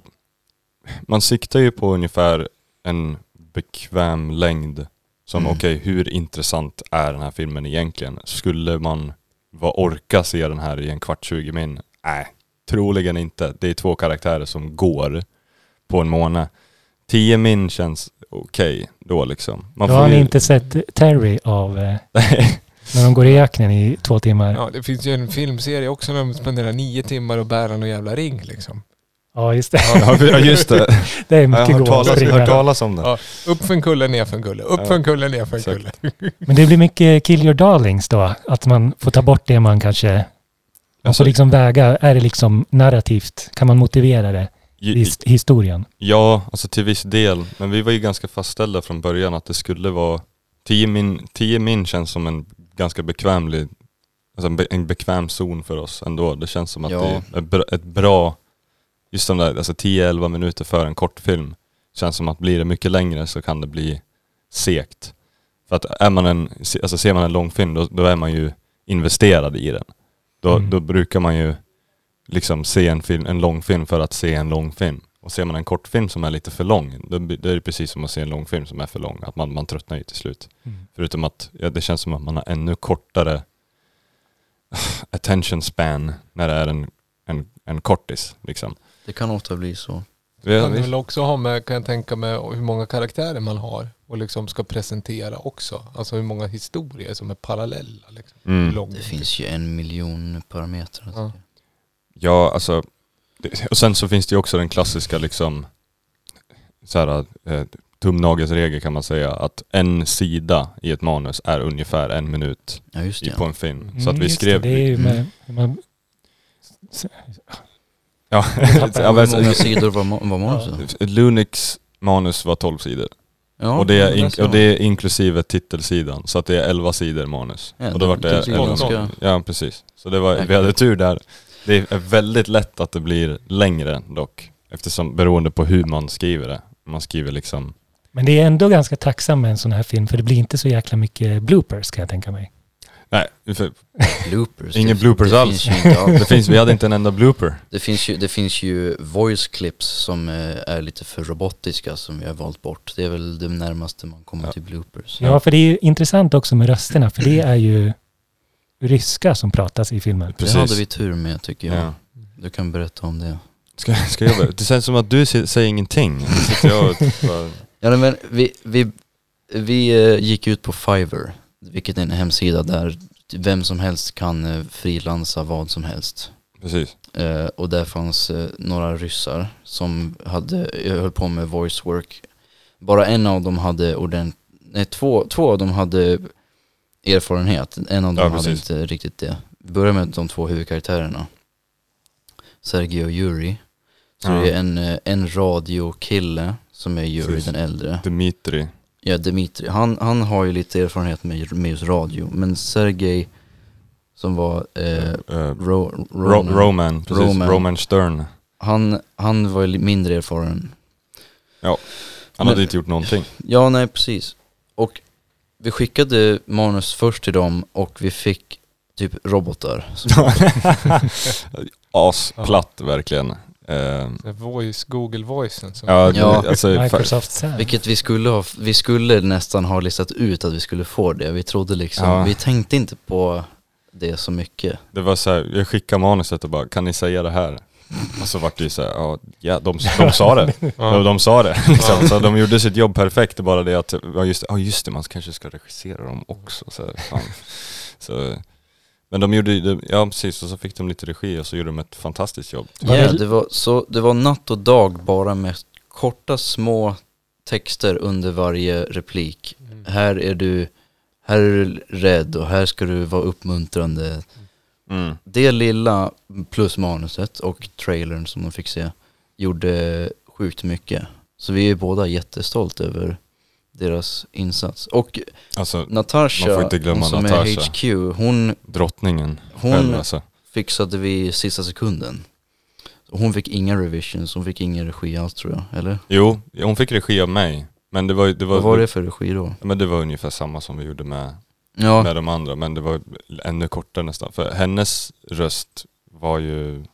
man 1.02 1.20
siktar 1.20 1.60
ju 1.60 1.70
på 1.70 1.94
ungefär 1.94 2.48
en 2.84 3.16
bekväm 3.54 4.30
längd. 4.30 4.86
Som 5.26 5.42
Mm. 5.42 5.56
okej, 5.56 5.78
hur 5.78 6.08
intressant 6.08 6.82
är 6.90 7.12
den 7.12 7.22
här 7.22 7.30
filmen 7.30 7.66
egentligen? 7.66 8.18
Skulle 8.24 8.78
man 8.78 9.12
vara 9.50 9.72
orka 9.72 10.24
se 10.24 10.48
den 10.48 10.58
här 10.58 10.80
i 10.80 10.90
en 10.90 11.00
kvart, 11.00 11.24
20 11.24 11.52
min? 11.52 11.80
Nej, 12.04 12.26
troligen 12.70 13.16
inte. 13.16 13.54
Det 13.60 13.68
är 13.70 13.74
två 13.74 13.94
karaktärer 13.94 14.44
som 14.44 14.76
går 14.76 15.22
på 15.88 16.00
en 16.00 16.08
månad. 16.08 16.46
10 17.08 17.38
min 17.38 17.70
känns 17.70 18.10
okej 18.34 18.86
då 19.00 19.24
liksom. 19.24 19.64
Man 19.74 19.88
Då 19.88 19.94
har 19.94 20.08
ni 20.08 20.16
inte 20.20 20.40
sett 20.40 20.94
Terry 20.94 21.38
av 21.44 21.78
eh, 21.78 21.94
när 22.94 23.04
de 23.04 23.14
går 23.14 23.26
i 23.26 23.40
öknen 23.40 23.70
i 23.70 23.96
två 24.02 24.20
timmar. 24.20 24.52
Ja, 24.52 24.58
Ja, 24.58 24.70
det 24.72 24.82
finns 24.82 25.06
ju 25.06 25.14
en 25.14 25.28
filmserie 25.28 25.88
också 25.88 26.12
när 26.12 26.18
de 26.18 26.34
spenderar 26.34 26.72
nio 26.72 27.02
timmar 27.02 27.38
och 27.38 27.46
bär 27.46 27.68
någon 27.68 27.88
jävla 27.88 28.14
ring 28.14 28.40
liksom. 28.44 28.82
just 29.54 29.72
det. 29.72 29.80
Ja 29.94 30.38
just 30.38 30.68
det. 30.68 30.86
Det 31.28 31.36
är 31.36 31.40
Jag 31.42 31.48
har 31.48 31.68
mycket 31.68 31.88
hört 31.88 32.32
hört 32.32 32.48
talas 32.48 32.82
om 32.82 32.96
det. 32.96 33.02
Ja. 33.02 33.18
Upp 33.46 33.64
för 33.64 33.74
en 33.74 33.82
kulle, 33.82 34.08
ner 34.08 34.24
för 34.24 34.36
en 34.36 34.42
kulle. 34.42 34.62
Upp 34.62 34.80
Ja, 34.80 34.86
för 34.86 34.94
en 34.94 35.04
kulle, 35.04 35.28
ner 35.28 35.44
för 35.44 35.56
en 35.56 35.62
kulle. 35.62 35.90
Men 36.38 36.56
det 36.56 36.66
blir 36.66 36.76
mycket 36.76 37.24
kill 37.24 37.42
your 37.42 37.54
darlings 37.54 38.08
då. 38.08 38.34
Att 38.48 38.66
man 38.66 38.94
får 38.98 39.10
ta 39.10 39.22
bort 39.22 39.42
det 39.46 39.60
man 39.60 39.80
kanske... 39.80 40.12
Man 40.12 40.24
Alltså, 41.10 41.20
får 41.22 41.26
liksom 41.28 41.50
väga, 41.50 41.96
är 42.00 42.14
det 42.14 42.20
liksom 42.20 42.64
narrativt? 42.70 43.50
Kan 43.54 43.66
man 43.66 43.76
motivera 43.76 44.32
det 44.32 44.40
ju- 44.40 44.46
his- 44.92 45.22
historien? 45.28 45.84
Ja, 45.98 46.42
alltså 46.52 46.68
till 46.68 46.84
viss 46.84 47.02
del. 47.02 47.44
Men 47.58 47.70
vi 47.70 47.82
var 47.82 47.92
ju 47.92 47.98
ganska 47.98 48.28
fastställda 48.28 48.82
från 48.82 49.00
början 49.00 49.34
att 49.34 49.44
det 49.44 49.54
skulle 49.54 49.90
vara 49.90 50.20
10 50.66 50.86
min, 50.86 51.26
10 51.32 51.58
min 51.58 51.86
känns 51.86 52.10
som 52.10 52.26
en 52.26 52.46
ganska 52.76 53.02
bekvämlig, 53.02 53.68
alltså 54.36 54.46
en, 54.46 54.56
be, 54.56 54.66
en 54.70 54.86
bekväm 54.86 55.28
zon 55.28 55.64
för 55.64 55.76
oss 55.76 56.02
ändå. 56.06 56.34
Det 56.34 56.46
känns 56.46 56.70
som 56.70 56.84
att 56.84 56.92
Ja. 56.92 57.00
det 57.00 57.36
är 57.36 57.38
ett 57.38 57.44
bra, 57.50 57.64
ett 57.72 57.84
bra, 57.84 58.36
just 59.12 59.28
de 59.28 59.36
där, 59.38 59.56
alltså 59.56 59.72
10-11 59.72 60.28
minuter 60.28 60.64
för 60.64 60.86
en 60.86 60.94
kortfilm. 60.94 61.54
Känns 61.96 62.16
som 62.16 62.28
att 62.28 62.38
blir 62.38 62.58
det 62.58 62.64
mycket 62.64 62.90
längre 62.90 63.26
så 63.26 63.42
kan 63.42 63.60
det 63.60 63.66
bli 63.66 64.00
segt. 64.52 65.14
För 65.68 65.76
att 65.76 65.84
är 66.00 66.10
man 66.10 66.26
en, 66.26 66.48
alltså 66.82 66.98
ser 66.98 67.14
man 67.14 67.22
en 67.24 67.32
långfilm 67.32 67.74
då, 67.74 67.84
då 67.90 68.04
är 68.04 68.16
man 68.16 68.32
ju 68.32 68.50
investerad 68.86 69.56
i 69.56 69.70
den. 69.70 69.84
Då, 70.42 70.56
Mm. 70.56 70.70
då 70.70 70.80
brukar 70.80 71.20
man 71.20 71.36
ju 71.36 71.54
liksom 72.26 72.64
se 72.64 72.88
en, 72.88 73.02
film, 73.02 73.26
en 73.26 73.38
långfilm 73.40 73.86
för 73.86 74.00
att 74.00 74.12
se 74.12 74.34
en 74.34 74.48
långfilm. 74.48 75.00
Och 75.20 75.32
ser 75.32 75.44
man 75.44 75.56
en 75.56 75.64
kortfilm 75.64 76.08
som 76.08 76.24
är 76.24 76.30
lite 76.30 76.50
för 76.50 76.64
lång, 76.64 76.94
då, 77.08 77.18
då 77.18 77.48
är 77.48 77.54
det 77.54 77.60
precis 77.60 77.90
som 77.90 78.04
att 78.04 78.10
se 78.10 78.20
en 78.20 78.28
långfilm 78.28 78.66
som 78.66 78.80
är 78.80 78.86
för 78.86 78.98
lång. 79.00 79.20
Att 79.22 79.36
man, 79.36 79.54
man 79.54 79.66
tröttnar 79.66 79.96
ju 79.96 80.02
till 80.04 80.16
slut. 80.16 80.48
Förutom 80.96 81.24
att 81.24 81.50
ja, 81.52 81.70
det 81.70 81.80
känns 81.80 82.00
som 82.00 82.12
att 82.12 82.22
man 82.22 82.36
har 82.36 82.44
ännu 82.46 82.74
kortare 82.74 83.42
attention 85.10 85.62
span 85.62 86.12
när 86.32 86.48
det 86.48 86.54
är 86.54 86.66
en, 86.68 86.90
en, 87.26 87.50
en 87.64 87.80
kortis. 87.80 88.36
Liksom. 88.42 88.74
Det 89.06 89.12
kan 89.12 89.30
ofta 89.30 89.56
bli 89.56 89.74
så. 89.76 89.92
Kan 89.92 90.52
det 90.52 90.68
visst. 90.68 90.84
väl 90.84 90.94
också 90.94 91.22
ha 91.22 91.36
med, 91.36 91.64
kan 91.64 91.74
jag 91.76 91.86
tänka 91.86 92.16
mig, 92.16 92.30
hur 92.32 92.62
många 92.62 92.86
karaktärer 92.86 93.40
man 93.40 93.56
har 93.56 93.88
och 94.06 94.18
liksom 94.18 94.48
ska 94.48 94.64
presentera 94.64 95.36
också. 95.38 95.86
Alltså 95.94 96.16
hur 96.16 96.22
många 96.22 96.46
historier 96.46 97.14
som 97.14 97.30
är 97.30 97.34
parallella. 97.34 98.08
Liksom. 98.10 98.38
Mm. 98.46 98.74
lång- 98.74 98.90
Det 98.94 99.00
finns 99.02 99.38
ju 99.40 99.46
en 99.46 99.76
miljon 99.76 100.42
parametrar. 100.48 101.12
Ja. 101.16 101.32
Ja, 102.14 102.50
alltså. 102.54 102.82
Det, 103.38 103.66
och 103.70 103.76
sen 103.76 103.94
så 103.94 104.08
finns 104.08 104.26
det 104.26 104.34
ju 104.34 104.38
också 104.38 104.58
den 104.58 104.68
klassiska 104.68 105.18
liksom, 105.18 105.66
så 106.84 106.98
här, 106.98 107.24
eh, 107.46 107.62
tumnagelsregel 108.02 108.80
kan 108.80 108.92
man 108.92 109.02
säga, 109.02 109.32
att 109.32 109.62
en 109.72 110.06
sida 110.06 110.68
i 110.82 110.90
ett 110.90 111.02
manus 111.02 111.40
är 111.44 111.60
ungefär 111.60 112.08
en 112.10 112.30
minut 112.30 112.82
Ja, 112.92 113.02
just 113.02 113.22
i, 113.22 113.28
det. 113.28 113.36
på 113.36 113.44
en 113.44 113.54
film. 113.54 113.90
så 113.90 113.96
Mm, 113.96 114.08
att 114.08 114.18
vi 114.18 114.22
just 114.22 114.36
skrev... 114.36 114.60
Det, 114.60 114.68
det 114.68 114.74
är 114.74 114.86
ju 114.86 114.94
Mm. 114.94 115.02
med, 115.46 115.56
man, 115.56 115.76
Ja, 118.28 118.44
ja, 118.94 119.12
men, 119.12 119.28
Hur 119.28 119.42
många 119.42 119.54
sidor 119.54 119.90
var, 119.90 120.04
var 120.28 120.38
manuset? 120.38 120.96
Lunix 121.10 121.78
manus 122.00 122.44
var 122.44 122.54
12 122.56 122.78
sidor. 122.78 123.08
Ja, 123.60 123.78
och, 123.78 123.86
det 123.86 123.94
är 123.94 124.10
det 124.10 124.18
in, 124.18 124.30
så. 124.30 124.44
och 124.44 124.50
det 124.50 124.58
är 124.58 124.76
inklusive 124.82 125.42
titelsidan. 125.42 126.22
Så 126.26 126.38
att 126.38 126.46
det 126.46 126.64
är 126.64 126.68
11 126.70 126.92
sidor 126.92 127.26
manus. 127.26 127.74
Ja, 127.78 127.92
och 127.92 127.98
då 127.98 127.98
det- 127.98 128.06
var 128.06 128.16
det, 128.16 128.30
det 128.30 128.42
tycker 128.42 128.58
jag 128.58 128.70
11 128.70 128.88
ganska- 128.90 129.26
Ja, 129.26 129.40
precis. 129.46 129.84
Så 129.96 130.10
det 130.10 130.20
var, 130.20 130.36
vi 130.48 130.54
hade 130.54 130.72
tur 130.72 130.96
där. 130.96 131.18
Det 131.64 131.92
är 131.92 131.98
väldigt 131.98 132.48
lätt 132.48 132.80
att 132.80 132.92
det 132.92 133.00
blir 133.00 133.38
längre 133.48 134.02
dock. 134.10 134.50
Eftersom, 134.70 135.16
beroende 135.16 135.50
på 135.50 135.64
hur 135.64 135.84
man 135.84 136.08
skriver 136.08 136.48
det. 136.48 136.62
Man 136.86 137.00
skriver 137.00 137.32
liksom... 137.32 137.74
men 138.12 138.24
det 138.24 138.40
är 138.40 138.46
ändå 138.46 138.68
ganska 138.68 138.96
tacksam 138.96 139.40
med 139.40 139.50
en 139.50 139.58
sån 139.58 139.72
här 139.72 139.82
film 139.82 140.06
för 140.06 140.16
det 140.16 140.22
blir 140.22 140.36
inte 140.36 140.58
så 140.58 140.68
jäkla 140.68 140.96
mycket 140.98 141.42
bloopers 141.42 141.90
kan 141.90 142.02
jag 142.02 142.08
tänka 142.08 142.30
mig. 142.30 142.50
Nej, 143.08 143.28
för, 143.54 143.72
bloopers. 144.30 144.76
Ingen 144.76 144.96
det, 144.96 145.00
bloopers 145.00 145.30
det 145.30 145.40
alls. 145.40 145.62
Finns 145.62 145.84
ju 145.84 145.88
inte 145.88 146.00
alls. 146.00 146.18
det 146.18 146.24
finns, 146.24 146.48
vi 146.48 146.58
hade 146.58 146.72
inte 146.72 146.86
en 146.86 146.92
enda 146.92 147.10
blooper. 147.10 147.54
Det 147.70 147.78
finns 147.78 148.08
ju, 148.08 148.16
det 148.16 148.28
finns 148.28 148.62
ju 148.62 148.96
voice 149.00 149.48
clips 149.48 149.86
som 149.86 150.28
eh, 150.28 150.34
är 150.74 150.82
lite 150.82 151.04
för 151.04 151.24
robotiska 151.24 151.96
som 151.96 152.20
vi 152.20 152.26
har 152.26 152.34
valt 152.34 152.62
bort. 152.62 152.92
Det 152.96 153.04
är 153.04 153.08
väl 153.08 153.38
det 153.38 153.48
närmaste 153.48 154.06
man 154.06 154.24
kommer 154.24 154.44
Ja. 154.46 154.52
till 154.52 154.62
bloopers. 154.62 155.18
Ja, 155.20 155.40
för 155.40 155.50
det 155.50 155.56
är 155.56 155.66
ju 155.70 155.78
intressant 155.80 156.34
också 156.34 156.56
med 156.56 156.66
rösterna 156.68 157.10
för 157.10 157.22
det 157.22 157.40
är 157.40 157.54
ju 157.54 157.92
ryska 158.80 159.34
som 159.34 159.50
pratas 159.50 159.92
i 159.92 160.00
filmen. 160.00 160.32
Precis. 160.32 160.54
Det 160.54 160.60
hade 160.60 160.74
vi 160.74 160.86
tur 160.86 161.14
med 161.14 161.42
tycker 161.42 161.68
jag. 161.68 161.76
Ja. 161.76 161.94
Du 162.36 162.50
kan 162.50 162.72
berätta 162.72 163.06
om 163.06 163.18
det. 163.18 163.38
Ska, 163.76 163.94
ska 163.94 164.24
jag, 164.24 164.36
börja? 164.36 164.50
det 164.50 164.64
känns 164.64 164.84
som 164.84 164.96
att 164.96 165.10
du 165.10 165.26
säger 165.26 165.68
ingenting. 165.68 166.26
Jag 166.62 166.96
bara, 167.22 167.50
Ja 167.84 167.96
men 167.96 168.16
vi, 168.30 168.52
vi, 168.62 168.86
vi 169.52 169.88
eh, 169.88 170.18
gick 170.18 170.46
ut 170.46 170.62
på 170.62 170.72
Fiverr, 170.72 171.32
vilket 171.60 171.98
är 171.98 172.02
en 172.02 172.10
hemsida 172.10 172.62
där 172.62 172.98
vem 173.34 173.64
som 173.64 173.80
helst 173.80 174.14
kan 174.14 174.44
eh, 174.44 174.64
frilansa 174.70 175.42
vad 175.42 175.70
som 175.70 175.84
helst. 175.84 176.30
Precis. 176.60 176.96
Eh, 177.12 177.46
och 177.46 177.68
där 177.68 177.84
fanns 177.84 178.30
några 178.58 178.96
ryssar 178.96 179.46
som 179.64 180.14
hade, 180.26 180.70
jag 180.84 180.96
höll 180.96 181.10
på 181.10 181.28
med 181.28 181.48
voice 181.48 181.86
work. 181.86 182.22
Bara 182.78 183.06
en 183.06 183.26
av 183.26 183.42
dem 183.42 183.58
hade 183.58 183.96
ordent, 183.96 184.36
nej 184.72 184.84
två, 184.84 185.26
två 185.28 185.50
av 185.50 185.58
dem 185.58 185.70
hade 185.70 186.18
erfarenhet. 187.06 187.76
En 187.88 188.04
av 188.04 188.14
dem 188.14 188.16
Ja, 188.16 188.22
hade 188.22 188.34
precis. 188.36 188.70
inte 188.70 188.86
riktigt 188.86 189.18
det. 189.18 189.36
Vi 189.58 189.72
börjar 189.72 189.92
med 189.92 190.08
de 190.08 190.28
två 190.28 190.48
huvudkaraktärerna. 190.48 191.26
Sergej 192.62 193.04
och 193.04 193.10
Yuri. 193.10 193.56
Så 194.22 194.30
Ja. 194.30 194.34
det 194.34 194.50
är 194.50 194.58
en, 194.58 194.78
eh, 194.78 194.98
en 195.04 195.36
radiokille 195.36 196.54
som 196.72 196.98
är 196.98 197.04
Yuri 197.04 197.26
Precis. 197.26 197.44
den 197.44 197.54
äldre. 197.54 198.00
Dmitri. 198.04 198.66
Ja, 199.00 199.16
Dimitri. 199.18 199.68
Han, 199.68 199.98
han 200.00 200.22
har 200.22 200.44
ju 200.44 200.52
lite 200.52 200.80
erfarenhet 200.80 201.24
med, 201.24 201.52
med 201.52 201.70
just 201.70 201.82
radio. 201.82 202.28
Men 202.32 202.56
Sergej 202.56 203.28
som 204.14 204.34
var 204.36 204.66
eh, 204.74 205.10
Eh, 205.10 205.14
Ro, 205.28 205.56
Ro, 205.60 206.06
Roman, 206.12 206.48
Roman, 206.54 207.04
precis. 207.04 207.24
Roman. 207.24 207.48
Roman 207.50 207.76
Stern. 207.76 208.24
han, 208.58 209.00
han 209.16 209.52
var 209.52 209.66
mindre 209.66 210.14
erfaren. 210.14 210.74
Han 211.60 211.76
Men- 212.38 212.46
hade 212.48 212.62
inte 212.62 212.76
gjort 212.76 212.86
någonting. 212.86 213.24
Ja, 213.46 213.68
nej 213.68 213.86
precis. 213.86 214.36
Och 214.74 215.00
vi 215.64 215.70
skickade 215.70 216.38
manus 216.46 216.94
först 216.94 217.24
till 217.24 217.32
dem 217.32 217.64
och 217.72 217.96
vi 218.02 218.10
fick 218.10 218.60
typ 218.98 219.12
robotar. 219.24 219.84
Asplatt 221.92 222.80
verkligen. 222.80 223.30
Eh, 223.68 224.08
Voice, 224.32 224.84
Google 224.84 225.24
Voicen. 225.24 225.74
Så. 225.74 225.86
ja, 225.86 226.12
Ja. 226.14 226.44
alltså, 226.48 226.68
Microsoft 226.68 227.30
Sam. 227.32 227.56
Vilket 227.56 227.86
vi 227.86 227.96
skulle 227.96 228.28
ha, 228.28 228.44
vi 228.58 228.74
skulle 228.74 229.20
nästan 229.20 229.64
ha 229.64 229.80
listat 229.80 230.12
ut 230.12 230.44
att 230.44 230.52
vi 230.52 230.60
skulle 230.60 230.84
få 230.84 231.12
det. 231.12 231.30
Vi 231.32 231.42
trodde 231.42 231.74
liksom, 231.74 232.08
Ja. 232.08 232.22
vi 232.22 232.34
tänkte 232.34 232.76
inte 232.76 232.96
på 232.96 233.44
det 233.92 234.16
så 234.16 234.30
mycket. 234.30 234.78
det 234.92 235.00
var 235.00 235.16
så 235.16 235.30
här, 235.30 235.50
jag 235.54 235.68
skickade 235.68 236.00
manuset 236.00 236.44
och 236.44 236.50
bara, 236.50 236.68
kan 236.68 236.84
ni 236.84 236.92
säga 236.92 237.22
det 237.22 237.30
här? 237.30 237.58
Och 238.22 238.28
så 238.28 238.38
vart 238.38 238.56
det 238.58 238.64
ju 238.64 238.70
så 238.70 238.82
här, 238.82 238.90
ja, 238.90 239.18
ja 239.40 239.60
de, 239.60 239.78
de 239.98 240.12
sa 240.12 240.34
det. 240.34 240.52
Ja. 240.76 240.90
De, 240.90 241.04
de 241.04 241.18
sa 241.18 241.42
det 241.42 241.56
liksom. 241.68 242.08
Så 242.08 242.18
de 242.18 242.36
gjorde 242.38 242.60
sitt 242.60 242.76
jobb 242.76 242.94
perfekt, 242.94 243.40
bara 243.40 243.62
det 243.62 243.74
att, 243.74 243.94
ja 244.14 244.24
just, 244.24 244.44
ja, 244.48 244.58
just 244.58 244.84
det, 244.84 244.90
man 244.90 245.02
kanske 245.02 245.32
ska 245.32 245.48
regissera 245.48 246.04
dem 246.04 246.24
också. 246.28 246.64
Så, 246.70 246.82
här, 246.86 246.94
fan. 247.10 247.20
så, 247.98 248.36
men 249.10 249.20
de 249.20 249.34
gjorde, 249.34 249.52
ju- 249.52 249.80
ja 249.88 250.06
precis, 250.06 250.42
och 250.42 250.48
så 250.48 250.56
fick 250.56 250.76
de 250.76 250.88
lite 250.88 251.06
regi 251.06 251.38
och 251.38 251.46
så 251.46 251.56
gjorde 251.56 251.68
de 251.68 251.78
ett 251.78 251.94
fantastiskt 251.94 252.52
jobb. 252.52 252.68
Ja, 252.80 252.92
det- 252.92 253.18
det 253.18 253.26
var, 253.26 253.46
så, 253.50 253.86
det 253.88 254.00
var 254.00 254.14
natt 254.14 254.50
och 254.50 254.58
dag 254.58 254.92
bara 255.04 255.34
med 255.34 255.54
korta 255.88 256.38
små 256.38 256.96
texter 257.48 257.96
under 257.98 258.30
varje 258.30 258.84
replik. 258.84 259.56
Mm. 259.60 259.84
Här 259.84 260.20
är 260.22 260.34
du, 260.34 260.68
här 261.26 261.38
är 261.38 261.64
du 261.64 261.84
rädd 261.88 262.36
och 262.36 262.46
här 262.46 262.66
ska 262.66 262.84
du 262.84 263.04
vara 263.04 263.22
uppmuntrande. 263.22 264.22
Mm. 264.90 265.16
Det 265.24 265.52
lilla 265.52 266.10
plus 266.50 266.78
manuset 266.78 267.38
och 267.40 267.68
trailern 267.84 268.26
som 268.26 268.42
de 268.42 268.52
fick 268.52 268.68
se 268.68 268.90
gjorde 269.36 270.10
sjukt 270.26 270.64
mycket. 270.64 271.02
Så 271.38 271.52
vi 271.52 271.70
är 271.70 271.74
båda 271.74 272.06
jättestolta 272.06 272.84
över 272.84 273.16
deras 273.72 274.26
insats. 274.32 274.86
Och 274.86 275.18
Alltså 275.56 275.86
Natasha, 275.88 276.46
Man 276.46 276.54
får 276.54 276.64
inte 276.64 276.78
glömma 276.78 277.00
hon 277.00 277.10
som 277.10 277.22
Natasha. 277.22 277.60
är 277.60 278.10
HQ, 278.12 278.16
hon, 278.16 278.54
drottningen 278.62 279.40
hon 279.54 279.72
själv 279.72 279.94
alltså. 279.94 280.22
fixade 280.54 280.98
vi 280.98 281.32
sista 281.32 281.62
sekunden. 281.64 282.24
Hon 283.10 283.32
fick 283.32 283.48
inga 283.48 283.76
revisions, 283.80 284.34
hon 284.34 284.44
fick 284.44 284.60
ingen 284.60 284.86
regi 284.86 285.16
alls 285.16 285.34
tror 285.34 285.52
jag, 285.52 285.78
eller? 285.78 285.98
Jo, 286.08 286.40
hon 286.62 286.76
fick 286.76 286.92
regi 286.92 287.20
av 287.20 287.28
mig. 287.28 287.66
Men 287.90 288.06
det 288.06 288.14
var, 288.14 288.26
det 288.28 288.44
var, 288.44 288.54
Vad 288.54 288.64
var 288.64 288.78
det 288.78 288.86
för 288.86 289.02
regi 289.02 289.32
då? 289.32 289.54
Men 289.62 289.78
det 289.78 289.86
var 289.86 290.00
ungefär 290.00 290.30
samma 290.30 290.60
som 290.60 290.76
vi 290.76 290.84
gjorde 290.84 291.04
med, 291.04 291.34
Ja, 291.76 292.02
med 292.02 292.16
de 292.16 292.28
andra, 292.28 292.56
men 292.56 292.74
det 292.74 292.80
var 292.80 293.00
ännu 293.44 293.68
kortare 293.68 294.04
nästan. 294.04 294.32
För 294.32 294.50
hennes 294.50 295.12
röst 295.30 295.86
var 296.10 296.38
ju 296.38 296.84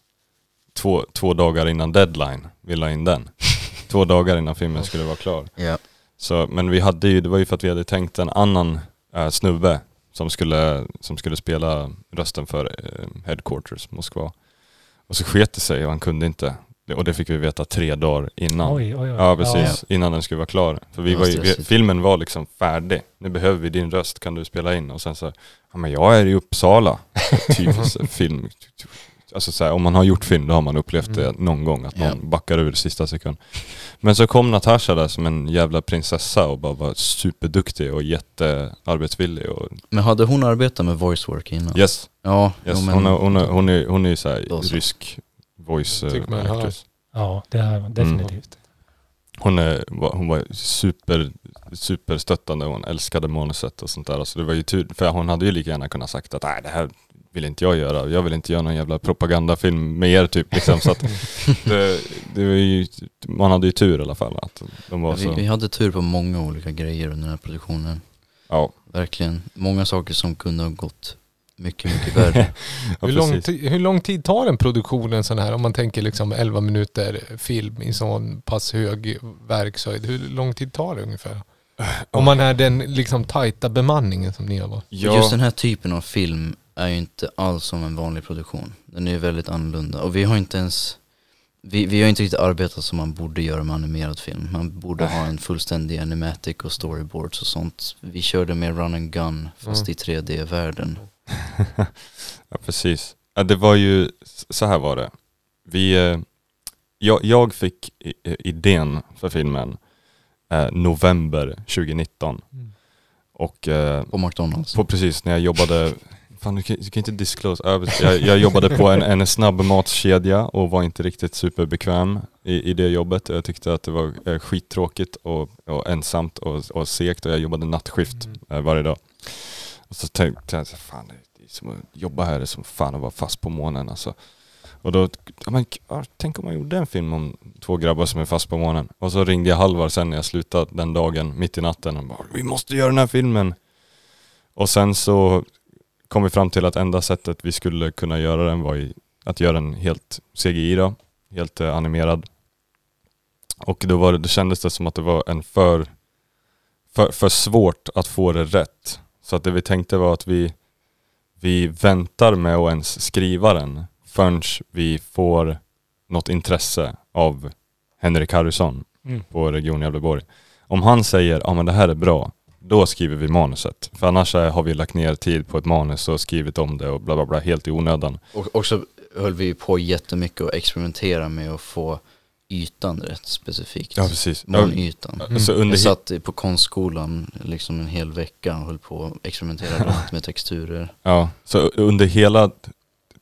två, 0.72 1.04
två 1.12 1.34
dagar 1.34 1.68
innan 1.68 1.92
deadline, 1.92 2.48
vi 2.60 2.76
la 2.76 2.90
in 2.90 3.04
den. 3.04 3.30
två 3.88 4.04
dagar 4.04 4.36
innan 4.36 4.54
filmen 4.54 4.84
skulle 4.84 5.04
vara 5.04 5.16
klar. 5.16 5.48
ja. 5.54 5.78
Så, 6.16 6.46
men 6.46 6.70
vi 6.70 6.80
hade 6.80 7.08
ju, 7.08 7.20
det 7.20 7.28
var 7.28 7.38
ju 7.38 7.44
för 7.44 7.54
att 7.54 7.64
vi 7.64 7.68
hade 7.68 7.84
tänkt 7.84 8.18
en 8.18 8.30
annan 8.30 8.80
äh, 9.14 9.28
snubbe 9.28 9.80
som 10.12 10.30
skulle, 10.30 10.86
som 11.00 11.16
skulle 11.16 11.36
spela 11.36 11.90
rösten 12.10 12.46
för 12.46 12.64
eh, 12.64 13.26
Headquarters, 13.26 13.90
Moskva. 13.90 14.32
Och 15.06 15.16
så 15.16 15.24
sket 15.24 15.52
det 15.52 15.60
sig 15.60 15.84
och 15.84 15.90
han 15.90 16.00
kunde 16.00 16.26
inte. 16.26 16.54
Och 16.94 17.04
det 17.04 17.14
fick 17.14 17.30
vi 17.30 17.36
veta 17.36 17.64
tre 17.64 17.94
dagar 17.94 18.30
innan. 18.36 18.72
Oj, 18.76 18.96
oj, 18.96 19.00
oj. 19.10 19.16
Ja 19.18 19.36
precis, 19.36 19.84
innan 19.88 20.12
den 20.12 20.22
skulle 20.22 20.38
vara 20.38 20.46
klar. 20.46 20.78
För 20.94 21.02
vi 21.02 21.12
Ja, 21.12 21.18
var 21.18 21.26
ju, 21.26 21.40
vi, 21.40 21.54
filmen 21.64 22.02
var 22.02 22.16
liksom 22.16 22.46
färdig. 22.58 23.02
Nu 23.18 23.28
behöver 23.28 23.58
vi 23.58 23.68
din 23.70 23.90
röst, 23.90 24.20
kan 24.20 24.34
du 24.34 24.44
spela 24.44 24.74
in? 24.74 24.90
Och 24.90 25.00
sen 25.02 25.14
så, 25.14 25.32
ja 25.72 25.78
men 25.78 25.90
jag 25.92 26.18
är 26.18 26.26
i 26.26 26.34
Uppsala. 26.34 26.98
typ 27.56 28.10
film. 28.10 28.48
Alltså 29.34 29.52
så 29.52 29.64
här, 29.64 29.72
om 29.72 29.82
man 29.82 29.94
har 29.94 30.04
gjort 30.04 30.24
film 30.24 30.46
då 30.46 30.54
har 30.54 30.60
man 30.60 30.76
upplevt 30.76 31.14
det 31.14 31.24
Mm. 31.28 31.44
någon 31.44 31.64
gång, 31.64 31.84
att 31.84 31.96
någon 31.96 32.08
Ja. 32.08 32.14
backar 32.28 32.58
ur 32.58 32.72
sista 32.72 33.06
sekund. 33.06 33.36
Men 34.00 34.14
så 34.14 34.26
kom 34.26 34.50
Natasha 34.50 34.94
där 34.94 35.08
som 35.08 35.26
en 35.26 35.48
jävla 35.48 35.82
prinsessa 35.82 36.46
och 36.46 36.58
bara 36.58 36.72
var 36.72 36.94
superduktig 36.94 37.94
och 37.94 38.02
jättearbetsvillig 38.02 39.48
och 39.50 39.68
Men 39.90 40.04
hade 40.04 40.24
hon 40.24 40.44
arbetat 40.44 40.86
med 40.86 40.96
voice 40.98 41.28
work 41.28 41.52
innan? 41.52 41.78
yes, 41.78 42.08
Ja, 42.22 42.52
yes. 42.66 42.78
jo, 42.80 42.86
men, 42.86 42.94
hon, 42.94 43.06
är, 43.06 43.10
hon, 43.10 43.36
hon, 43.36 43.68
är, 43.68 43.86
hon 43.86 44.06
är 44.06 44.10
ju 44.10 44.16
så 44.16 44.28
här 44.28 44.62
rysk 44.72 45.18
voice 45.70 46.00
Tycker 46.00 46.30
man 46.30 46.38
eh, 46.40 46.46
hör. 46.46 46.56
actress. 46.56 46.84
Ja, 47.14 47.42
det 47.48 47.58
Mm. 47.58 47.82
har 47.82 47.90
definitivt. 47.90 48.58
Hon, 49.38 49.58
är, 49.58 49.84
var- 49.88 50.12
hon 50.16 50.28
var 50.28 50.44
super, 50.50 51.32
superstöttande 51.72 52.66
och 52.66 52.72
hon 52.72 52.84
älskade 52.84 53.28
manuset 53.28 53.82
och 53.82 53.90
sånt 53.90 54.06
där. 54.06 54.24
Så 54.24 54.38
det 54.38 54.44
var 54.44 54.54
ju 54.54 54.62
tur, 54.62 54.88
för 54.94 55.08
hon 55.08 55.28
hade 55.28 55.44
ju 55.46 55.52
lika 55.52 55.70
gärna 55.70 55.88
kunnat 55.88 56.10
sagt 56.10 56.34
att 56.34 56.42
nej 56.42 56.60
det 56.62 56.68
här 56.68 56.90
vill 57.32 57.44
inte 57.44 57.64
jag 57.64 57.76
göra. 57.76 58.08
Jag 58.08 58.22
vill 58.22 58.32
inte 58.32 58.52
göra 58.52 58.62
någon 58.62 58.74
jävla 58.74 58.98
propagandafilm 58.98 59.98
med 59.98 60.10
er 60.10 60.26
typ. 60.26 60.54
Liksom. 60.54 60.80
Så 60.80 60.90
att 60.90 61.00
det, 61.64 62.00
det 62.34 62.44
var 62.44 62.52
ju, 62.54 62.86
man 63.28 63.50
hade 63.50 63.66
ju 63.66 63.72
tur 63.72 63.98
i 63.98 64.02
alla 64.02 64.14
fall. 64.14 64.38
Att 64.42 64.62
de 64.88 65.02
var 65.02 65.16
vi, 65.16 65.22
så, 65.24 65.32
vi 65.32 65.46
hade 65.46 65.68
tur 65.68 65.90
på 65.92 66.00
många 66.00 66.40
olika 66.40 66.70
grejer 66.70 67.06
under 67.06 67.20
den 67.20 67.30
här 67.30 67.36
produktionen. 67.36 68.00
ja, 68.48 68.72
Verkligen. 68.92 69.42
Många 69.54 69.84
saker 69.86 70.14
som 70.14 70.34
kunde 70.34 70.62
ha 70.62 70.70
gått 70.70 71.16
mycket, 71.60 71.92
mycket 71.94 72.16
värre. 72.16 72.46
ja, 73.00 73.06
hur, 73.06 73.12
lång 73.12 73.32
hur 73.70 73.78
lång 73.78 74.00
tid 74.00 74.24
tar 74.24 74.46
en 74.46 74.56
produktion 74.56 75.12
en 75.12 75.24
sån 75.24 75.38
här? 75.38 75.52
Om 75.54 75.62
man 75.62 75.72
tänker 75.72 76.02
liksom 76.02 76.32
11 76.32 76.60
minuter 76.60 77.20
film 77.38 77.82
i 77.82 77.92
sån 77.92 78.42
pass 78.42 78.72
hög 78.72 79.18
verkshöjd. 79.48 80.06
Hur 80.06 80.18
lång 80.18 80.54
tid 80.54 80.72
tar 80.72 80.96
det 80.96 81.02
ungefär? 81.02 81.40
Om 82.10 82.24
man 82.24 82.40
är 82.40 82.54
den 82.54 82.78
liksom 82.78 83.24
tajta 83.24 83.68
bemanningen 83.68 84.32
som 84.32 84.46
ni 84.46 84.58
har 84.58 84.68
varit. 84.68 84.84
Ja, 84.88 85.16
Just 85.16 85.30
den 85.30 85.40
här 85.40 85.50
typen 85.50 85.92
av 85.92 86.00
film 86.00 86.56
är 86.74 86.88
ju 86.88 86.96
inte 86.96 87.30
alls 87.36 87.64
som 87.64 87.84
en 87.84 87.96
vanlig 87.96 88.24
produktion. 88.24 88.72
Den 88.86 89.08
är 89.08 89.12
ju 89.12 89.18
väldigt 89.18 89.48
annorlunda. 89.48 90.02
Och 90.02 90.16
vi 90.16 90.24
har 90.24 90.36
inte 90.36 90.58
ens, 90.58 90.96
vi, 91.62 91.86
vi 91.86 92.02
har 92.02 92.08
inte 92.08 92.22
riktigt 92.22 92.40
arbetat 92.40 92.84
som 92.84 92.98
man 92.98 93.12
borde 93.12 93.42
göra 93.42 93.64
med 93.64 93.74
animerad 93.74 94.18
film. 94.18 94.48
Man 94.52 94.78
borde 94.80 95.04
ha 95.06 95.24
en 95.26 95.38
fullständig 95.38 95.98
animatic 95.98 96.56
och 96.64 96.72
storyboards 96.72 97.40
och 97.40 97.46
sånt. 97.46 97.96
Vi 98.00 98.22
körde 98.22 98.54
med 98.54 98.76
run 98.76 98.94
and 98.94 99.10
gun 99.12 99.48
fast 99.58 99.88
Mm. 99.88 99.90
i 99.90 99.94
3D-världen. 99.94 100.98
ja 102.48 102.56
precis. 102.64 103.16
Ja, 103.34 103.42
det 103.42 103.56
var 103.56 103.74
ju, 103.74 104.08
så 104.50 104.66
här 104.66 104.78
var 104.78 104.96
det. 104.96 105.10
Vi, 105.64 105.92
eh, 106.10 106.18
jag, 106.98 107.24
jag 107.24 107.54
fick 107.54 107.90
idén 108.24 109.02
för 109.16 109.28
filmen 109.28 109.76
eh, 110.50 110.68
november 110.72 111.54
2019. 111.56 112.40
Mm. 112.52 112.72
Och 113.32 113.68
eh, 113.68 114.04
På 114.04 114.18
McDonalds. 114.18 114.74
på 114.74 114.84
precis 114.84 115.24
när 115.24 115.32
jag 115.32 115.40
jobbade, 115.40 115.92
fan 116.40 116.54
du 116.54 116.62
kan, 116.62 116.76
du 116.80 116.90
kan 116.90 117.00
inte 117.00 117.10
disclose, 117.10 117.62
Ja, 117.66 117.84
jag, 118.00 118.18
jag 118.20 118.38
jobbade 118.38 118.76
på 118.76 118.88
en, 118.88 119.02
en 119.02 119.26
snabbmatskedja 119.26 120.44
och 120.44 120.70
var 120.70 120.82
inte 120.82 121.02
riktigt 121.02 121.34
superbekväm 121.34 122.18
i, 122.44 122.62
i 122.70 122.74
det 122.74 122.88
jobbet. 122.88 123.28
Jag 123.28 123.44
tyckte 123.44 123.74
att 123.74 123.82
det 123.82 123.90
var 123.90 124.12
eh, 124.26 124.38
skittråkigt 124.38 125.16
och, 125.16 125.50
och 125.66 125.90
ensamt 125.90 126.38
och, 126.38 126.70
och 126.70 126.88
segt 126.88 127.26
och 127.26 127.32
jag 127.32 127.38
jobbade 127.38 127.66
nattskift 127.66 128.24
Mm. 128.24 128.38
eh, 128.50 128.60
varje 128.60 128.82
dag. 128.82 128.96
Och 129.90 129.96
så 129.96 130.08
tänkte 130.08 130.56
jag, 130.56 130.58
alltså, 130.58 130.76
fan 130.76 131.08
det 131.08 131.44
är 131.44 131.48
som 131.48 131.70
att 131.70 131.76
jobba 131.92 132.24
här 132.24 132.40
är 132.40 132.44
som 132.44 132.64
fan 132.64 132.94
att 132.94 133.00
vara 133.00 133.10
fast 133.10 133.40
på 133.40 133.48
månen 133.48 133.88
alltså. 133.88 134.14
Och 134.82 134.92
då, 134.92 135.08
ja, 135.44 135.50
men, 135.50 135.64
tänk 136.16 136.38
om 136.38 136.44
man 136.44 136.54
gjorde 136.54 136.76
en 136.76 136.86
film 136.86 137.12
om 137.12 137.36
två 137.60 137.76
grabbar 137.76 138.06
som 138.06 138.20
är 138.20 138.24
fast 138.24 138.48
på 138.48 138.58
månen. 138.58 138.88
Och 138.98 139.12
så 139.12 139.24
ringde 139.24 139.50
jag 139.50 139.56
Halvar 139.56 139.88
sen 139.88 140.10
när 140.10 140.16
jag 140.16 140.24
slutade 140.24 140.70
den 140.70 140.92
dagen, 140.92 141.38
mitt 141.38 141.58
i 141.58 141.60
natten 141.60 141.96
och 141.96 142.04
bara 142.04 142.26
Vi 142.34 142.42
måste 142.42 142.76
göra 142.76 142.88
den 142.88 142.98
här 142.98 143.06
filmen. 143.06 143.54
Och 144.54 144.68
sen 144.68 144.94
så 144.94 145.44
kom 146.08 146.22
vi 146.22 146.30
fram 146.30 146.50
till 146.50 146.64
att 146.64 146.76
enda 146.76 147.02
sättet 147.02 147.44
vi 147.44 147.52
skulle 147.52 147.90
kunna 147.90 148.18
göra 148.18 148.44
den 148.44 148.60
var 148.60 148.76
i, 148.76 148.94
att 149.24 149.40
göra 149.40 149.52
den 149.52 149.74
helt 149.74 150.20
CGI 150.34 150.74
då, 150.74 150.94
helt 151.30 151.60
eh, 151.60 151.76
animerad. 151.76 152.26
Och 153.66 153.84
då, 153.88 153.96
var 153.96 154.12
det, 154.12 154.18
då 154.18 154.28
kändes 154.28 154.60
det 154.60 154.70
som 154.70 154.86
att 154.86 154.94
det 154.94 155.02
var 155.02 155.24
en 155.26 155.42
för, 155.42 155.86
för, 156.94 157.12
för 157.12 157.28
svårt 157.28 157.88
att 157.94 158.06
få 158.06 158.32
det 158.32 158.44
rätt. 158.44 159.00
Så 159.30 159.36
att 159.36 159.44
det 159.44 159.50
vi 159.50 159.62
tänkte 159.62 159.96
var 159.96 160.12
att 160.12 160.26
vi, 160.26 160.52
vi 161.40 161.66
väntar 161.66 162.34
med 162.34 162.56
att 162.56 162.70
ens 162.70 163.00
skriva 163.02 163.54
den 163.54 163.84
förrän 164.06 164.42
vi 164.70 164.98
får 164.98 165.58
något 166.08 166.28
intresse 166.28 166.96
av 167.12 167.50
Henrik 168.00 168.32
Harrison 168.32 168.84
Mm. 169.04 169.22
på 169.30 169.52
Region 169.52 169.80
Gävleborg. 169.80 170.22
Om 170.60 170.82
han 170.82 171.04
säger 171.04 171.40
ja 171.44 171.54
men 171.54 171.66
det 171.66 171.72
här 171.72 171.88
är 171.88 171.94
bra, 171.94 172.32
då 172.58 172.86
skriver 172.86 173.16
vi 173.16 173.28
manuset. 173.28 173.90
För 173.92 174.06
annars 174.06 174.34
har 174.34 174.62
vi 174.62 174.74
lagt 174.74 174.94
ner 174.94 175.14
tid 175.14 175.48
på 175.48 175.58
ett 175.58 175.64
manus 175.64 176.08
och 176.08 176.20
skrivit 176.20 176.58
om 176.58 176.78
det 176.78 176.88
och 176.90 177.00
bla 177.00 177.14
bla 177.14 177.26
bla 177.26 177.38
helt 177.38 177.68
i 177.68 177.70
onödan. 177.70 178.18
Och 178.34 178.56
också 178.56 178.84
höll 179.16 179.34
vi 179.34 179.54
på 179.54 179.78
jättemycket 179.78 180.40
och 180.40 180.54
experimentera 180.54 181.28
med 181.28 181.50
att 181.52 181.60
få 181.60 182.00
ytan 182.50 183.00
rätt 183.00 183.26
specifikt. 183.26 183.96
Ja 183.96 184.08
precis. 184.08 184.46
Månytan. 184.46 185.22
Mm. 185.28 185.40
Så 185.40 185.52
under 185.52 185.72
Jag 185.72 185.78
satt 185.80 186.12
på 186.22 186.32
konstskolan 186.32 187.30
liksom 187.44 187.80
en 187.80 187.86
hel 187.86 188.12
vecka 188.12 188.56
och 188.56 188.66
höll 188.66 188.78
på 188.78 189.04
att 189.04 189.26
experimentera 189.26 189.78
runt 189.84 190.12
med 190.12 190.22
texturer. 190.24 190.92
Ja, 191.02 191.28
så 191.44 191.58
under 191.58 192.06
hela 192.06 192.50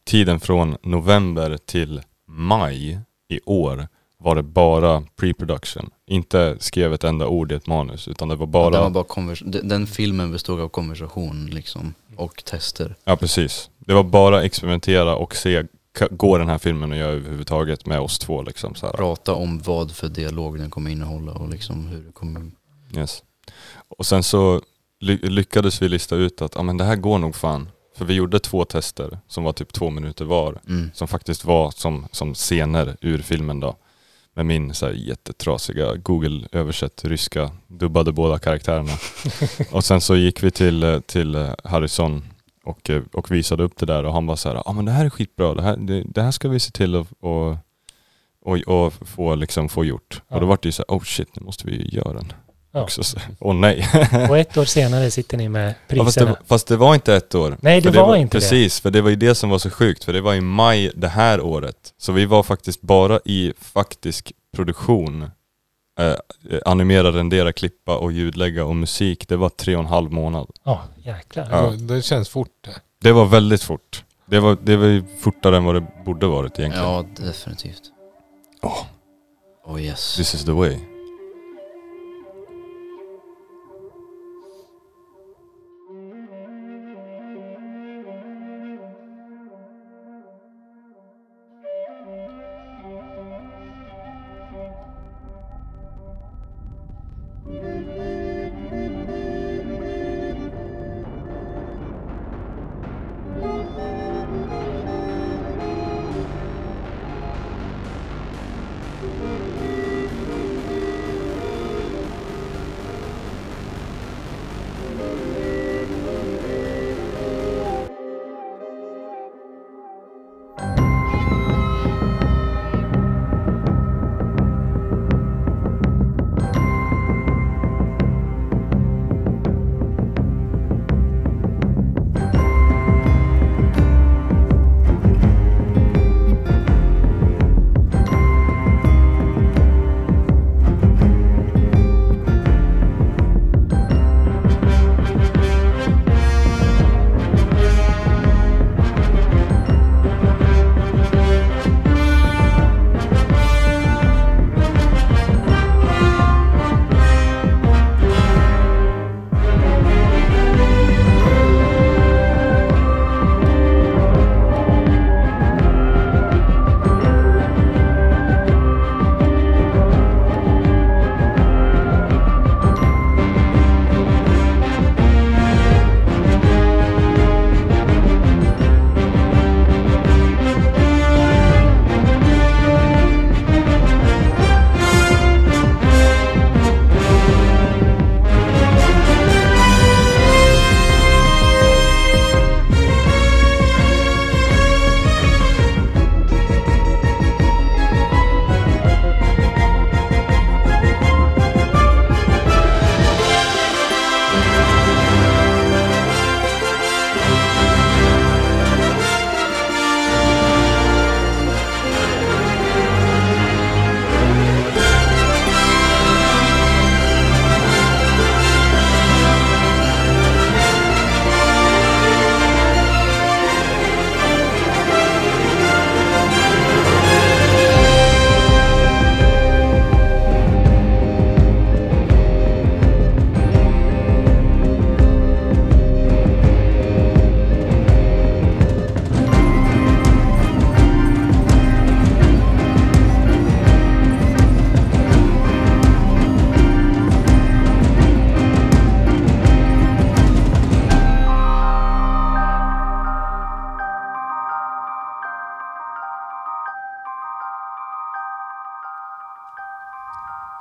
tiden 0.04 0.40
från 0.40 0.76
november 0.82 1.58
till 1.66 2.00
maj 2.26 3.00
i 3.28 3.40
år 3.44 3.88
var 4.20 4.34
det 4.36 4.42
bara 4.42 5.02
pre-production. 5.20 5.90
Inte 6.06 6.56
skrev 6.60 6.92
ett 6.94 7.04
enda 7.04 7.26
ord 7.26 7.52
i 7.52 7.54
ett 7.54 7.66
manus 7.66 8.08
utan 8.08 8.28
det 8.28 8.36
var 8.36 8.46
bara, 8.46 8.70
Den, 8.70 8.82
var 8.82 8.90
bara 8.90 9.04
konvers- 9.04 9.62
den, 9.62 9.86
filmen 9.86 10.32
bestod 10.32 10.60
av 10.60 10.68
konversation 10.68 11.46
liksom 11.46 11.94
och 12.16 12.44
tester. 12.44 12.96
ja 13.04 13.16
precis. 13.16 13.70
Det 13.78 13.94
var 13.94 14.04
bara 14.04 14.42
experimentera 14.44 15.16
och 15.16 15.36
se, 15.36 15.64
går 16.10 16.38
den 16.38 16.48
här 16.48 16.58
filmen 16.58 16.92
att 16.92 16.98
göra 16.98 17.12
överhuvudtaget 17.12 17.86
med 17.86 18.00
oss 18.00 18.18
två 18.18 18.42
liksom 18.42 18.74
så 18.74 18.86
här. 18.86 18.92
Prata 18.92 19.34
om 19.34 19.58
vad 19.58 19.92
för 19.92 20.08
dialog 20.08 20.58
den 20.58 20.70
kommer 20.70 20.90
innehålla 20.90 21.32
och 21.32 21.48
liksom 21.48 21.86
hur 21.86 22.02
det 22.02 22.12
kommer... 22.12 22.50
Yes. 22.96 23.22
Och 23.98 24.06
sen 24.06 24.22
så 24.22 24.62
ly- 25.00 25.28
lyckades 25.28 25.82
vi 25.82 25.88
lista 25.88 26.16
ut 26.16 26.42
att 26.42 26.54
ja, 26.54 26.62
men 26.62 26.76
det 26.76 26.84
här 26.84 26.96
går 26.96 27.18
nog 27.18 27.36
fan. 27.36 27.68
För 27.96 28.04
vi 28.04 28.14
gjorde 28.14 28.38
två 28.38 28.64
tester 28.64 29.18
som 29.28 29.44
var 29.44 29.52
typ 29.52 29.72
två 29.72 29.90
minuter 29.90 30.24
var. 30.24 30.60
Mm. 30.68 30.90
Som 30.94 31.08
faktiskt 31.08 31.44
var 31.44 31.70
som, 31.70 32.08
som 32.12 32.34
scener 32.34 32.96
ur 33.00 33.18
filmen 33.22 33.60
då. 33.60 33.76
Med 34.34 34.46
min 34.46 34.74
så 34.74 34.86
här 34.86 34.92
jättetrasiga 34.92 35.94
Google 35.94 36.48
översätt 36.52 37.04
ryska, 37.04 37.50
dubbade 37.66 38.12
båda 38.12 38.38
karaktärerna. 38.38 38.92
och 39.72 39.84
sen 39.84 40.00
så 40.00 40.16
gick 40.16 40.42
vi 40.42 40.50
till, 40.50 41.02
till 41.06 41.50
Harrison 41.64 42.24
och, 42.68 42.90
eh, 42.90 43.02
och 43.12 43.30
visade 43.30 43.62
upp 43.62 43.76
det 43.76 43.86
där 43.86 44.04
och 44.04 44.12
han 44.12 44.26
var 44.26 44.36
så 44.36 44.48
här, 44.48 44.56
ja 44.56 44.62
ah, 44.66 44.72
men 44.72 44.84
det 44.84 44.92
här 44.92 45.04
är 45.04 45.10
skitbra, 45.10 45.54
det 45.54 45.62
här, 45.62 45.76
det, 45.76 46.02
det 46.06 46.22
här 46.22 46.30
ska 46.30 46.48
vi 46.48 46.60
se 46.60 46.70
till 46.70 46.94
att 46.94 47.06
och, 47.20 47.56
och, 48.44 48.58
och 48.58 48.92
få, 49.08 49.34
liksom, 49.34 49.68
få 49.68 49.84
gjort. 49.84 50.22
Ja. 50.28 50.34
Och 50.34 50.40
då 50.40 50.46
var 50.46 50.58
det 50.62 50.68
ju 50.68 50.72
så 50.72 50.84
här, 50.88 50.96
oh 50.96 51.02
shit, 51.02 51.28
nu 51.36 51.44
måste 51.44 51.66
vi 51.66 51.76
ju 51.76 51.98
göra 51.98 52.12
den. 52.12 52.32
Ja. 52.72 52.82
Också 52.82 53.04
så, 53.04 53.18
åh 53.40 53.54
nej. 53.54 53.88
Och 54.30 54.38
ett 54.38 54.56
år 54.56 54.64
senare 54.64 55.10
sitter 55.10 55.36
ni 55.36 55.48
med 55.48 55.74
Ja, 55.88 56.04
fast, 56.04 56.16
priserna. 56.16 56.30
det, 56.30 56.46
fast 56.46 56.68
det 56.68 56.76
var 56.76 56.94
inte 56.94 57.14
ett 57.14 57.34
år. 57.34 57.56
Nej, 57.60 57.80
det 57.80 57.92
För 57.92 58.00
var 58.00 58.16
inte 58.16 58.36
det. 58.36 58.40
Precis, 58.40 58.80
för 58.80 58.90
det 58.90 59.00
var 59.00 59.10
ju 59.10 59.16
det 59.16 59.34
som 59.34 59.50
var 59.50 59.58
så 59.58 59.70
sjukt. 59.70 60.04
För 60.04 60.12
det 60.12 60.20
var 60.20 60.34
i 60.34 60.40
maj 60.40 60.92
det 60.94 61.08
här 61.08 61.40
året. 61.40 61.94
Så 61.98 62.12
vi 62.12 62.26
var 62.26 62.42
faktiskt 62.42 62.80
bara 62.80 63.20
i 63.24 63.52
faktisk 63.60 64.32
produktion. 64.56 65.30
Eh, 65.98 66.14
animera, 66.64 67.12
rendera, 67.12 67.52
klippa 67.52 67.98
och 67.98 68.12
ljudlägga 68.12 68.64
och 68.64 68.76
musik. 68.76 69.28
Det 69.28 69.36
var 69.36 69.48
tre 69.48 69.74
och 69.76 69.80
en 69.80 69.86
halv 69.86 70.12
månad. 70.12 70.50
Ja, 70.64 70.82
jäklar. 71.02 71.48
Ja. 71.50 71.70
Det, 71.70 71.94
det 71.94 72.02
känns 72.02 72.28
fort 72.28 72.52
det. 72.60 72.74
Det 73.00 73.12
var 73.12 73.26
väldigt 73.26 73.62
fort. 73.62 74.04
Det 74.26 74.40
var, 74.40 74.58
det 74.62 74.76
var 74.76 74.86
ju 74.86 75.04
fortare 75.20 75.56
än 75.56 75.64
vad 75.64 75.74
det 75.74 75.86
borde 76.04 76.26
varit 76.26 76.58
egentligen. 76.58 76.88
Ja, 76.88 77.04
definitivt. 77.16 77.82
Åh. 78.62 78.84
Oh 79.64 79.82
yes. 79.82 80.16
This 80.16 80.34
is 80.34 80.44
the 80.44 80.52
way. 80.52 80.78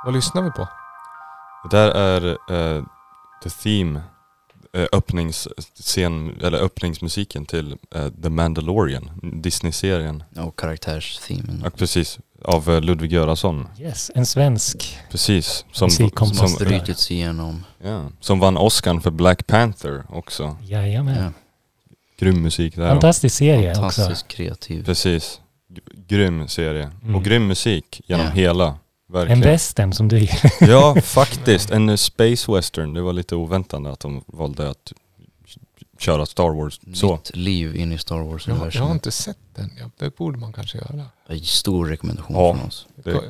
Vad 0.08 0.14
lyssnar 0.14 0.42
vi 0.42 0.50
på? 0.50 0.68
Det 1.70 1.76
där 1.76 1.90
är 1.90 2.26
eh, 2.28 2.84
the 3.44 3.50
theme, 3.50 4.00
eh, 4.72 4.86
öppningsscen, 4.92 6.40
eller 6.42 6.58
öppningsmusiken 6.58 7.46
till 7.46 7.76
eh, 7.94 8.08
The 8.22 8.28
Mandalorian, 8.28 9.10
Disney-serien. 9.42 10.22
Och 10.36 10.58
karaktärsthemen. 10.58 11.60
Ja, 11.64 11.70
precis, 11.70 12.18
av 12.44 12.70
eh, 12.70 12.80
Ludvig 12.80 13.12
Göransson. 13.12 13.68
Yes, 13.78 14.10
en 14.14 14.26
svensk. 14.26 14.98
Precis. 15.10 15.64
Som. 15.72 15.90
Som 15.90 16.10
har 16.16 16.48
som, 16.48 16.66
brutits 16.66 17.10
igenom. 17.10 17.64
ja, 17.82 18.04
som 18.20 18.40
vann 18.40 18.56
Oscar 18.56 19.00
för 19.00 19.10
Black 19.10 19.46
Panther 19.46 20.04
också. 20.08 20.56
Jajamän. 20.62 21.24
Ja. 21.24 21.32
Grym 22.18 22.42
musik 22.42 22.76
där. 22.76 22.88
Fantastisk 22.88 23.36
serie 23.36 23.70
också. 23.70 23.80
Fantastiskt 23.80 24.28
kreativ. 24.28 24.84
Precis. 24.84 25.40
Grym 26.08 26.48
serie. 26.48 26.90
Mm. 27.02 27.14
Och 27.14 27.24
grym 27.24 27.46
musik 27.46 28.00
genom 28.06 28.26
Ja. 28.26 28.32
hela. 28.32 28.78
En 29.08 29.14
Verkligen. 29.14 29.40
western 29.40 29.92
som 29.92 30.08
du 30.08 30.28
Ja, 30.60 30.96
faktiskt. 31.02 31.70
En 31.70 31.98
space 31.98 32.52
western. 32.52 32.94
Det 32.94 33.00
var 33.02 33.12
lite 33.12 33.36
oväntande 33.36 33.90
att 33.92 34.00
de 34.00 34.24
valde 34.26 34.70
att 34.70 34.92
köra 35.98 36.26
Star 36.26 36.50
Wars 36.50 36.80
så. 36.94 37.12
Nytt 37.12 37.36
liv 37.36 37.76
in 37.76 37.92
i 37.92 37.98
Star 37.98 38.40
Jag, 38.46 38.74
jag 38.74 38.82
har 38.82 38.92
inte 38.92 39.10
sett 39.10 39.38
den. 39.54 39.70
Det 39.98 40.16
borde 40.16 40.38
man 40.38 40.52
kanske 40.52 40.78
göra. 40.78 41.04
Stor 41.42 41.86
rekommendation 41.86 42.36
Ja. 42.36 42.54
från 42.54 42.66
oss. 42.66 42.86
Det 42.94 43.20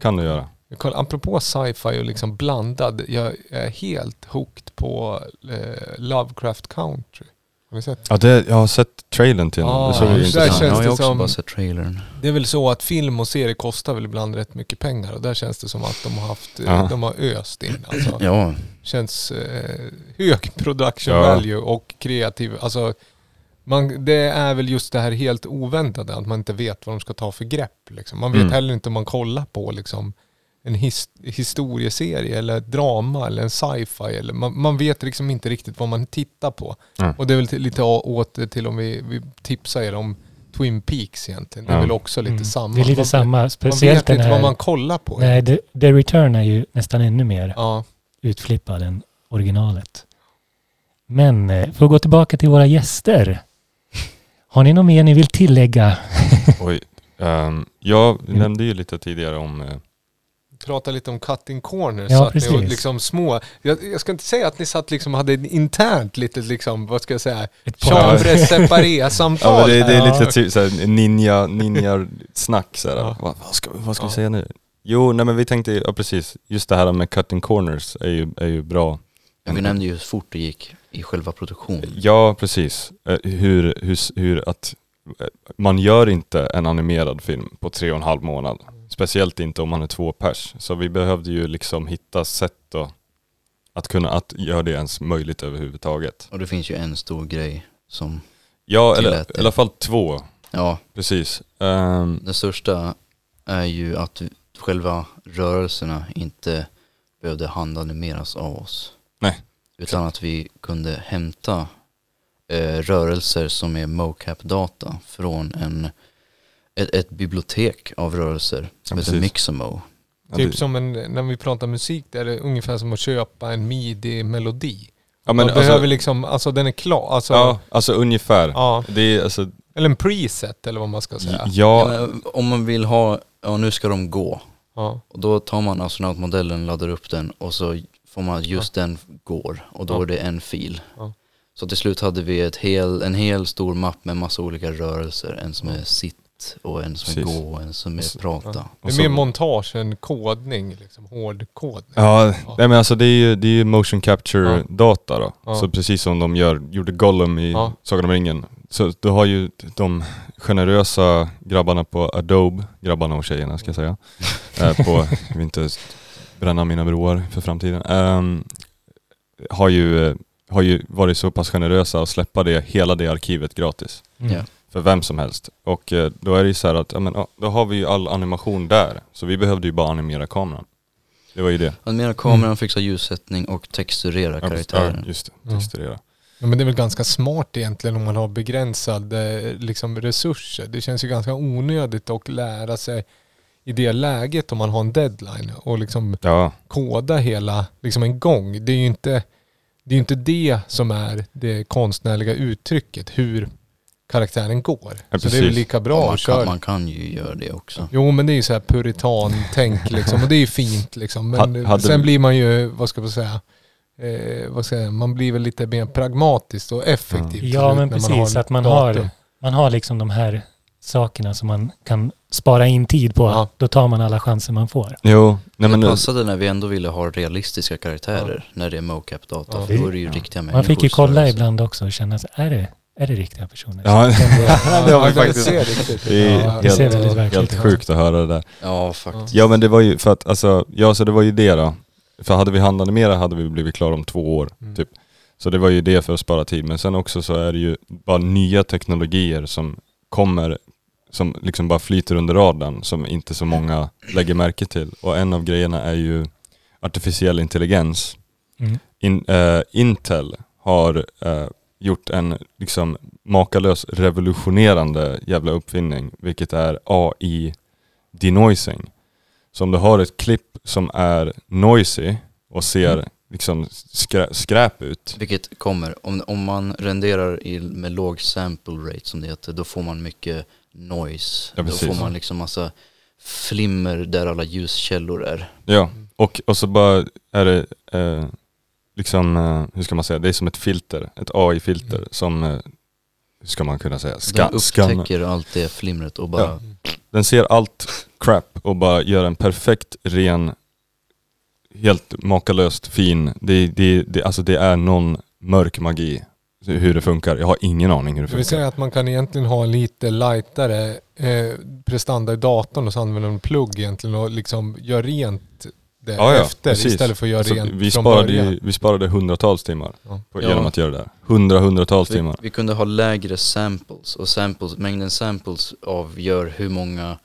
kan 0.00 0.16
du 0.16 0.22
göra. 0.24 0.48
Kollar, 0.76 1.00
apropå 1.00 1.40
sci-fi 1.40 2.00
och 2.00 2.04
liksom 2.04 2.36
blandad. 2.36 3.02
Jag 3.08 3.32
är 3.50 3.70
helt 3.70 4.24
hooked 4.24 4.74
på 4.76 5.20
eh, 5.50 5.82
Lovecraft 5.98 6.68
Country. 6.68 7.26
Har 7.70 7.76
ni 7.76 7.82
sett? 7.82 7.98
Ja, 8.10 8.16
det, 8.16 8.44
jag 8.48 8.54
har 8.54 8.66
sett 8.66 9.10
trailern 9.10 9.50
till 9.50 9.62
den. 9.62 9.72
Ja, 9.72 9.88
det 9.88 9.94
såg 9.94 10.08
ju 10.08 10.26
intressant 10.26 10.46
känns 10.58 10.60
jag 10.62 10.70
har 10.82 10.88
också 10.88 11.02
som- 11.02 11.18
bara 11.18 11.28
sett 11.28 11.46
trailern. 11.46 12.00
Det 12.22 12.28
är 12.28 12.32
väl 12.32 12.46
så 12.46 12.70
att 12.70 12.82
film 12.82 13.20
och 13.20 13.28
serie 13.28 13.54
kostar 13.54 13.94
väl 13.94 14.04
ibland 14.04 14.34
rätt 14.34 14.54
mycket 14.54 14.78
pengar 14.78 15.12
och 15.12 15.22
där 15.22 15.34
känns 15.34 15.58
det 15.58 15.68
som 15.68 15.84
att 15.84 15.96
de 16.04 16.18
har 16.18 16.28
haft, 16.28 16.60
Ja. 16.66 16.86
de 16.90 17.02
har 17.02 17.14
öst 17.20 17.62
in. 17.62 17.86
Alltså. 17.88 18.18
Ja, 18.20 18.54
Känns 18.82 19.30
eh, 19.30 19.70
hög 20.18 20.54
production 20.56 21.14
Ja. 21.14 21.20
value 21.20 21.56
och 21.56 21.94
kreativ, 21.98 22.52
alltså 22.60 22.94
Man, 23.68 24.04
det 24.04 24.12
är 24.28 24.54
väl 24.54 24.68
just 24.68 24.92
det 24.92 25.00
här 25.00 25.12
helt 25.12 25.46
oväntade, 25.46 26.14
att 26.14 26.26
man 26.26 26.38
inte 26.40 26.52
vet 26.52 26.86
vad 26.86 26.94
de 26.96 27.00
ska 27.00 27.12
ta 27.14 27.32
för 27.32 27.44
grepp. 27.44 27.90
Liksom. 27.90 28.20
Man 28.20 28.32
vet 28.32 28.40
Mm. 28.40 28.52
heller 28.52 28.74
inte 28.74 28.88
om 28.88 28.92
man 28.92 29.04
kollar 29.04 29.44
på 29.44 29.70
liksom, 29.70 30.12
en 30.66 30.74
his, 30.74 31.08
historieserie 31.24 32.38
eller 32.38 32.56
ett 32.58 32.66
drama 32.66 33.26
eller 33.26 33.42
en 33.42 33.50
sci-fi. 33.50 34.04
Eller, 34.16 34.34
man, 34.34 34.60
man 34.60 34.76
vet 34.76 35.02
liksom 35.02 35.30
inte 35.30 35.48
riktigt 35.48 35.80
vad 35.80 35.88
man 35.88 36.06
tittar 36.06 36.50
på. 36.50 36.76
Mm. 36.98 37.14
Och 37.18 37.26
det 37.26 37.34
är 37.34 37.36
väl 37.36 37.48
lite 37.60 37.82
å- 37.82 38.00
åt 38.04 38.50
till 38.50 38.66
om 38.66 38.76
vi, 38.76 39.02
vi 39.08 39.20
tipsar 39.42 39.82
er 39.82 39.94
om 39.94 40.16
Twin 40.56 40.80
Peaks 40.82 41.28
egentligen. 41.28 41.66
Det 41.66 41.72
är 41.72 41.76
Ja. 41.76 41.80
väl 41.80 41.90
också 41.92 42.20
lite 42.22 42.30
Mm. 42.32 42.44
samma. 42.44 42.74
Det 42.74 42.80
är 42.80 42.84
lite 42.84 42.98
man, 42.98 43.06
samma, 43.06 43.24
Man 43.40 43.50
speciellt 43.50 43.98
vet 43.98 44.06
den 44.06 44.16
inte 44.16 44.30
vad 44.30 44.40
man 44.42 44.54
kollar 44.54 44.98
på. 44.98 45.18
Nej, 45.18 45.44
The, 45.44 45.58
The 45.80 45.92
Return 45.92 46.34
är 46.34 46.42
ju 46.42 46.66
nästan 46.72 47.00
ännu 47.00 47.24
mer 47.24 47.52
Ja. 47.56 47.84
utflippad 48.22 48.82
än 48.82 49.02
originalet. 49.28 50.06
Men 51.06 51.50
eh, 51.50 51.72
för 51.72 51.84
att 51.84 51.90
gå 51.90 51.98
tillbaka 51.98 52.36
till 52.36 52.48
våra 52.48 52.66
gäster. 52.66 53.42
Har 54.48 54.64
ni 54.64 54.72
något 54.72 54.84
mer 54.86 55.02
ni 55.04 55.14
vill 55.14 55.26
tillägga? 55.26 55.98
Oj. 56.60 56.80
Um, 57.18 57.66
jag 57.80 58.28
nämnde 58.28 58.64
ju 58.64 58.74
lite 58.74 58.98
tidigare 58.98 59.36
om 59.36 59.60
eh, 59.62 59.68
prata 60.66 60.90
lite 60.90 61.10
om 61.10 61.20
cutting 61.20 61.60
corners. 61.60 62.10
Ja, 62.10 62.18
så 62.18 62.24
att 62.24 62.34
ni 62.34 62.40
precis. 62.40 62.70
liksom 62.70 63.00
små, 63.00 63.40
jag, 63.62 63.78
jag 63.92 64.00
ska 64.00 64.12
inte 64.12 64.24
säga 64.24 64.46
att 64.46 64.58
ni 64.58 64.66
satt 64.66 64.90
liksom 64.90 65.14
hade 65.14 65.32
ett 65.32 65.46
internt 65.46 66.16
litet 66.16 66.44
liksom, 66.44 66.86
vad 66.86 67.02
ska 67.02 67.14
jag 67.14 67.20
säga, 67.20 67.48
Ett 67.64 67.84
chambre 67.84 68.38
separé 68.38 68.96
Ja 69.40 69.66
det, 69.66 69.72
det 69.72 69.94
är 69.94 70.12
lite 70.12 70.32
typ 70.32 70.52
såhär 70.52 70.86
ninja, 70.86 71.46
ninja 71.46 72.06
snack 72.34 72.76
såhär. 72.76 72.96
Ja. 72.96 73.16
Vad, 73.20 73.34
vad 73.44 73.54
ska, 73.54 73.70
vad 73.74 73.96
ska 73.96 74.04
Ja. 74.04 74.08
vi 74.08 74.14
säga 74.14 74.28
nu? 74.28 74.48
Jo, 74.82 75.12
nej 75.12 75.26
men 75.26 75.36
vi 75.36 75.44
tänkte, 75.44 75.72
ja 75.72 75.92
precis, 75.92 76.36
just 76.46 76.68
det 76.68 76.76
här 76.76 76.92
med 76.92 77.10
cutting 77.10 77.40
corners 77.40 77.96
är 78.00 78.08
ju, 78.10 78.28
är 78.36 78.46
ju 78.46 78.62
bra. 78.62 78.98
Ja, 79.44 79.52
vi 79.52 79.60
nämnde 79.60 79.84
ju 79.84 79.90
hur 79.90 79.98
fort 79.98 80.26
det 80.28 80.38
gick 80.38 80.74
i 80.90 81.02
själva 81.02 81.32
produktionen. 81.32 81.92
Ja, 81.96 82.34
precis. 82.38 82.92
Eh, 83.08 83.16
Hur, 83.24 83.74
hur, 83.82 84.20
hur 84.20 84.48
att 84.48 84.74
eh, 85.20 85.26
man 85.58 85.78
gör 85.78 86.08
inte 86.08 86.46
en 86.46 86.66
animerad 86.66 87.20
film 87.22 87.48
på 87.60 87.70
tre 87.70 87.90
och 87.90 87.96
en 87.96 88.02
halv 88.02 88.22
månad. 88.22 88.58
Speciellt 88.96 89.40
inte 89.40 89.62
om 89.62 89.68
man 89.68 89.82
är 89.82 89.86
två 89.86 90.12
pers. 90.12 90.54
Så 90.58 90.74
vi 90.74 90.88
behövde 90.88 91.30
ju 91.30 91.46
liksom 91.48 91.86
hitta 91.86 92.24
sätt 92.24 92.52
då 92.68 92.90
att 93.72 93.88
kunna 93.88 94.10
att 94.10 94.32
göra 94.36 94.62
det 94.62 94.70
ens 94.70 95.00
möjligt 95.00 95.42
överhuvudtaget. 95.42 96.28
Och 96.30 96.38
det 96.38 96.46
finns 96.46 96.70
ju 96.70 96.74
en 96.74 96.96
stor 96.96 97.24
grej 97.24 97.66
som, 97.88 98.20
Ja, 98.64 98.96
eller 98.96 99.20
i 99.36 99.40
alla 99.40 99.52
fall 99.52 99.68
två. 99.68 100.20
ja, 100.50 100.78
Precis. 100.94 101.42
Ehm, 101.58 102.20
den 102.22 102.34
största 102.34 102.94
är 103.44 103.64
ju 103.64 103.96
att 103.96 104.22
själva 104.58 105.06
rörelserna 105.24 106.04
inte 106.14 106.66
behövde 107.22 107.46
handanimeras 107.46 108.36
av 108.36 108.56
oss. 108.58 108.92
Nej. 109.20 109.40
Utan 109.78 110.06
att 110.06 110.22
vi 110.22 110.48
kunde 110.60 111.02
hämta 111.06 111.66
eh, 112.48 112.78
rörelser 112.82 113.48
som 113.48 113.76
är 113.76 113.86
mocap-data 113.86 114.96
från 115.06 115.54
en, 115.54 115.88
ett, 116.76 116.94
ett 116.94 117.10
bibliotek 117.10 117.92
av 117.96 118.14
rörelser 118.16 118.68
som 118.82 118.96
Ja, 118.98 119.00
heter 119.00 119.12
precis. 119.12 119.20
Mixamo. 119.20 119.80
ja, 120.30 120.36
Typ 120.36 120.50
det- 120.50 120.56
som 120.56 120.76
en, 120.76 120.92
när 120.92 121.22
vi 121.22 121.36
pratar 121.36 121.66
musik, 121.66 122.04
det 122.10 122.18
är 122.18 122.24
det 122.24 122.38
ungefär 122.38 122.78
som 122.78 122.92
att 122.92 122.98
köpa 122.98 123.52
en 123.52 123.68
midi-melodi. 123.68 124.88
ja, 125.26 125.32
Man 125.32 125.36
men 125.36 125.46
behöver 125.54 125.72
alltså, 125.72 125.86
liksom, 125.86 126.24
alltså 126.24 126.50
den 126.52 126.66
är 126.66 126.72
klar, 126.72 127.08
alltså, 127.10 127.32
ja, 127.34 127.58
alltså 127.68 127.92
ungefär. 127.92 128.48
ja, 128.48 128.84
Det 128.88 129.00
är 129.00 129.22
alltså, 129.22 129.46
eller 129.74 129.90
en 129.90 129.96
preset 129.96 130.66
eller 130.66 130.80
vad 130.80 130.88
man 130.88 131.02
ska 131.02 131.18
säga. 131.18 131.42
ja, 131.46 131.94
Ja, 131.94 132.08
om 132.24 132.46
man 132.48 132.66
vill 132.66 132.84
ha, 132.84 133.18
ja 133.42 133.56
nu 133.56 133.70
ska 133.70 133.88
de 133.88 134.10
gå. 134.10 134.40
Ja. 134.76 135.00
Och 135.08 135.20
då 135.20 135.40
tar 135.40 135.60
man 135.60 135.80
astronautmodellen, 135.80 136.66
laddar 136.66 136.88
upp 136.88 137.10
den 137.10 137.30
och 137.30 137.54
så 137.54 137.78
får 138.08 138.22
man 138.22 138.42
just 138.42 138.74
den 138.74 138.98
går 139.24 139.68
och 139.72 139.86
då 139.86 139.94
Ja. 139.94 140.02
är 140.02 140.06
det 140.06 140.16
en 140.16 140.40
fil. 140.40 140.80
Ja. 140.96 141.12
Så 141.54 141.66
till 141.68 141.76
slut 141.76 142.00
hade 142.00 142.22
vi 142.22 142.40
ett 142.40 142.56
hel, 142.56 143.02
en 143.02 143.14
hel 143.14 143.46
stor 143.46 143.74
mapp 143.74 144.04
med 144.04 144.16
massa 144.16 144.42
olika 144.42 144.70
rörelser. 144.72 145.40
En 145.44 145.54
som 145.54 145.68
är 145.68 145.84
sitt 146.38 146.58
och 146.62 146.84
en 146.84 146.96
som 146.96 147.12
är 147.18 147.22
Precis. 147.22 147.40
gå 147.40 147.48
och 147.52 147.62
en 147.62 147.72
som 147.74 147.98
är 147.98 148.18
prata. 148.20 148.64
Det 148.82 148.88
är 148.88 148.92
så- 148.92 149.02
mer 149.02 149.08
montage 149.08 149.76
än 149.76 149.96
kodning, 149.96 150.76
liksom, 150.80 151.06
hård 151.06 151.46
kodning. 151.54 151.92
Ja, 151.94 152.26
Ja. 152.26 152.54
nej 152.58 152.68
men 152.68 152.78
alltså 152.78 152.94
det 152.94 153.04
är 153.04 153.18
ju, 153.18 153.36
det 153.36 153.48
är 153.48 153.52
ju 153.52 153.64
motion 153.64 154.00
capture 154.00 154.56
Ja. 154.56 154.64
data 154.68 155.18
då. 155.18 155.32
Ja. 155.46 155.54
Så 155.54 155.68
precis 155.68 156.02
som 156.02 156.18
de 156.18 156.36
gör, 156.36 156.62
gjorde 156.70 156.92
Gollum 156.92 157.38
i 157.38 157.52
Ja. 157.52 157.72
Sagan 157.82 158.04
om 158.04 158.10
ringen. 158.10 158.46
Så 158.70 158.92
du 159.00 159.08
har 159.08 159.24
ju 159.24 159.50
de 159.76 160.04
generösa 160.38 161.28
grabbarna 161.40 161.84
på 161.84 162.10
Adobe, 162.14 162.64
grabbarna 162.80 163.14
och 163.14 163.24
tjejerna 163.24 163.58
ska 163.58 163.68
jag 163.68 163.76
säga. 163.76 163.96
eh, 164.60 164.76
på, 164.84 164.90
jag 165.28 165.34
vill 165.34 165.42
inte 165.42 165.68
bränna 166.40 166.64
mina 166.64 166.84
broar 166.84 167.22
för 167.30 167.40
framtiden. 167.40 167.82
Ehm, 167.82 168.44
har, 169.50 169.68
ju, 169.68 170.06
eh, 170.08 170.14
har 170.50 170.62
ju 170.62 170.82
varit 170.88 171.16
så 171.18 171.30
pass 171.30 171.50
generösa 171.50 172.02
att 172.02 172.08
släppa 172.08 172.42
det, 172.42 172.64
hela 172.66 172.94
det 172.94 173.06
arkivet 173.08 173.54
gratis. 173.54 174.02
Mm. 174.20 174.32
Ja. 174.32 174.40
För 174.72 174.80
vem 174.80 175.02
som 175.02 175.18
helst. 175.18 175.50
Och 175.64 175.92
eh, 175.92 176.12
då 176.20 176.34
är 176.34 176.42
det 176.42 176.48
ju 176.48 176.54
så 176.54 176.68
här 176.68 176.74
att, 176.74 176.92
ja, 176.92 177.00
men, 177.00 177.14
ja, 177.14 177.26
då 177.36 177.46
har 177.46 177.66
vi 177.66 177.76
ju 177.76 177.86
all 177.86 178.08
animation 178.08 178.68
där. 178.68 179.00
Så 179.12 179.26
vi 179.26 179.36
behövde 179.36 179.68
ju 179.68 179.72
bara 179.72 179.90
animera 179.90 180.26
kameran. 180.26 180.64
Det 181.34 181.42
var 181.42 181.50
ju 181.50 181.58
det. 181.58 181.74
Animera 181.84 182.14
kameran, 182.14 182.56
fixa 182.56 182.80
ljussättning 182.80 183.48
och 183.48 183.68
texturera 183.68 184.34
Ja, 184.34 184.48
karaktären. 184.48 184.96
Ja, 185.00 185.06
just 185.06 185.26
det. 185.26 185.32
Ja. 185.42 185.50
Texturera. 185.50 185.98
Ja, 186.38 186.46
men 186.46 186.58
det 186.58 186.62
är 186.62 186.66
väl 186.66 186.74
ganska 186.74 187.04
smart 187.04 187.56
egentligen 187.56 187.96
om 187.96 188.04
man 188.04 188.16
har 188.16 188.28
begränsade 188.28 189.52
liksom, 189.58 190.00
resurser. 190.00 190.66
Det 190.66 190.80
känns 190.80 191.04
ju 191.04 191.08
ganska 191.08 191.34
onödigt 191.34 192.10
att 192.10 192.28
lära 192.28 192.76
sig 192.76 193.04
i 193.64 193.72
det 193.72 193.92
läget 193.92 194.52
om 194.52 194.58
man 194.58 194.70
har 194.70 194.80
en 194.80 194.92
deadline 194.92 195.52
och 195.56 195.78
liksom 195.78 196.16
Ja, 196.20 196.52
koda 196.68 197.16
hela 197.16 197.66
liksom 197.80 198.02
en 198.02 198.20
gång. 198.20 198.64
Det 198.64 198.72
är 198.72 198.76
ju 198.76 198.86
inte 198.86 199.22
det, 199.84 199.94
är 199.94 199.96
ju 199.96 199.98
inte 199.98 200.14
det 200.14 200.58
som 200.68 200.90
är 200.90 201.24
det 201.32 201.64
konstnärliga 201.64 202.34
uttrycket, 202.34 203.10
hur 203.18 203.48
karaktären 204.12 204.62
går. 204.62 204.92
Ja, 205.10 205.18
så 205.18 205.28
det 205.28 205.38
är 205.38 205.42
väl 205.42 205.50
lika 205.54 205.80
bra 205.80 206.02
Ja, 206.04 206.08
man, 206.08 206.16
kan, 206.36 206.46
man 206.46 206.60
kan 206.60 206.88
ju 206.88 207.14
göra 207.14 207.34
det 207.34 207.52
också. 207.52 207.88
Jo 207.92 208.10
men 208.10 208.26
det 208.26 208.32
är 208.32 208.34
ju 208.34 208.42
så 208.42 208.52
här 208.52 208.60
puritan-tänk 208.60 209.90
liksom 209.90 210.22
och 210.22 210.28
det 210.28 210.34
är 210.34 210.40
ju 210.40 210.46
fint 210.46 210.96
liksom. 210.96 211.30
Men 211.30 211.56
Ha- 211.56 211.68
hade 211.68 211.82
sen 211.82 212.02
blir 212.02 212.18
man 212.18 212.36
ju, 212.36 212.66
vad 212.66 212.88
ska 212.88 213.00
man 213.00 213.10
säga, 213.10 213.40
eh, 214.02 214.50
vad 214.50 214.66
ska 214.66 214.76
jag 214.76 214.92
man 214.92 215.14
blir 215.14 215.32
väl 215.32 215.42
lite 215.42 215.66
mer 215.66 215.86
pragmatisk 215.86 216.72
och 216.72 216.86
effektiv. 216.86 217.44
Ja, 217.44 217.68
slut 217.70 217.78
men 217.78 217.90
precis. 217.90 218.34
har 218.34 218.40
att 218.40 218.50
man 218.50 218.64
har, 218.64 219.08
man 219.42 219.54
har 219.54 219.70
liksom 219.70 219.98
de 219.98 220.10
här 220.10 220.42
sakerna 220.80 221.34
som 221.34 221.48
man 221.48 221.72
kan 221.84 222.12
spara 222.30 222.66
in 222.66 222.86
tid 222.86 223.14
på. 223.14 223.22
Ja. 223.24 223.48
Då 223.56 223.68
tar 223.68 223.88
man 223.88 224.00
alla 224.00 224.20
chanser 224.20 224.52
man 224.52 224.68
får. 224.68 224.96
jo. 225.02 225.30
Nej, 225.30 225.38
men, 225.56 225.70
det 225.70 225.76
nu- 225.76 225.86
passade 225.86 226.24
när 226.24 226.36
vi 226.36 226.46
ändå 226.46 226.66
ville 226.66 226.88
ha 226.88 227.10
realistiska 227.10 227.76
karaktärer 227.76 228.44
när 228.54 228.70
det 228.70 228.76
är 228.76 228.80
mocap-data. 228.80 229.58
Ja. 229.68 229.76
Då 229.80 229.88
är 229.88 229.92
det 229.92 229.98
ju 229.98 230.04
Ja. 230.06 230.12
riktiga 230.12 230.42
människor. 230.42 230.56
Man 230.56 230.64
fick 230.64 230.82
ju 230.82 230.88
kolla 230.88 231.28
ibland 231.28 231.60
också 231.60 231.84
och 231.84 231.92
känna 231.92 232.18
är 232.34 232.50
det, 232.50 232.68
är 232.96 233.06
det 233.06 233.14
riktiga 233.14 233.48
personer? 233.48 233.82
Ja, 233.84 234.06
det 234.86 234.94
var 234.96 235.06
det 235.06 235.12
faktiskt- 235.14 235.44
ser 235.44 236.08
det 236.08 236.26
är 236.28 236.40
ja, 236.40 236.58
Det 236.62 236.70
ser 236.70 236.82
helt, 236.82 236.94
väldigt 236.94 237.16
verkligt 237.16 237.40
helt 237.40 237.52
ut. 237.54 237.60
sjukt 237.60 237.90
att 237.90 237.96
höra 237.96 238.20
det 238.20 238.26
där. 238.26 238.42
Ja, 238.62 238.92
faktiskt. 238.92 239.34
Ja 239.34 239.48
men 239.48 239.60
det 239.60 239.68
var 239.68 239.80
ju 239.80 239.98
för 239.98 240.12
att, 240.12 240.26
alltså, 240.26 240.64
ja 240.76 240.94
så 240.94 241.04
det 241.04 241.12
var 241.12 241.22
ju 241.22 241.32
det 241.32 241.50
då. 241.54 241.74
För 242.22 242.34
hade 242.36 242.50
vi 242.50 242.58
handanimerat 242.58 243.18
hade 243.18 243.36
vi 243.36 243.48
blivit 243.48 243.74
klara 243.74 243.94
om 243.94 244.04
två 244.04 244.36
år, 244.36 244.48
Mm. 244.62 244.76
typ. 244.76 244.88
Så 245.38 245.50
det 245.50 245.58
var 245.58 245.68
ju 245.68 245.80
det 245.80 246.02
för 246.02 246.14
att 246.14 246.20
spara 246.20 246.44
tid. 246.44 246.64
Men 246.64 246.78
sen 246.78 246.94
också 246.94 247.22
så 247.22 247.34
är 247.34 247.52
det 247.52 247.58
ju 247.58 247.76
bara 247.88 248.18
nya 248.18 248.64
teknologier 248.64 249.46
som 249.46 249.76
kommer, 250.08 250.58
som 251.10 251.36
liksom 251.42 251.68
bara 251.68 251.78
flyter 251.78 252.14
under 252.14 252.34
radarn, 252.34 252.82
som 252.84 253.06
inte 253.06 253.34
så 253.34 253.44
många 253.44 253.88
lägger 254.14 254.34
märke 254.34 254.66
till. 254.66 254.90
Och 255.02 255.18
en 255.18 255.32
av 255.32 255.44
grejerna 255.44 255.82
är 255.82 255.94
ju 255.94 256.26
artificiell 256.80 257.38
intelligens. 257.40 258.16
Mm. 258.60 258.78
In, 259.00 259.24
eh, 259.28 259.60
Intel 259.72 260.36
har 260.62 261.04
eh, 261.20 261.46
gjort 261.78 262.10
en 262.10 262.38
liksom 262.58 262.96
makalös 263.24 263.84
revolutionerande 263.88 265.20
jävla 265.26 265.52
uppfinning, 265.52 266.10
vilket 266.18 266.52
är 266.52 266.78
AI 266.84 267.54
denoising. 268.12 268.90
Så 269.52 269.64
om 269.64 269.70
du 269.70 269.78
har 269.78 269.98
ett 269.98 270.16
klipp 270.16 270.58
som 270.64 270.90
är 270.94 271.32
noisy 271.46 272.14
och 272.50 272.64
ser 272.64 272.92
Mm. 272.92 273.08
liksom 273.30 273.66
skrä, 273.70 274.28
skräp 274.34 274.82
ut. 274.82 275.16
Vilket 275.18 275.58
kommer, 275.58 276.06
om, 276.06 276.22
om 276.26 276.44
man 276.44 276.74
renderar 276.78 277.46
i, 277.46 277.60
med 277.60 277.92
låg 277.92 278.20
sample 278.20 278.74
rate 278.74 279.00
som 279.08 279.20
det 279.20 279.26
heter, 279.26 279.52
då 279.52 279.64
får 279.64 279.82
man 279.82 280.02
mycket 280.02 280.46
noise. 280.72 281.52
Ja, 281.56 281.62
då 281.62 281.72
får 281.72 281.94
man 281.94 282.12
liksom 282.12 282.36
massa 282.36 282.72
flimmer 283.20 283.96
där 283.96 284.26
alla 284.26 284.44
ljuskällor 284.44 285.24
är. 285.24 285.50
Ja, 285.64 285.90
och, 286.16 286.40
och 286.46 286.56
så 286.56 286.66
bara 286.66 287.04
är 287.32 287.44
det 287.44 287.66
eh, 287.92 288.24
liksom, 288.96 289.36
eh, 289.36 289.64
hur 289.74 289.82
ska 289.82 289.94
man 289.94 290.04
säga, 290.04 290.18
det 290.18 290.28
är 290.28 290.32
som 290.32 290.46
ett 290.46 290.56
filter, 290.56 291.10
ett 291.16 291.30
AI-filter 291.34 291.96
Mm. 291.96 292.08
som, 292.10 292.42
eh, 292.44 292.50
hur 293.40 293.46
ska 293.48 293.64
man 293.64 293.78
kunna 293.78 293.98
säga, 293.98 294.12
Den 294.12 294.20
ska, 294.20 294.58
skannar. 294.58 294.94
upptäcker 295.02 295.20
allt 295.20 295.48
det 295.54 295.68
flimret 295.72 296.18
och 296.18 296.28
bara, 296.28 296.42
Ja. 296.42 296.60
Den 297.10 297.24
ser 297.24 297.44
allt 297.52 298.06
crap 298.20 298.58
och 298.62 298.76
bara 298.76 299.02
gör 299.02 299.24
en 299.24 299.34
perfekt, 299.36 299.96
ren, 300.02 300.52
helt 301.74 302.14
makalöst 302.22 302.86
fin. 302.86 303.32
Det, 303.40 303.66
det, 303.66 304.02
det, 304.02 304.22
alltså 304.22 304.42
det 304.42 304.56
är 304.58 304.76
någon 304.76 305.16
mörk 305.40 305.78
magi 305.80 306.22
hur 306.66 306.94
det 306.94 307.00
funkar. 307.00 307.36
Jag 307.36 307.46
har 307.46 307.56
ingen 307.60 307.90
aning 307.90 308.14
hur 308.14 308.22
det 308.22 308.26
Det 308.32 308.36
vill 308.36 308.44
funkar. 308.44 308.56
säga 308.56 308.68
att 308.68 308.76
man 308.78 308.90
kan 308.90 309.08
egentligen 309.08 309.46
ha 309.46 309.64
lite 309.66 310.10
lightare 310.10 310.90
eh, 311.16 311.54
prestanda 311.84 312.32
i 312.32 312.36
datorn 312.36 312.86
och 312.86 312.92
så 312.92 313.00
använder 313.00 313.20
man 313.28 313.34
en 313.34 313.40
plugg 313.40 313.78
egentligen 313.78 314.16
och 314.16 314.30
liksom 314.30 314.76
gör 314.80 315.02
rent 315.02 315.66
det 316.06 316.12
Ja, 316.14 316.34
ja, 316.34 316.42
efter 316.42 316.70
precis. 316.70 316.86
istället 316.92 317.18
för 317.18 317.26
att 317.26 317.30
göra 317.30 317.44
Så 317.44 317.54
rent 317.54 317.70
vi, 317.72 317.90
från 317.90 318.02
sparade 318.02 318.26
början. 318.26 318.50
ju, 318.52 318.58
vi 318.62 318.72
sparade 318.72 319.08
hundratals 319.08 319.62
timmar 319.62 319.94
Ja. 320.02 320.20
på, 320.32 320.42
Ja. 320.42 320.48
genom 320.48 320.66
att 320.66 320.76
göra 320.76 320.90
det 320.90 320.98
här. 320.98 321.08
Hundra, 321.22 321.58
hundratals 321.58 322.10
Vi, 322.10 322.14
timmar. 322.14 322.36
vi 322.42 322.50
kunde 322.50 322.72
ha 322.72 322.84
lägre 322.84 323.36
samples 323.36 324.16
och 324.16 324.28
samples, 324.28 324.76
mängden 324.78 325.10
samples 325.10 325.74
avgör 325.82 326.52
hur 326.56 326.68
många 326.68 327.18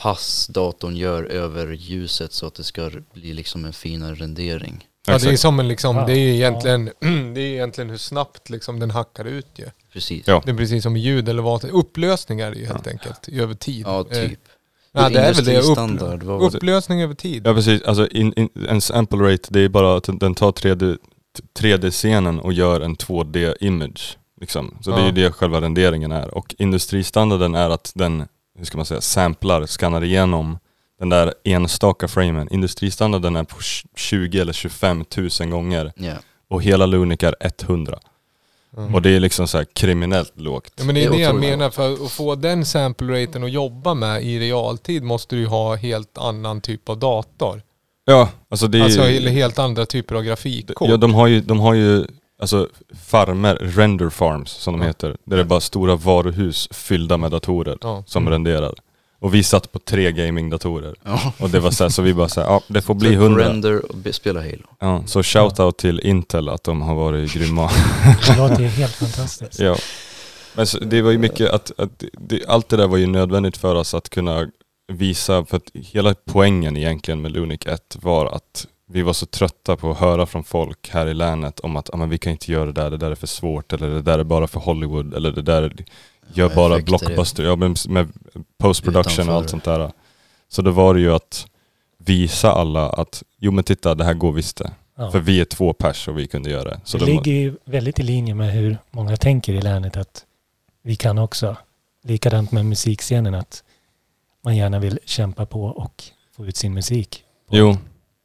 pass 0.00 0.46
datorn 0.46 0.96
gör 0.96 1.24
över 1.24 1.72
ljuset 1.72 2.32
så 2.32 2.46
att 2.46 2.54
det 2.54 2.64
ska 2.64 2.90
bli 3.14 3.34
liksom 3.34 3.64
en 3.64 3.72
finare 3.72 4.14
rendering. 4.14 4.86
Ja, 5.06 5.18
det 5.18 5.30
är 5.30 5.36
som 5.36 5.60
en 5.60 5.68
liksom, 5.68 5.96
det 6.06 6.12
är 6.12 6.16
ju 6.18 6.34
egentligen, 6.34 6.84
det 7.34 7.40
är 7.40 7.52
egentligen 7.52 7.90
hur 7.90 7.96
snabbt 7.96 8.50
liksom 8.50 8.80
den 8.80 8.90
hackar 8.90 9.24
ut 9.24 9.46
ju. 9.56 9.64
Precis. 9.92 10.26
Ja. 10.26 10.42
Det 10.44 10.50
är 10.50 10.56
precis 10.56 10.82
som 10.82 10.96
ljud 10.96 11.28
eller 11.28 11.42
vad, 11.42 11.64
upplösning 11.64 12.40
är 12.40 12.50
det 12.50 12.58
ju 12.58 12.66
helt 12.66 12.86
Ja. 12.86 12.90
enkelt, 12.92 13.28
över 13.28 13.54
tid. 13.54 13.82
Ja, 13.86 14.04
Eh, 14.10 14.28
typ. 14.28 14.40
Ja, 14.92 15.08
det 15.08 15.20
är 15.20 15.34
väl 15.34 15.44
det. 15.44 15.60
Upp, 15.60 15.76
var 16.24 16.50
det? 16.50 16.56
upplösning 16.56 17.02
över 17.02 17.14
tid. 17.14 17.42
Ja 17.46 17.54
precis, 17.54 17.82
alltså 17.82 18.08
in, 18.08 18.32
in, 18.36 18.48
en 18.68 18.80
sample 18.80 19.18
rate 19.32 19.48
det 19.50 19.60
är 19.60 19.68
bara 19.68 19.96
att 19.96 20.08
den 20.20 20.34
tar 20.34 20.52
3D, 20.52 20.96
3D-scenen 21.58 22.40
och 22.40 22.52
gör 22.52 22.80
en 22.80 22.96
2D-image. 22.96 24.16
Liksom. 24.40 24.74
Så 24.80 24.90
det 24.90 24.96
är 24.96 25.00
Ja. 25.00 25.06
ju 25.06 25.12
det 25.12 25.32
själva 25.32 25.60
renderingen 25.60 26.12
är. 26.12 26.34
Och 26.34 26.54
industristandarden 26.58 27.54
är 27.54 27.70
att 27.70 27.92
den, 27.94 28.26
hur 28.58 28.64
ska 28.64 28.76
man 28.78 28.86
säga, 28.86 29.00
samplar, 29.00 29.66
skannar 29.66 30.04
igenom 30.04 30.58
den 30.98 31.08
där 31.08 31.34
enstaka 31.44 32.08
framen. 32.08 32.48
Industristandarden 32.50 33.36
är 33.36 33.44
på 33.44 33.56
20 33.96 34.40
eller 34.40 34.52
25 34.52 35.04
tusen 35.04 35.50
gånger 35.50 35.92
Ja. 35.96 36.12
och 36.50 36.62
hela 36.62 36.86
Lunic 36.86 37.22
är 37.22 37.34
100. 37.40 37.98
Mm. 38.76 38.94
Och 38.94 39.02
det 39.02 39.10
är 39.10 39.20
liksom 39.20 39.48
så 39.48 39.58
här 39.58 39.64
kriminellt 39.72 40.32
lågt. 40.40 40.72
Ja, 40.76 40.84
men 40.84 40.94
det 40.94 41.00
är 41.04 41.10
Det 41.10 41.16
är 41.16 41.18
det 41.18 41.22
jag 41.24 41.34
menar, 41.40 41.70
för 41.70 41.92
att 41.92 42.10
få 42.10 42.34
den 42.34 42.64
sample 42.64 43.22
raten 43.22 43.44
att 43.44 43.52
jobba 43.52 43.94
med 43.94 44.22
i 44.24 44.38
realtid 44.38 45.02
måste 45.02 45.36
du 45.36 45.40
ju 45.40 45.46
ha 45.46 45.74
helt 45.74 46.18
annan 46.18 46.60
typ 46.60 46.88
av 46.88 46.98
dator. 46.98 47.62
Ja, 48.04 48.28
alltså 48.50 48.66
det 48.66 48.78
är 48.78 48.82
Alltså 48.82 49.02
helt 49.02 49.58
andra 49.58 49.86
typer 49.86 50.14
av 50.14 50.22
grafikkort. 50.22 50.88
Ja, 50.88 50.96
de 50.96 51.14
har 51.14 51.26
ju, 51.26 51.40
de 51.40 51.60
har 51.60 51.74
ju 51.74 52.06
alltså 52.42 52.68
farmer, 53.04 53.56
render 53.56 54.10
farms 54.10 54.50
som 54.50 54.74
de 54.74 54.80
Ja. 54.82 54.86
heter. 54.88 55.16
Där 55.24 55.36
det 55.36 55.42
är 55.42 55.46
bara 55.46 55.60
stora 55.60 55.96
varuhus 55.96 56.68
fyllda 56.70 57.16
med 57.16 57.30
datorer 57.30 57.78
Ja. 57.80 58.02
som 58.06 58.22
Mm. 58.22 58.32
renderar. 58.32 58.74
Och 59.20 59.34
vi 59.34 59.42
satt 59.42 59.72
på 59.72 59.78
tre 59.78 60.12
gamingdatorer. 60.12 60.94
ja. 61.04 61.32
Och 61.38 61.50
det 61.50 61.60
var 61.60 61.70
så 61.70 61.84
här, 61.84 61.88
så 61.88 62.02
vi 62.02 62.14
bara 62.14 62.28
såhär, 62.28 62.48
ja 62.48 62.62
det 62.66 62.82
får 62.82 62.94
bli 62.94 63.14
hundra. 63.14 63.48
Render 63.48 63.92
och 63.92 64.14
spela 64.14 64.40
Halo. 64.40 64.66
Ja, 64.78 65.02
så 65.06 65.22
shout-out 65.22 65.72
till 65.72 66.00
Intel 66.00 66.48
att 66.48 66.64
de 66.64 66.82
har 66.82 66.94
varit 66.94 67.32
grymma. 67.32 67.70
Det 68.26 68.36
låter 68.36 68.60
ju 68.60 68.68
helt 68.68 68.94
fantastiskt. 68.94 69.60
ja. 69.60 69.76
Men 70.54 70.66
så, 70.66 70.78
det 70.78 71.02
var 71.02 71.10
ju 71.10 71.18
mycket 71.18 71.50
att, 71.50 71.72
att 71.80 72.04
det, 72.12 72.46
allt 72.48 72.68
det 72.68 72.76
där 72.76 72.86
var 72.88 72.96
ju 72.96 73.06
nödvändigt 73.06 73.56
för 73.56 73.74
oss 73.74 73.94
att 73.94 74.08
kunna 74.10 74.46
visa, 74.92 75.44
för 75.44 75.56
att 75.56 75.70
hela 75.74 76.14
poängen 76.24 76.76
egentligen 76.76 77.20
med 77.22 77.32
Lunic 77.32 77.66
1 77.66 77.96
var 78.02 78.26
att 78.26 78.66
vi 78.92 79.02
var 79.02 79.12
så 79.12 79.26
trötta 79.26 79.76
på 79.76 79.90
att 79.90 79.98
höra 79.98 80.26
från 80.26 80.44
folk 80.44 80.90
här 80.90 81.06
i 81.06 81.14
länet 81.14 81.60
om 81.60 81.76
att 81.76 81.94
ah, 81.94 81.96
men 81.96 82.08
vi 82.08 82.18
kan 82.18 82.32
inte 82.32 82.52
göra 82.52 82.66
det 82.66 82.72
där, 82.72 82.90
det 82.90 82.96
där 82.96 83.10
är 83.10 83.14
för 83.14 83.26
svårt 83.26 83.72
eller 83.72 83.90
det 83.90 84.02
där 84.02 84.18
är 84.18 84.24
bara 84.24 84.46
för 84.46 84.60
Hollywood 84.60 85.14
eller 85.14 85.30
det 85.30 85.42
där 85.42 85.84
gör 86.34 86.48
Ja, 86.48 86.54
bara 86.54 86.78
blockbuster, 86.78 87.44
ja 87.44 87.56
men 87.56 87.76
med 87.88 88.08
post-production 88.58 89.28
och 89.28 89.34
allt 89.34 89.50
sånt 89.50 89.64
där. 89.64 89.92
Så 90.48 90.62
då 90.62 90.70
var 90.70 90.94
det 90.94 91.00
ju 91.00 91.14
att 91.14 91.46
visa 91.98 92.52
alla 92.52 92.88
att 92.90 93.22
jo 93.38 93.52
men 93.52 93.64
titta 93.64 93.94
det 93.94 94.04
här 94.04 94.14
går 94.14 94.32
visst 94.32 94.56
det. 94.56 94.70
Ja. 94.96 95.10
För 95.10 95.20
vi 95.20 95.40
är 95.40 95.44
två 95.44 95.72
pers 95.72 96.08
och 96.08 96.18
vi 96.18 96.26
kunde 96.26 96.50
göra 96.50 96.64
det. 96.64 96.80
Så 96.84 96.98
det 96.98 97.04
de- 97.04 97.10
ligger 97.12 97.32
ju 97.32 97.54
väldigt 97.64 97.98
i 97.98 98.02
linje 98.02 98.34
med 98.34 98.52
hur 98.52 98.78
många 98.90 99.16
tänker 99.16 99.52
i 99.52 99.62
länet 99.62 99.96
att 99.96 100.24
vi 100.82 100.96
kan 100.96 101.18
också. 101.18 101.56
Likadant 102.04 102.52
med 102.52 102.66
musikscenen 102.66 103.34
att 103.34 103.62
man 104.44 104.56
gärna 104.56 104.78
vill 104.78 104.98
kämpa 105.04 105.46
på 105.46 105.64
och 105.64 106.04
få 106.36 106.46
ut 106.46 106.56
sin 106.56 106.74
musik. 106.74 107.24
Jo, 107.50 107.76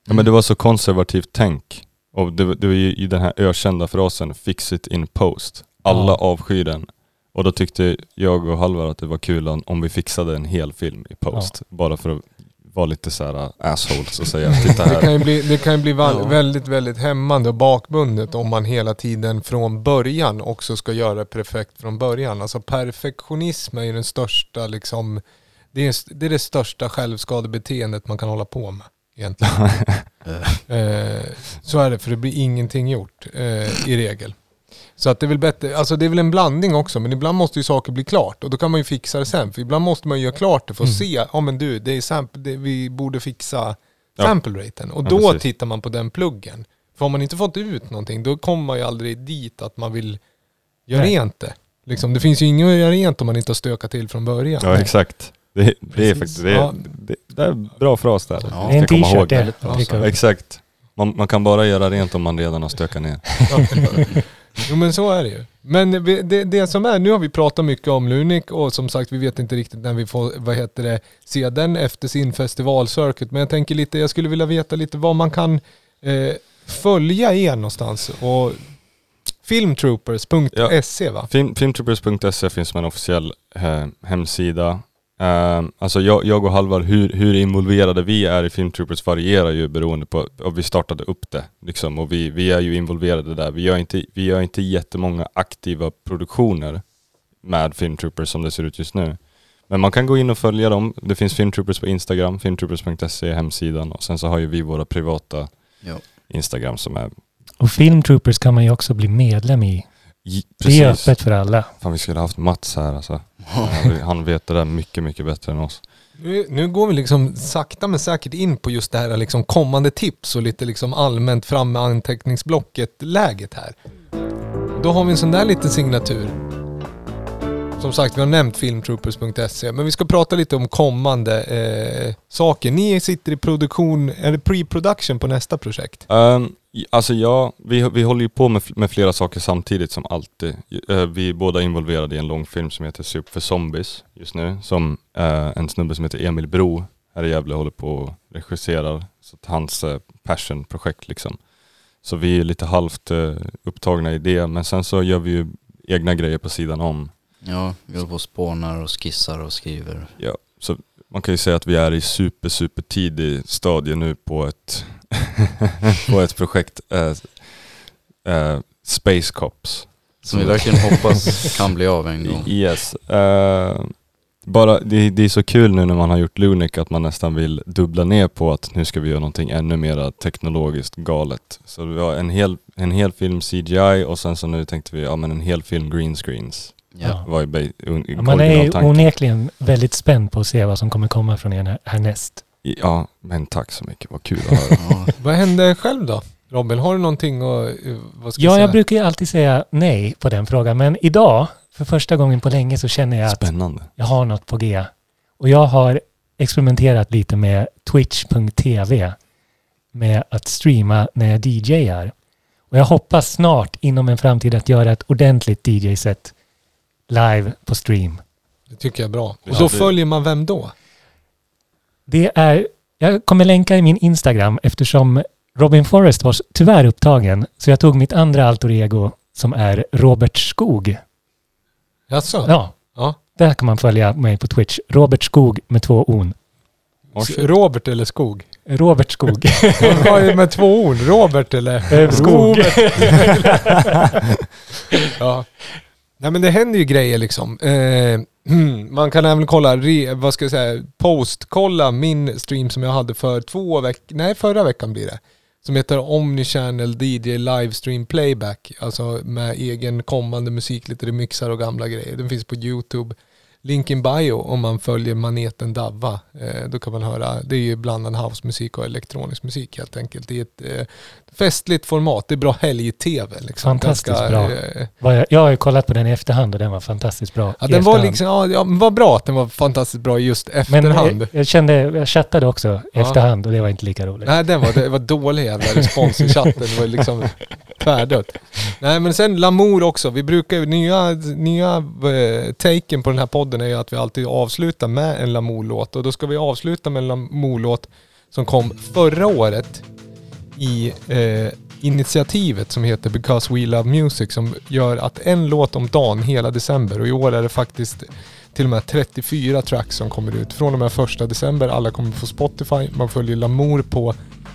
ja, 0.08 0.14
men 0.14 0.26
det 0.26 0.32
var 0.32 0.42
så 0.42 0.56
konservativt 0.56 1.30
tänk. 1.32 1.88
Och 2.14 2.34
det, 2.34 2.56
det 2.56 2.68
var 2.68 2.74
ju 2.74 2.94
i 2.94 3.08
den 3.08 3.22
här 3.22 3.34
ökända 3.38 3.88
frasen 3.88 4.34
fix 4.34 4.74
it 4.74 4.88
in 4.88 5.08
post. 5.08 5.64
Alla 5.84 6.12
Ja. 6.12 6.16
avskyr 6.16 6.64
den. 6.64 6.86
Och 7.36 7.44
då 7.44 7.52
tyckte 7.52 7.98
jag 8.16 8.48
och 8.48 8.58
Halvar 8.58 8.86
att 8.88 8.98
det 8.98 9.06
var 9.06 9.18
kul 9.18 9.48
om- 9.48 9.82
vi 9.82 9.90
fixade 9.90 10.36
en 10.36 10.46
hel 10.46 10.74
film 10.74 11.06
i 11.10 11.16
post. 11.16 11.62
Bara 11.70 11.98
för 11.98 12.10
att 12.10 12.22
vara 12.74 12.86
lite 12.86 13.12
så 13.12 13.24
här 13.24 13.34
uh, 13.44 13.50
assholes 13.60 14.20
och 14.20 14.28
säga 14.28 14.52
titta 14.68 14.84
Det 14.84 14.90
kan 14.90 15.04
här. 15.04 15.12
ju 15.12 15.20
bli, 15.20 15.42
det 15.42 15.58
kan 15.58 15.82
bli 15.82 15.92
Ja. 15.92 16.26
väldigt, 16.28 16.68
väldigt 16.68 16.98
hämmande 16.98 17.50
och 17.50 17.56
bakbundet 17.56 18.36
om 18.36 18.50
man 18.50 18.66
hela 18.66 18.94
tiden 18.94 19.44
från 19.44 19.84
början 19.84 20.42
också 20.42 20.78
ska 20.78 20.92
göra 20.94 21.14
det 21.14 21.26
perfekt 21.26 21.82
från 21.82 21.98
början. 21.98 22.42
Alltså 22.42 22.60
perfektionism 22.62 23.78
är 23.78 23.84
ju 23.84 23.94
den 23.94 24.04
största 24.04 24.68
liksom, 24.68 25.22
det 25.72 25.88
är, 25.88 26.16
det 26.16 26.26
är 26.26 26.30
det 26.30 26.40
största 26.40 26.90
självskadebeteendet 26.90 28.08
man 28.08 28.18
kan 28.18 28.30
hålla 28.30 28.46
på 28.46 28.72
med 28.72 28.86
egentligen. 29.18 29.54
Eh, 30.68 31.22
så 31.62 31.80
är 31.80 31.90
det, 31.90 32.00
för 32.00 32.10
det 32.10 32.18
blir 32.18 32.34
ingenting 32.36 32.88
gjort 32.88 33.28
eh, 33.34 33.90
i 33.90 33.98
regel. 33.98 34.34
Så 34.98 35.10
att 35.10 35.20
det 35.20 35.26
är 35.26 35.28
väl 35.28 35.38
bättre, 35.38 35.78
alltså 35.78 35.96
det 35.96 36.06
är 36.06 36.10
väl 36.10 36.20
en 36.20 36.32
blandning 36.32 36.76
också, 36.76 37.00
men 37.00 37.14
ibland 37.14 37.38
måste 37.38 37.60
ju 37.60 37.64
saker 37.64 37.92
bli 37.92 38.04
klart 38.04 38.44
och 38.44 38.50
då 38.50 38.58
kan 38.58 38.72
man 38.72 38.80
ju 38.80 38.84
fixa 38.84 39.20
det 39.20 39.26
sen. 39.26 39.54
För 39.54 39.62
ibland 39.62 39.86
måste 39.86 40.08
man 40.08 40.18
ju 40.20 40.24
göra 40.26 40.36
klart 40.36 40.68
det 40.68 40.74
för 40.74 40.84
att 40.84 40.90
Mm. 40.90 40.98
se, 40.98 41.26
ja 41.34 41.42
men 41.42 41.58
du, 41.58 41.80
det 41.80 41.98
är 41.98 42.02
sample, 42.02 42.42
det, 42.42 42.56
vi 42.58 42.90
borde 42.90 43.20
fixa 43.20 43.76
Ja. 44.18 44.24
sample 44.24 44.66
raten. 44.66 44.92
Och 44.92 45.06
Ja, 45.06 45.10
då 45.10 45.18
precis. 45.20 45.42
tittar 45.42 45.66
man 45.66 45.82
på 45.82 45.90
den 45.90 46.10
pluggen. 46.12 46.66
För 46.98 47.06
om 47.06 47.12
man 47.12 47.22
inte 47.22 47.38
fått 47.38 47.58
ut 47.58 47.90
någonting, 47.90 48.24
då 48.24 48.38
kommer 48.38 48.64
man 48.64 48.78
ju 48.78 48.84
aldrig 48.84 49.18
dit 49.18 49.62
att 49.62 49.78
man 49.78 49.94
vill 49.94 50.20
göra 50.88 51.02
Nej. 51.02 51.12
rent 51.16 51.40
det. 51.40 51.54
Liksom, 51.86 52.14
det 52.14 52.20
finns 52.20 52.42
ju 52.42 52.46
inget 52.46 52.66
att 52.68 52.74
göra 52.76 52.92
rent 52.92 53.22
om 53.22 53.28
man 53.28 53.36
inte 53.38 53.50
har 53.50 53.56
stökat 53.56 53.92
till 53.92 54.10
från 54.10 54.26
början. 54.26 54.62
Ja 54.64 54.78
exakt. 54.78 55.34
Det, 55.56 55.74
det 55.80 56.10
är 56.10 56.16
faktiskt, 56.16 56.44
det, 56.44 56.52
Ja. 56.52 56.74
det, 57.00 57.16
det 57.28 57.44
är 57.44 57.48
en 57.52 57.70
bra 57.80 57.98
fras 57.98 58.26
där. 58.26 58.40
Ja. 58.52 58.68
det 58.70 58.76
är 58.76 58.80
en 58.82 58.88
t-shirt 58.88 59.30
det. 59.92 60.08
Exakt. 60.08 60.60
Man, 60.98 61.14
man 61.18 61.28
kan 61.28 61.44
bara 61.44 61.66
göra 61.66 61.90
rent 61.90 62.16
om 62.16 62.22
man 62.22 62.40
redan 62.40 62.62
har 62.62 62.70
stökat 62.70 63.02
ner. 63.02 63.20
Jo 64.70 64.76
men 64.76 64.94
så 64.94 65.12
är 65.12 65.24
det 65.24 65.30
ju. 65.30 65.46
Men 65.62 65.92
det, 65.92 66.44
det 66.44 66.68
som 66.68 66.86
är, 66.86 67.00
nu 67.00 67.12
har 67.12 67.20
vi 67.20 67.30
pratat 67.30 67.66
mycket 67.66 67.88
om 67.88 68.08
Lunic 68.08 68.44
och 68.46 68.74
som 68.74 68.90
sagt 68.90 69.12
vi 69.12 69.18
vet 69.18 69.40
inte 69.40 69.56
riktigt 69.56 69.80
när 69.80 69.94
vi 69.94 70.06
får, 70.06 70.32
vad 70.38 70.56
heter 70.56 70.84
det, 70.84 71.00
se 71.26 71.50
den 71.50 71.76
efter 71.76 72.08
sin 72.08 72.34
festivalcircuit. 72.34 73.32
Men 73.32 73.40
jag 73.40 73.50
tänker 73.50 73.76
lite, 73.76 74.00
jag 74.00 74.10
skulle 74.10 74.30
vilja 74.30 74.46
veta 74.46 74.76
lite 74.76 74.98
vad 74.98 75.16
man 75.16 75.32
kan 75.32 75.60
eh, 76.02 76.34
följa 76.66 77.34
er 77.34 77.56
någonstans. 77.56 78.12
Och 78.20 78.52
filmtroopers.se 79.44 81.10
va? 81.10 81.28
Film, 81.32 81.56
filmtroopers.se 81.56 82.50
finns 82.50 82.70
som 82.70 82.78
en 82.78 82.86
officiell 82.86 83.34
eh, 83.56 83.86
hemsida. 84.04 84.80
Eh, 85.20 85.64
alltså 85.80 86.02
jag, 86.02 86.26
jag 86.26 86.46
och 86.46 86.52
Halvar, 86.52 86.82
hur, 86.82 87.10
hur 87.10 87.34
involverade 87.34 88.02
vi 88.04 88.26
är 88.26 88.44
i 88.44 88.50
Filmtroopers 88.50 89.06
varierar 89.06 89.52
ju 89.52 89.68
beroende 89.68 90.06
på 90.06 90.20
att 90.20 90.54
vi 90.58 90.64
startade 90.64 91.04
upp 91.04 91.32
det. 91.32 91.44
Liksom, 91.66 92.00
och 92.00 92.12
vi, 92.12 92.30
vi 92.30 92.52
är 92.52 92.60
ju 92.60 92.76
involverade 92.76 93.36
där. 93.36 93.52
Vi 93.52 93.62
gör, 93.62 93.78
inte, 93.78 94.06
vi 94.14 94.26
gör 94.26 94.42
inte 94.42 94.62
jättemånga 94.62 95.28
aktiva 95.34 95.92
produktioner 95.92 96.82
med 97.44 97.76
Filmtroopers 97.76 98.30
som 98.30 98.42
det 98.42 98.52
ser 98.52 98.64
ut 98.64 98.80
just 98.80 98.94
nu. 98.94 99.18
Men 99.68 99.80
man 99.80 99.92
kan 99.92 100.06
gå 100.06 100.18
in 100.18 100.30
och 100.30 100.38
följa 100.38 100.70
dem. 100.70 100.94
Det 101.02 101.16
finns 101.16 101.34
Filmtroopers 101.34 101.80
på 101.80 101.88
Instagram, 101.88 102.40
filmtroopers.se 102.40 103.34
hemsidan 103.34 103.92
och 103.92 104.04
sen 104.04 104.18
så 104.18 104.28
har 104.28 104.38
ju 104.38 104.48
vi 104.48 104.62
våra 104.62 104.86
privata 104.86 105.48
ja. 105.82 105.96
Instagram 106.28 106.78
som 106.78 106.98
är 106.98 107.12
Och 107.58 107.72
Filmtroopers 107.72 108.38
kan 108.38 108.54
man 108.54 108.64
ju 108.64 108.72
också 108.72 108.94
bli 108.94 109.08
medlem 109.08 109.64
i. 109.64 109.86
J- 110.28 110.44
Det 110.58 110.80
är 110.82 110.90
öppet 110.92 111.22
för 111.22 111.32
alla. 111.32 111.64
Fan 111.82 111.92
vi 111.92 111.98
skulle 111.98 112.20
ha 112.20 112.24
haft 112.24 112.38
Mats 112.38 112.76
här 112.76 112.94
alltså. 112.94 113.22
Han- 113.46 114.02
Han 114.02 114.24
vet 114.26 114.48
det 114.48 114.54
där 114.54 114.66
mycket, 114.66 115.04
mycket 115.04 115.26
bättre 115.26 115.52
än 115.52 115.60
oss. 115.60 115.82
Nu, 116.24 116.46
nu 116.50 116.68
går 116.68 116.88
vi 116.88 116.94
liksom 116.94 117.36
sakta 117.36 117.88
men 117.88 118.00
säkert 118.00 118.34
in 118.34 118.58
på 118.58 118.72
just 118.72 118.92
det 118.92 118.98
här 118.98 119.18
liksom 119.18 119.44
kommande 119.44 119.92
tips 119.92 120.36
och 120.36 120.42
lite 120.42 120.66
liksom 120.66 120.94
allmänt 120.94 121.46
fram 121.46 121.72
med 121.72 121.82
anteckningsblocket-läget 121.82 123.54
här. 123.54 123.74
Då 124.84 124.92
har 124.92 125.04
vi 125.06 125.12
en 125.12 125.18
sån 125.18 125.32
där 125.32 125.46
liten 125.46 125.70
signatur. 125.70 126.30
Som 127.86 127.94
sagt, 127.94 128.18
vi 128.18 128.22
har 128.22 128.28
nämnt 128.28 128.58
filmtroopers.se, 128.58 129.72
men 129.72 129.86
vi 129.86 129.92
ska 129.92 130.06
prata 130.06 130.36
lite 130.36 130.56
om 130.56 130.68
kommande 130.68 131.44
eh, 131.44 132.16
saker. 132.30 132.72
Ni 132.72 133.00
sitter 133.00 133.32
i 133.32 133.38
produktion, 133.38 134.10
eller 134.10 134.38
pre-production 134.38 135.20
på 135.20 135.28
nästa 135.28 135.58
projekt. 135.58 136.06
Um, 136.10 136.56
alltså 136.90 137.14
ja, 137.14 137.54
vi, 137.58 137.90
vi 137.90 138.04
håller 138.04 138.22
ju 138.22 138.30
på 138.30 138.50
med, 138.50 138.62
med 138.76 138.92
flera 138.92 139.14
saker 139.14 139.40
samtidigt 139.40 139.92
som 139.92 140.06
alltid. 140.06 140.56
Eh, 140.90 141.06
vi 141.06 141.30
är 141.30 141.34
båda 141.34 141.62
involverade 141.62 142.16
i 142.16 142.20
en 142.20 142.28
långfilm 142.28 142.72
som 142.72 142.86
heter 142.86 143.04
Soup 143.04 143.30
för 143.30 143.40
Zombies 143.40 144.04
just 144.14 144.36
nu. 144.36 144.58
Som 144.64 144.98
eh, 145.18 145.52
en 145.56 145.70
snubbe 145.70 145.96
som 145.96 146.06
heter 146.06 146.26
Emil 146.26 146.48
Bro 146.48 146.84
här 147.16 147.24
i 147.24 147.30
Gävle 147.30 147.56
håller 147.56 147.72
på 147.72 147.96
och 147.96 148.14
regisserar. 148.34 149.06
Så 149.22 149.36
att 149.36 149.46
hans 149.46 149.84
uh, 149.84 149.98
passionprojekt 150.24 151.08
liksom. 151.08 151.38
Så 152.02 152.16
vi 152.16 152.40
är 152.40 152.44
lite 152.44 152.66
halvt 152.66 153.12
eh, 153.12 153.36
upptagna 153.64 154.14
i 154.14 154.18
det, 154.18 154.48
men 154.48 154.64
sen 154.64 154.84
så 154.84 155.04
gör 155.04 155.20
vi 155.20 155.32
ju 155.32 155.48
egna 155.88 156.16
grejer 156.16 156.38
på 156.38 156.50
sidan 156.50 156.82
om 156.82 157.10
ja, 157.48 157.74
vi 157.86 157.98
håller 157.98 158.08
på 158.10 158.14
och 158.16 158.22
spånar 158.22 158.82
och 158.82 158.90
skissar 159.04 159.40
och 159.40 159.54
skriver. 159.54 160.08
Ja, 160.18 160.38
så 160.60 160.78
man 161.12 161.22
kan 161.22 161.34
ju 161.34 161.38
säga 161.38 161.56
att 161.56 161.68
vi 161.68 161.76
är 161.76 161.94
i 161.94 162.02
super, 162.02 162.50
super 162.50 162.82
tidig 162.82 163.42
stadie 163.50 163.96
nu 163.96 164.16
på 164.16 164.46
ett, 164.48 164.86
på 166.10 166.20
ett 166.22 166.36
projekt, 166.36 166.82
eh, 166.90 167.14
eh, 168.36 168.60
Space 168.84 169.34
Cops. 169.34 169.88
Som 170.24 170.40
vi 170.40 170.46
verkligen 170.46 170.80
hoppas 170.80 171.58
kan 171.58 171.76
bli 171.76 171.88
av 171.88 172.08
en 172.08 172.24
gång. 172.28 172.44
Yes. 172.48 172.94
Eh, 172.96 173.82
Bara, 174.46 174.80
det, 174.80 175.10
det 175.10 175.24
är 175.24 175.30
så 175.30 175.44
kul 175.44 175.76
nu 175.76 175.86
när 175.86 175.96
man 175.96 176.10
har 176.10 176.18
gjort 176.18 176.38
Lunic 176.38 176.78
att 176.78 176.90
man 176.90 177.02
nästan 177.02 177.36
vill 177.36 177.64
dubbla 177.66 178.04
ner 178.04 178.28
på 178.28 178.52
att 178.54 178.76
nu 178.76 178.86
ska 178.86 179.00
vi 179.00 179.10
göra 179.10 179.20
någonting 179.20 179.50
ännu 179.50 179.78
mer 179.78 180.12
teknologiskt 180.12 180.96
galet. 180.96 181.60
Så 181.66 181.86
vi 181.86 182.00
har 182.00 182.16
en 182.16 182.30
hel, 182.30 182.58
en 182.76 182.92
hel 182.92 183.12
film 183.12 183.42
CGI 183.42 184.06
och 184.08 184.20
sen 184.20 184.36
så 184.36 184.48
nu 184.48 184.66
tänkte 184.66 184.96
vi, 184.96 185.04
ja 185.04 185.16
men 185.16 185.32
en 185.32 185.42
hel 185.42 185.64
film 185.64 185.90
green 185.90 186.16
screens. 186.16 186.74
Ja. 186.98 187.24
Var 187.28 187.42
ju 187.42 187.72
un, 187.84 188.06
Man 188.26 188.40
är 188.40 188.64
ju 188.64 188.72
onekligen 188.72 189.50
väldigt 189.58 189.94
spänd 189.94 190.32
på 190.32 190.40
att 190.40 190.48
se 190.48 190.66
vad 190.66 190.80
som 190.80 190.90
kommer 190.90 191.08
komma 191.08 191.38
från 191.38 191.54
er 191.54 191.78
härnäst. 191.84 192.34
Ja, 192.62 193.08
men 193.22 193.46
tack 193.46 193.72
så 193.72 193.84
mycket, 193.86 194.12
vad 194.12 194.24
kul 194.24 194.40
att 194.40 194.46
höra. 194.70 194.80
Ja. 194.90 195.06
Vad 195.18 195.36
hände 195.36 195.76
själv 195.76 196.06
då? 196.06 196.22
Robin, 196.50 196.80
har 196.80 196.94
du 196.94 197.00
någonting 197.00 197.42
att... 197.42 197.68
eh, 197.86 197.96
Vad 198.14 198.34
ska 198.34 198.44
Ja, 198.44 198.52
säga? 198.52 198.62
jag 198.62 198.72
brukar 198.72 198.96
ju 198.96 199.02
alltid 199.02 199.30
säga 199.30 199.66
nej 199.70 200.16
på 200.20 200.30
den 200.30 200.46
frågan, 200.46 200.78
men 200.78 200.98
idag, 201.06 201.48
för 201.72 201.86
första 201.86 202.18
gången 202.18 202.40
på 202.42 202.50
länge, 202.50 202.78
så 202.78 202.88
känner 202.88 203.18
jag 203.18 203.26
att 203.28 203.36
Spännande. 203.36 203.84
jag 203.96 204.06
har 204.06 204.26
något 204.26 204.46
på 204.46 204.58
G. 204.58 204.84
Och 205.38 205.50
jag 205.50 205.66
har 205.66 206.00
experimenterat 206.38 207.12
lite 207.12 207.36
med 207.36 207.68
twitch.tv 207.92 209.14
med 209.92 210.24
att 210.32 210.48
streama 210.48 211.08
när 211.14 211.32
jag 211.32 211.46
DJar. 211.46 212.12
Och 212.72 212.78
jag 212.78 212.86
hoppas 212.86 213.32
snart 213.32 213.78
inom 213.80 214.10
en 214.10 214.18
framtid 214.18 214.56
att 214.56 214.70
göra 214.70 214.92
ett 214.92 215.04
ordentligt 215.08 215.68
DJ-set 215.68 216.34
live 217.10 217.52
på 217.66 217.76
stream. 217.76 218.22
Det 218.70 218.76
tycker 218.76 219.04
jag 219.04 219.08
är 219.10 219.12
bra. 219.12 219.24
Och 219.30 219.38
Ja, 219.44 219.56
då 219.60 219.68
det- 219.68 219.78
följer 219.78 220.06
man 220.06 220.24
vem 220.24 220.46
då? 220.46 220.72
Det 222.06 222.32
är, 222.36 222.68
jag 222.98 223.26
kommer 223.26 223.46
länka 223.46 223.78
i 223.78 223.82
min 223.82 223.98
Instagram 223.98 224.60
eftersom 224.64 225.24
Robin 225.58 225.86
Forrest 225.86 226.24
var 226.24 226.36
tyvärr 226.54 226.86
upptagen. 226.86 227.46
Så 227.58 227.70
jag 227.70 227.80
tog 227.80 227.96
mitt 227.96 228.14
andra 228.14 228.48
alter 228.48 228.72
ego 228.72 229.12
som 229.34 229.54
är 229.54 229.86
Robert 229.92 230.38
Skog. 230.38 230.98
Jaså? 232.10 232.46
Ja, 232.48 232.74
Ja. 232.96 233.14
där 233.38 233.54
kan 233.54 233.66
man 233.66 233.78
följa 233.78 234.14
mig 234.14 234.38
på 234.38 234.48
Twitch. 234.48 234.80
Robert 234.90 235.24
Skog 235.24 235.60
med 235.68 235.82
två 235.82 236.04
on. 236.08 236.34
Robert 237.38 237.88
eller 237.88 238.06
Skog? 238.06 238.44
Robert 238.70 239.12
Skog. 239.12 239.46
Vad 240.06 240.24
är 240.24 240.28
det 240.28 240.36
med 240.36 240.52
två 240.52 240.84
ord? 240.86 240.98
Robert 241.02 241.54
eller? 241.54 241.94
Eh, 242.04 242.10
Skog. 242.12 242.58
ja. 245.20 245.46
Nej 246.26 246.32
men 246.32 246.42
det 246.42 246.50
händer 246.50 246.80
ju 246.80 246.86
grejer 246.86 247.18
liksom. 247.18 247.60
Eh, 247.62 248.20
hmm, 248.54 248.96
man 248.96 249.12
kan 249.12 249.26
även 249.26 249.48
kolla, 249.48 249.78
re, 249.78 250.14
vad 250.14 250.34
ska 250.34 250.46
jag 250.46 250.52
säga, 250.52 250.84
postkolla 250.98 251.92
min 251.92 252.40
stream 252.40 252.70
som 252.70 252.84
jag 252.84 252.92
hade 252.92 253.14
för 253.14 253.42
två 253.42 253.82
veckor, 253.82 254.16
nej 254.18 254.36
förra 254.36 254.64
veckan 254.64 254.94
blir 254.94 255.06
det. 255.06 255.20
Som 255.66 255.76
heter 255.76 256.00
Omnichannel 256.00 257.02
DJ 257.02 257.38
Livestream 257.38 258.06
Playback. 258.06 258.72
Alltså 258.80 259.20
med 259.24 259.52
egen 259.52 260.04
kommande 260.04 260.52
musik, 260.52 260.88
lite 260.88 261.06
remixar 261.06 261.50
och 261.50 261.60
gamla 261.60 261.88
grejer. 261.88 262.18
Den 262.18 262.30
finns 262.30 262.44
på 262.44 262.56
YouTube. 262.56 263.16
Link 263.62 263.90
in 263.90 264.04
bio 264.04 264.34
om 264.34 264.60
man 264.60 264.80
följer 264.80 265.16
maneten 265.16 265.74
Davva. 265.74 266.20
Eh, 266.40 266.70
då 266.70 266.80
kan 266.80 266.94
man 266.94 267.04
höra, 267.04 267.42
det 267.44 267.56
är 267.56 267.60
ju 267.60 267.76
blandad 267.76 268.16
housemusik 268.16 268.78
och 268.78 268.86
elektronisk 268.86 269.44
musik 269.44 269.78
helt 269.78 269.98
enkelt. 269.98 270.32
I 270.32 270.40
ett 270.40 270.62
eh, 270.62 270.86
festligt 271.38 271.86
format. 271.86 272.28
Det 272.28 272.36
är 272.36 272.38
bra 272.38 272.56
helg-tv. 272.62 273.36
Liksom. 273.40 273.70
Fantastiskt 273.70 274.28
bra. 274.30 274.52
eh, 274.52 274.88
jag, 275.00 275.26
jag 275.30 275.40
har 275.40 275.50
ju 275.50 275.58
kollat 275.58 275.88
på 275.88 275.94
den 275.94 276.08
i 276.08 276.12
efterhand 276.12 276.56
och 276.56 276.60
den 276.60 276.72
var 276.72 276.80
fantastiskt 276.80 277.34
bra. 277.34 277.54
Ja, 277.60 277.68
den 277.68 277.84
var 277.84 278.00
liksom, 278.00 278.28
ja, 278.28 278.48
ja, 278.48 278.64
men 278.64 278.80
vad 278.80 278.94
bra 278.94 279.16
att 279.16 279.26
den 279.26 279.36
var 279.36 279.48
fantastiskt 279.48 280.04
bra 280.04 280.20
just 280.20 280.48
Men 280.54 280.62
efterhand. 280.62 281.22
jag, 281.22 281.28
jag 281.32 281.48
kände, 281.48 281.74
jag 281.74 282.08
chattade 282.08 282.48
också 282.48 282.82
Ja. 282.94 283.02
efterhand 283.02 283.46
och 283.46 283.52
det 283.52 283.62
var 283.62 283.70
inte 283.70 283.86
lika 283.86 284.06
roligt. 284.08 284.28
Nej, 284.28 284.44
den 284.44 284.62
var, 284.62 284.74
det 284.74 284.90
var 284.90 285.00
dålig 285.00 285.46
jävla 285.46 285.66
respons 285.76 286.22
i 286.22 286.30
chatten. 286.30 286.54
Det 286.58 286.80
var 286.80 286.88
liksom 286.88 287.24
tvärdött. 287.84 288.32
Nej, 288.80 289.00
men 289.00 289.14
sen 289.14 289.38
Lamour 289.40 289.84
också. 289.84 290.10
Vi 290.10 290.24
brukar 290.24 290.58
ju, 290.58 290.66
nya, 290.66 291.10
nya 291.36 291.76
eh, 291.78 292.54
taken 292.54 293.04
på 293.04 293.10
den 293.10 293.20
här 293.20 293.26
podden 293.26 293.62
är 293.62 293.66
ju 293.66 293.74
att 293.76 293.94
vi 293.94 293.98
alltid 293.98 294.28
avslutar 294.28 294.88
med 294.88 295.24
en 295.24 295.34
Lamour-låt. 295.34 295.96
Och 295.96 296.04
då 296.04 296.12
ska 296.12 296.28
vi 296.28 296.38
avsluta 296.38 296.90
med 296.90 297.02
en 297.02 297.08
Lamour-låt 297.08 297.88
som 298.30 298.46
kom 298.46 298.78
förra 298.94 299.28
året 299.28 299.84
i 300.58 300.94
eh, 301.08 301.48
initiativet 301.82 302.72
som 302.72 302.84
heter 302.84 303.10
Because 303.10 303.54
We 303.54 303.66
Love 303.66 303.90
Music 303.90 304.32
som 304.34 304.56
gör 304.68 304.98
att 304.98 305.20
en 305.20 305.48
låt 305.48 305.76
om 305.76 305.88
dagen 305.88 306.24
hela 306.24 306.52
december 306.52 307.02
och 307.02 307.08
i 307.08 307.12
år 307.12 307.36
är 307.36 307.42
det 307.42 307.50
faktiskt 307.50 308.04
till 308.54 308.66
och 308.66 308.70
med 308.70 308.86
34 308.86 309.62
tracks 309.62 309.96
som 309.96 310.10
kommer 310.10 310.36
ut. 310.36 310.54
Från 310.54 310.74
och 310.74 310.80
med 310.80 310.92
första 310.92 311.28
december, 311.28 311.68
alla 311.68 311.92
kommer 311.92 312.12
få 312.12 312.26
Spotify, 312.26 312.90
man 312.98 313.10
följer 313.10 313.36
Lamour 313.36 313.82
på 313.82 314.14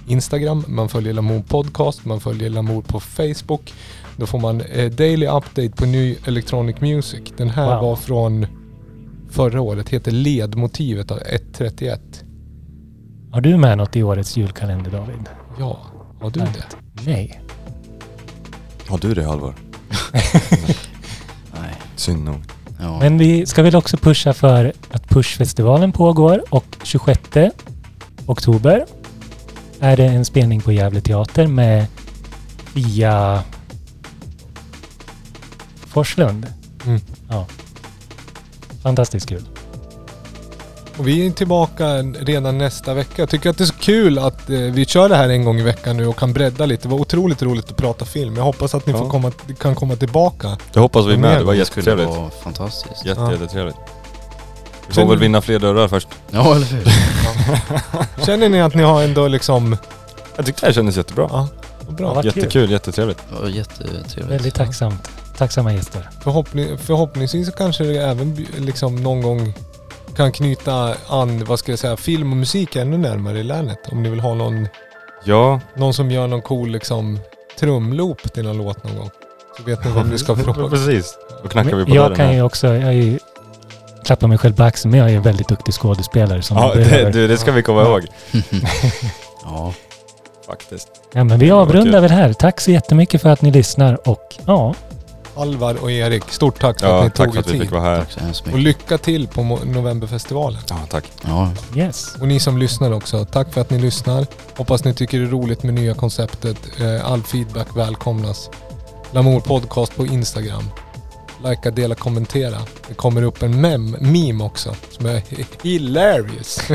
Instagram, 0.09 0.65
man 0.69 0.89
följer 0.89 1.13
Lamour 1.13 1.43
Podcast, 1.43 2.05
man 2.05 2.21
följer 2.21 2.51
Lamour 2.51 2.83
på 2.83 3.01
Facebook. 3.01 3.73
Då 4.17 4.27
får 4.27 4.39
man 4.39 4.61
eh, 4.61 4.91
daily 4.91 5.27
update 5.27 5.71
på 5.71 5.87
ny 5.87 6.17
electronic 6.27 6.81
music. 6.81 7.21
Den 7.37 7.51
här 7.51 7.75
Wow. 7.75 7.85
var 7.85 7.97
från 7.97 8.47
förra 9.31 9.61
året, 9.61 9.89
heter 9.89 10.11
Ledmotivet 10.13 11.11
av 11.11 11.19
131. 11.27 12.01
Har 13.33 13.41
du 13.41 13.57
med 13.57 13.79
något 13.79 13.97
i 13.97 14.03
årets 14.03 14.37
julkalender 14.37 14.91
David? 14.91 15.40
Ja, 15.59 15.79
har 16.21 16.31
du 16.31 16.41
det? 16.41 16.67
Nej. 17.07 17.41
Har 18.89 18.99
du 18.99 19.15
det 19.15 19.25
Halvor? 19.25 19.55
Nej. 21.53 21.75
Synd 21.97 22.25
nog. 22.25 22.41
Ja. 22.81 22.99
Men 22.99 23.19
vi 23.19 23.47
ska 23.47 23.63
väl 23.63 23.77
också 23.77 23.97
pusha 23.97 24.33
för 24.33 24.73
att 24.91 25.09
Pushfestivalen 25.09 25.93
pågår 25.93 26.45
och 26.55 26.77
26 26.83 27.21
oktober 28.27 28.87
är 29.81 29.97
det 29.97 30.05
en 30.07 30.25
spelning 30.25 30.61
på 30.61 30.73
Gävle 30.73 31.01
Teater 31.01 31.47
med 31.47 31.87
Fia 32.75 33.43
Forslund. 35.75 36.47
Mm. 36.87 37.01
Ja. 37.29 37.47
Fantastiskt 38.83 39.29
kul. 39.29 39.49
Och 41.01 41.09
vi 41.09 41.27
är 41.27 41.31
tillbaka 41.31 41.97
redan 42.03 42.59
nästa 42.59 42.95
vecka. 42.95 43.13
Jag 43.17 43.29
tycker 43.29 43.51
att 43.51 43.59
det 43.59 43.65
är 43.65 43.67
så 43.67 43.75
kul 43.75 44.19
att 44.19 44.51
eh, 44.51 44.59
vi 44.59 44.85
kör 44.87 45.09
det 45.09 45.17
här 45.17 45.29
en 45.29 45.45
gång 45.45 45.59
i 45.59 45.63
veckan 45.63 45.97
nu 45.97 46.07
och 46.07 46.17
kan 46.17 46.33
bredda 46.33 46.67
lite. 46.67 46.83
Det 46.83 46.89
var 46.89 47.01
otroligt 47.01 47.43
roligt 47.43 47.71
att 47.71 47.77
prata 47.77 48.05
film. 48.05 48.37
Jag 48.37 48.43
hoppas 48.45 48.75
att 48.75 48.87
ni 48.87 48.93
Ja. 48.93 48.99
får 48.99 49.09
komma, 49.11 49.33
kan 49.61 49.75
komma 49.75 49.97
tillbaka. 49.97 50.59
Det 50.73 50.81
hoppas 50.81 51.07
vi 51.07 51.17
med, 51.17 51.39
det 51.41 51.45
var 51.45 51.53
det 51.53 51.59
jättetrevligt. 51.59 52.09
vara 52.09 52.31
fantastiskt. 52.31 53.07
Jätte, 53.07 53.21
Ja. 53.21 53.33
Jättetrevligt. 53.33 53.77
Vi 54.89 54.95
får 54.95 55.07
väl 55.07 55.19
vinna 55.19 55.41
fler 55.41 55.59
dörrar 55.59 55.89
först. 55.89 56.09
Ja, 56.31 56.55
eller 56.57 56.67
hur? 56.67 56.85
Känner 58.27 58.49
ni 58.49 58.61
att 58.63 58.75
ni 58.75 58.83
har 58.83 59.03
ändå 59.03 59.29
liksom... 59.29 59.77
Jag 60.37 60.47
tyckte 60.47 60.61
det 60.61 60.67
här 60.67 60.75
kändes 60.75 60.97
jättebra. 60.97 61.29
Ja, 61.33 61.49
bra. 61.89 62.15
Kul. 62.15 62.25
Jättekul, 62.27 62.71
jättetrevligt. 62.71 63.19
Ja, 63.43 63.49
jättetrevligt. 63.49 64.17
Väldigt 64.19 64.55
tacksamt. 64.55 65.11
Tacksamma 65.39 65.73
gäster. 65.75 66.09
Förhoppning, 66.25 66.79
förhoppningsvis 66.79 67.47
så 67.47 67.53
kanske 67.53 67.85
det 67.85 67.99
även 67.99 68.47
liksom 68.59 68.97
någon 68.97 69.23
gång 69.23 69.55
kan 70.17 70.33
knyta 70.33 70.95
an, 71.09 71.45
vad 71.45 71.59
ska 71.59 71.73
jag 71.73 71.79
säga, 71.79 71.97
film 71.97 72.31
och 72.31 72.37
musik 72.37 72.77
ännu 72.77 72.99
närmare 72.99 73.39
i 73.39 73.43
länet. 73.43 73.79
Om 73.93 74.03
ni 74.03 74.09
vill 74.09 74.21
ha 74.21 74.35
någon, 74.35 74.69
Ja, 75.25 75.61
någon 75.75 75.95
som 75.95 76.11
gör 76.11 76.27
någon 76.27 76.43
cool 76.43 76.71
liksom 76.71 77.19
trumloop 77.61 78.33
till 78.33 78.45
någon 78.45 78.57
låt 78.59 78.85
någon 78.85 78.97
gång. 78.97 79.11
Så 79.57 79.63
vet 79.63 79.85
ni 79.85 79.91
vem 79.93 80.09
ni 80.09 80.19
ska 80.19 80.37
fråga. 80.37 80.69
precis. 80.71 81.19
Då 81.43 81.49
knackar 81.49 81.77
vi 81.77 81.85
på 81.85 81.89
Men 81.89 81.97
jag 81.97 82.05
dörren 82.05 82.17
kan 82.17 82.27
här. 82.27 82.35
ju 82.35 82.43
också, 82.43 82.67
jag 82.67 82.77
är 82.89 82.91
ju, 82.93 83.19
klappar 84.05 84.29
mig 84.29 84.39
själv 84.39 84.57
på 84.57 84.63
axeln, 84.63 84.91
men 84.91 85.01
jag 85.01 85.11
är 85.11 85.17
en 85.17 85.23
väldigt 85.23 85.49
duktig 85.49 85.75
skådespelare 85.75 86.43
som 86.43 86.57
Ja, 86.57 86.73
behöver. 86.75 87.05
det, 87.05 87.11
du, 87.11 87.29
det 87.29 87.37
ska 87.39 87.53
vi 87.53 87.63
komma 87.63 87.81
Ja. 87.81 87.89
ihåg. 87.89 88.07
ja. 89.45 89.73
Faktiskt. 90.47 90.89
Ja, 91.13 91.25
men 91.25 91.39
vi 91.39 91.51
avrundar 91.51 92.01
väl 92.01 92.11
här. 92.11 92.33
Tack 92.33 92.61
så 92.61 92.71
jättemycket 92.71 93.23
för 93.23 93.29
att 93.29 93.43
ni 93.43 93.51
lyssnar 93.51 94.09
och 94.09 94.37
ja, 94.47 94.75
Alvar 95.37 95.75
och 95.83 95.91
Erik, 95.91 96.25
stort 96.31 96.61
tack 96.61 96.81
för 96.81 96.87
att 96.87 96.93
Ja, 96.93 97.03
ni 97.05 97.11
tack 97.11 97.17
tog 97.17 97.35
för 97.35 97.37
er 97.37 97.41
att 97.41 97.47
vi 97.47 97.53
tid. 97.53 97.61
fick 97.61 97.71
vara 97.71 97.83
här. 97.83 97.99
Tack 97.99 98.11
så 98.13 98.21
hemskt 98.21 98.41
Och 98.41 98.47
mycket. 98.47 98.63
lycka 98.63 98.99
till 98.99 99.29
på 99.29 99.41
Mo- 99.41 99.65
Novemberfestivalen. 99.65 100.61
Ja, 100.69 100.79
tack. 100.91 101.05
Ja, 101.23 101.51
yes. 101.75 102.15
Och 102.21 102.29
ni 102.29 102.41
som 102.41 102.59
lyssnar 102.59 102.93
också, 102.93 103.25
tack 103.25 103.53
för 103.53 103.61
att 103.61 103.71
ni 103.71 103.79
lyssnar. 103.79 104.27
Hoppas 104.57 104.85
ni 104.85 104.95
tycker 104.95 105.19
det 105.19 105.25
är 105.25 105.29
roligt 105.29 105.63
med 105.63 105.75
nya 105.75 105.95
konceptet. 105.95 106.57
Eh, 106.81 107.13
All 107.13 107.23
feedback 107.23 107.67
välkomnas. 107.77 108.51
Lamour 109.11 109.41
podcast 109.41 109.97
på 109.97 110.07
Instagram. 110.07 110.71
Likea, 111.45 111.71
dela, 111.73 111.95
kommentera. 111.95 112.59
Det 112.89 112.95
kommer 112.95 113.23
upp 113.23 113.43
en 113.43 113.61
mem, 113.61 113.91
meme 114.01 114.45
också 114.45 114.75
som 114.91 115.07
är 115.07 115.23
hilarious. 115.63 116.61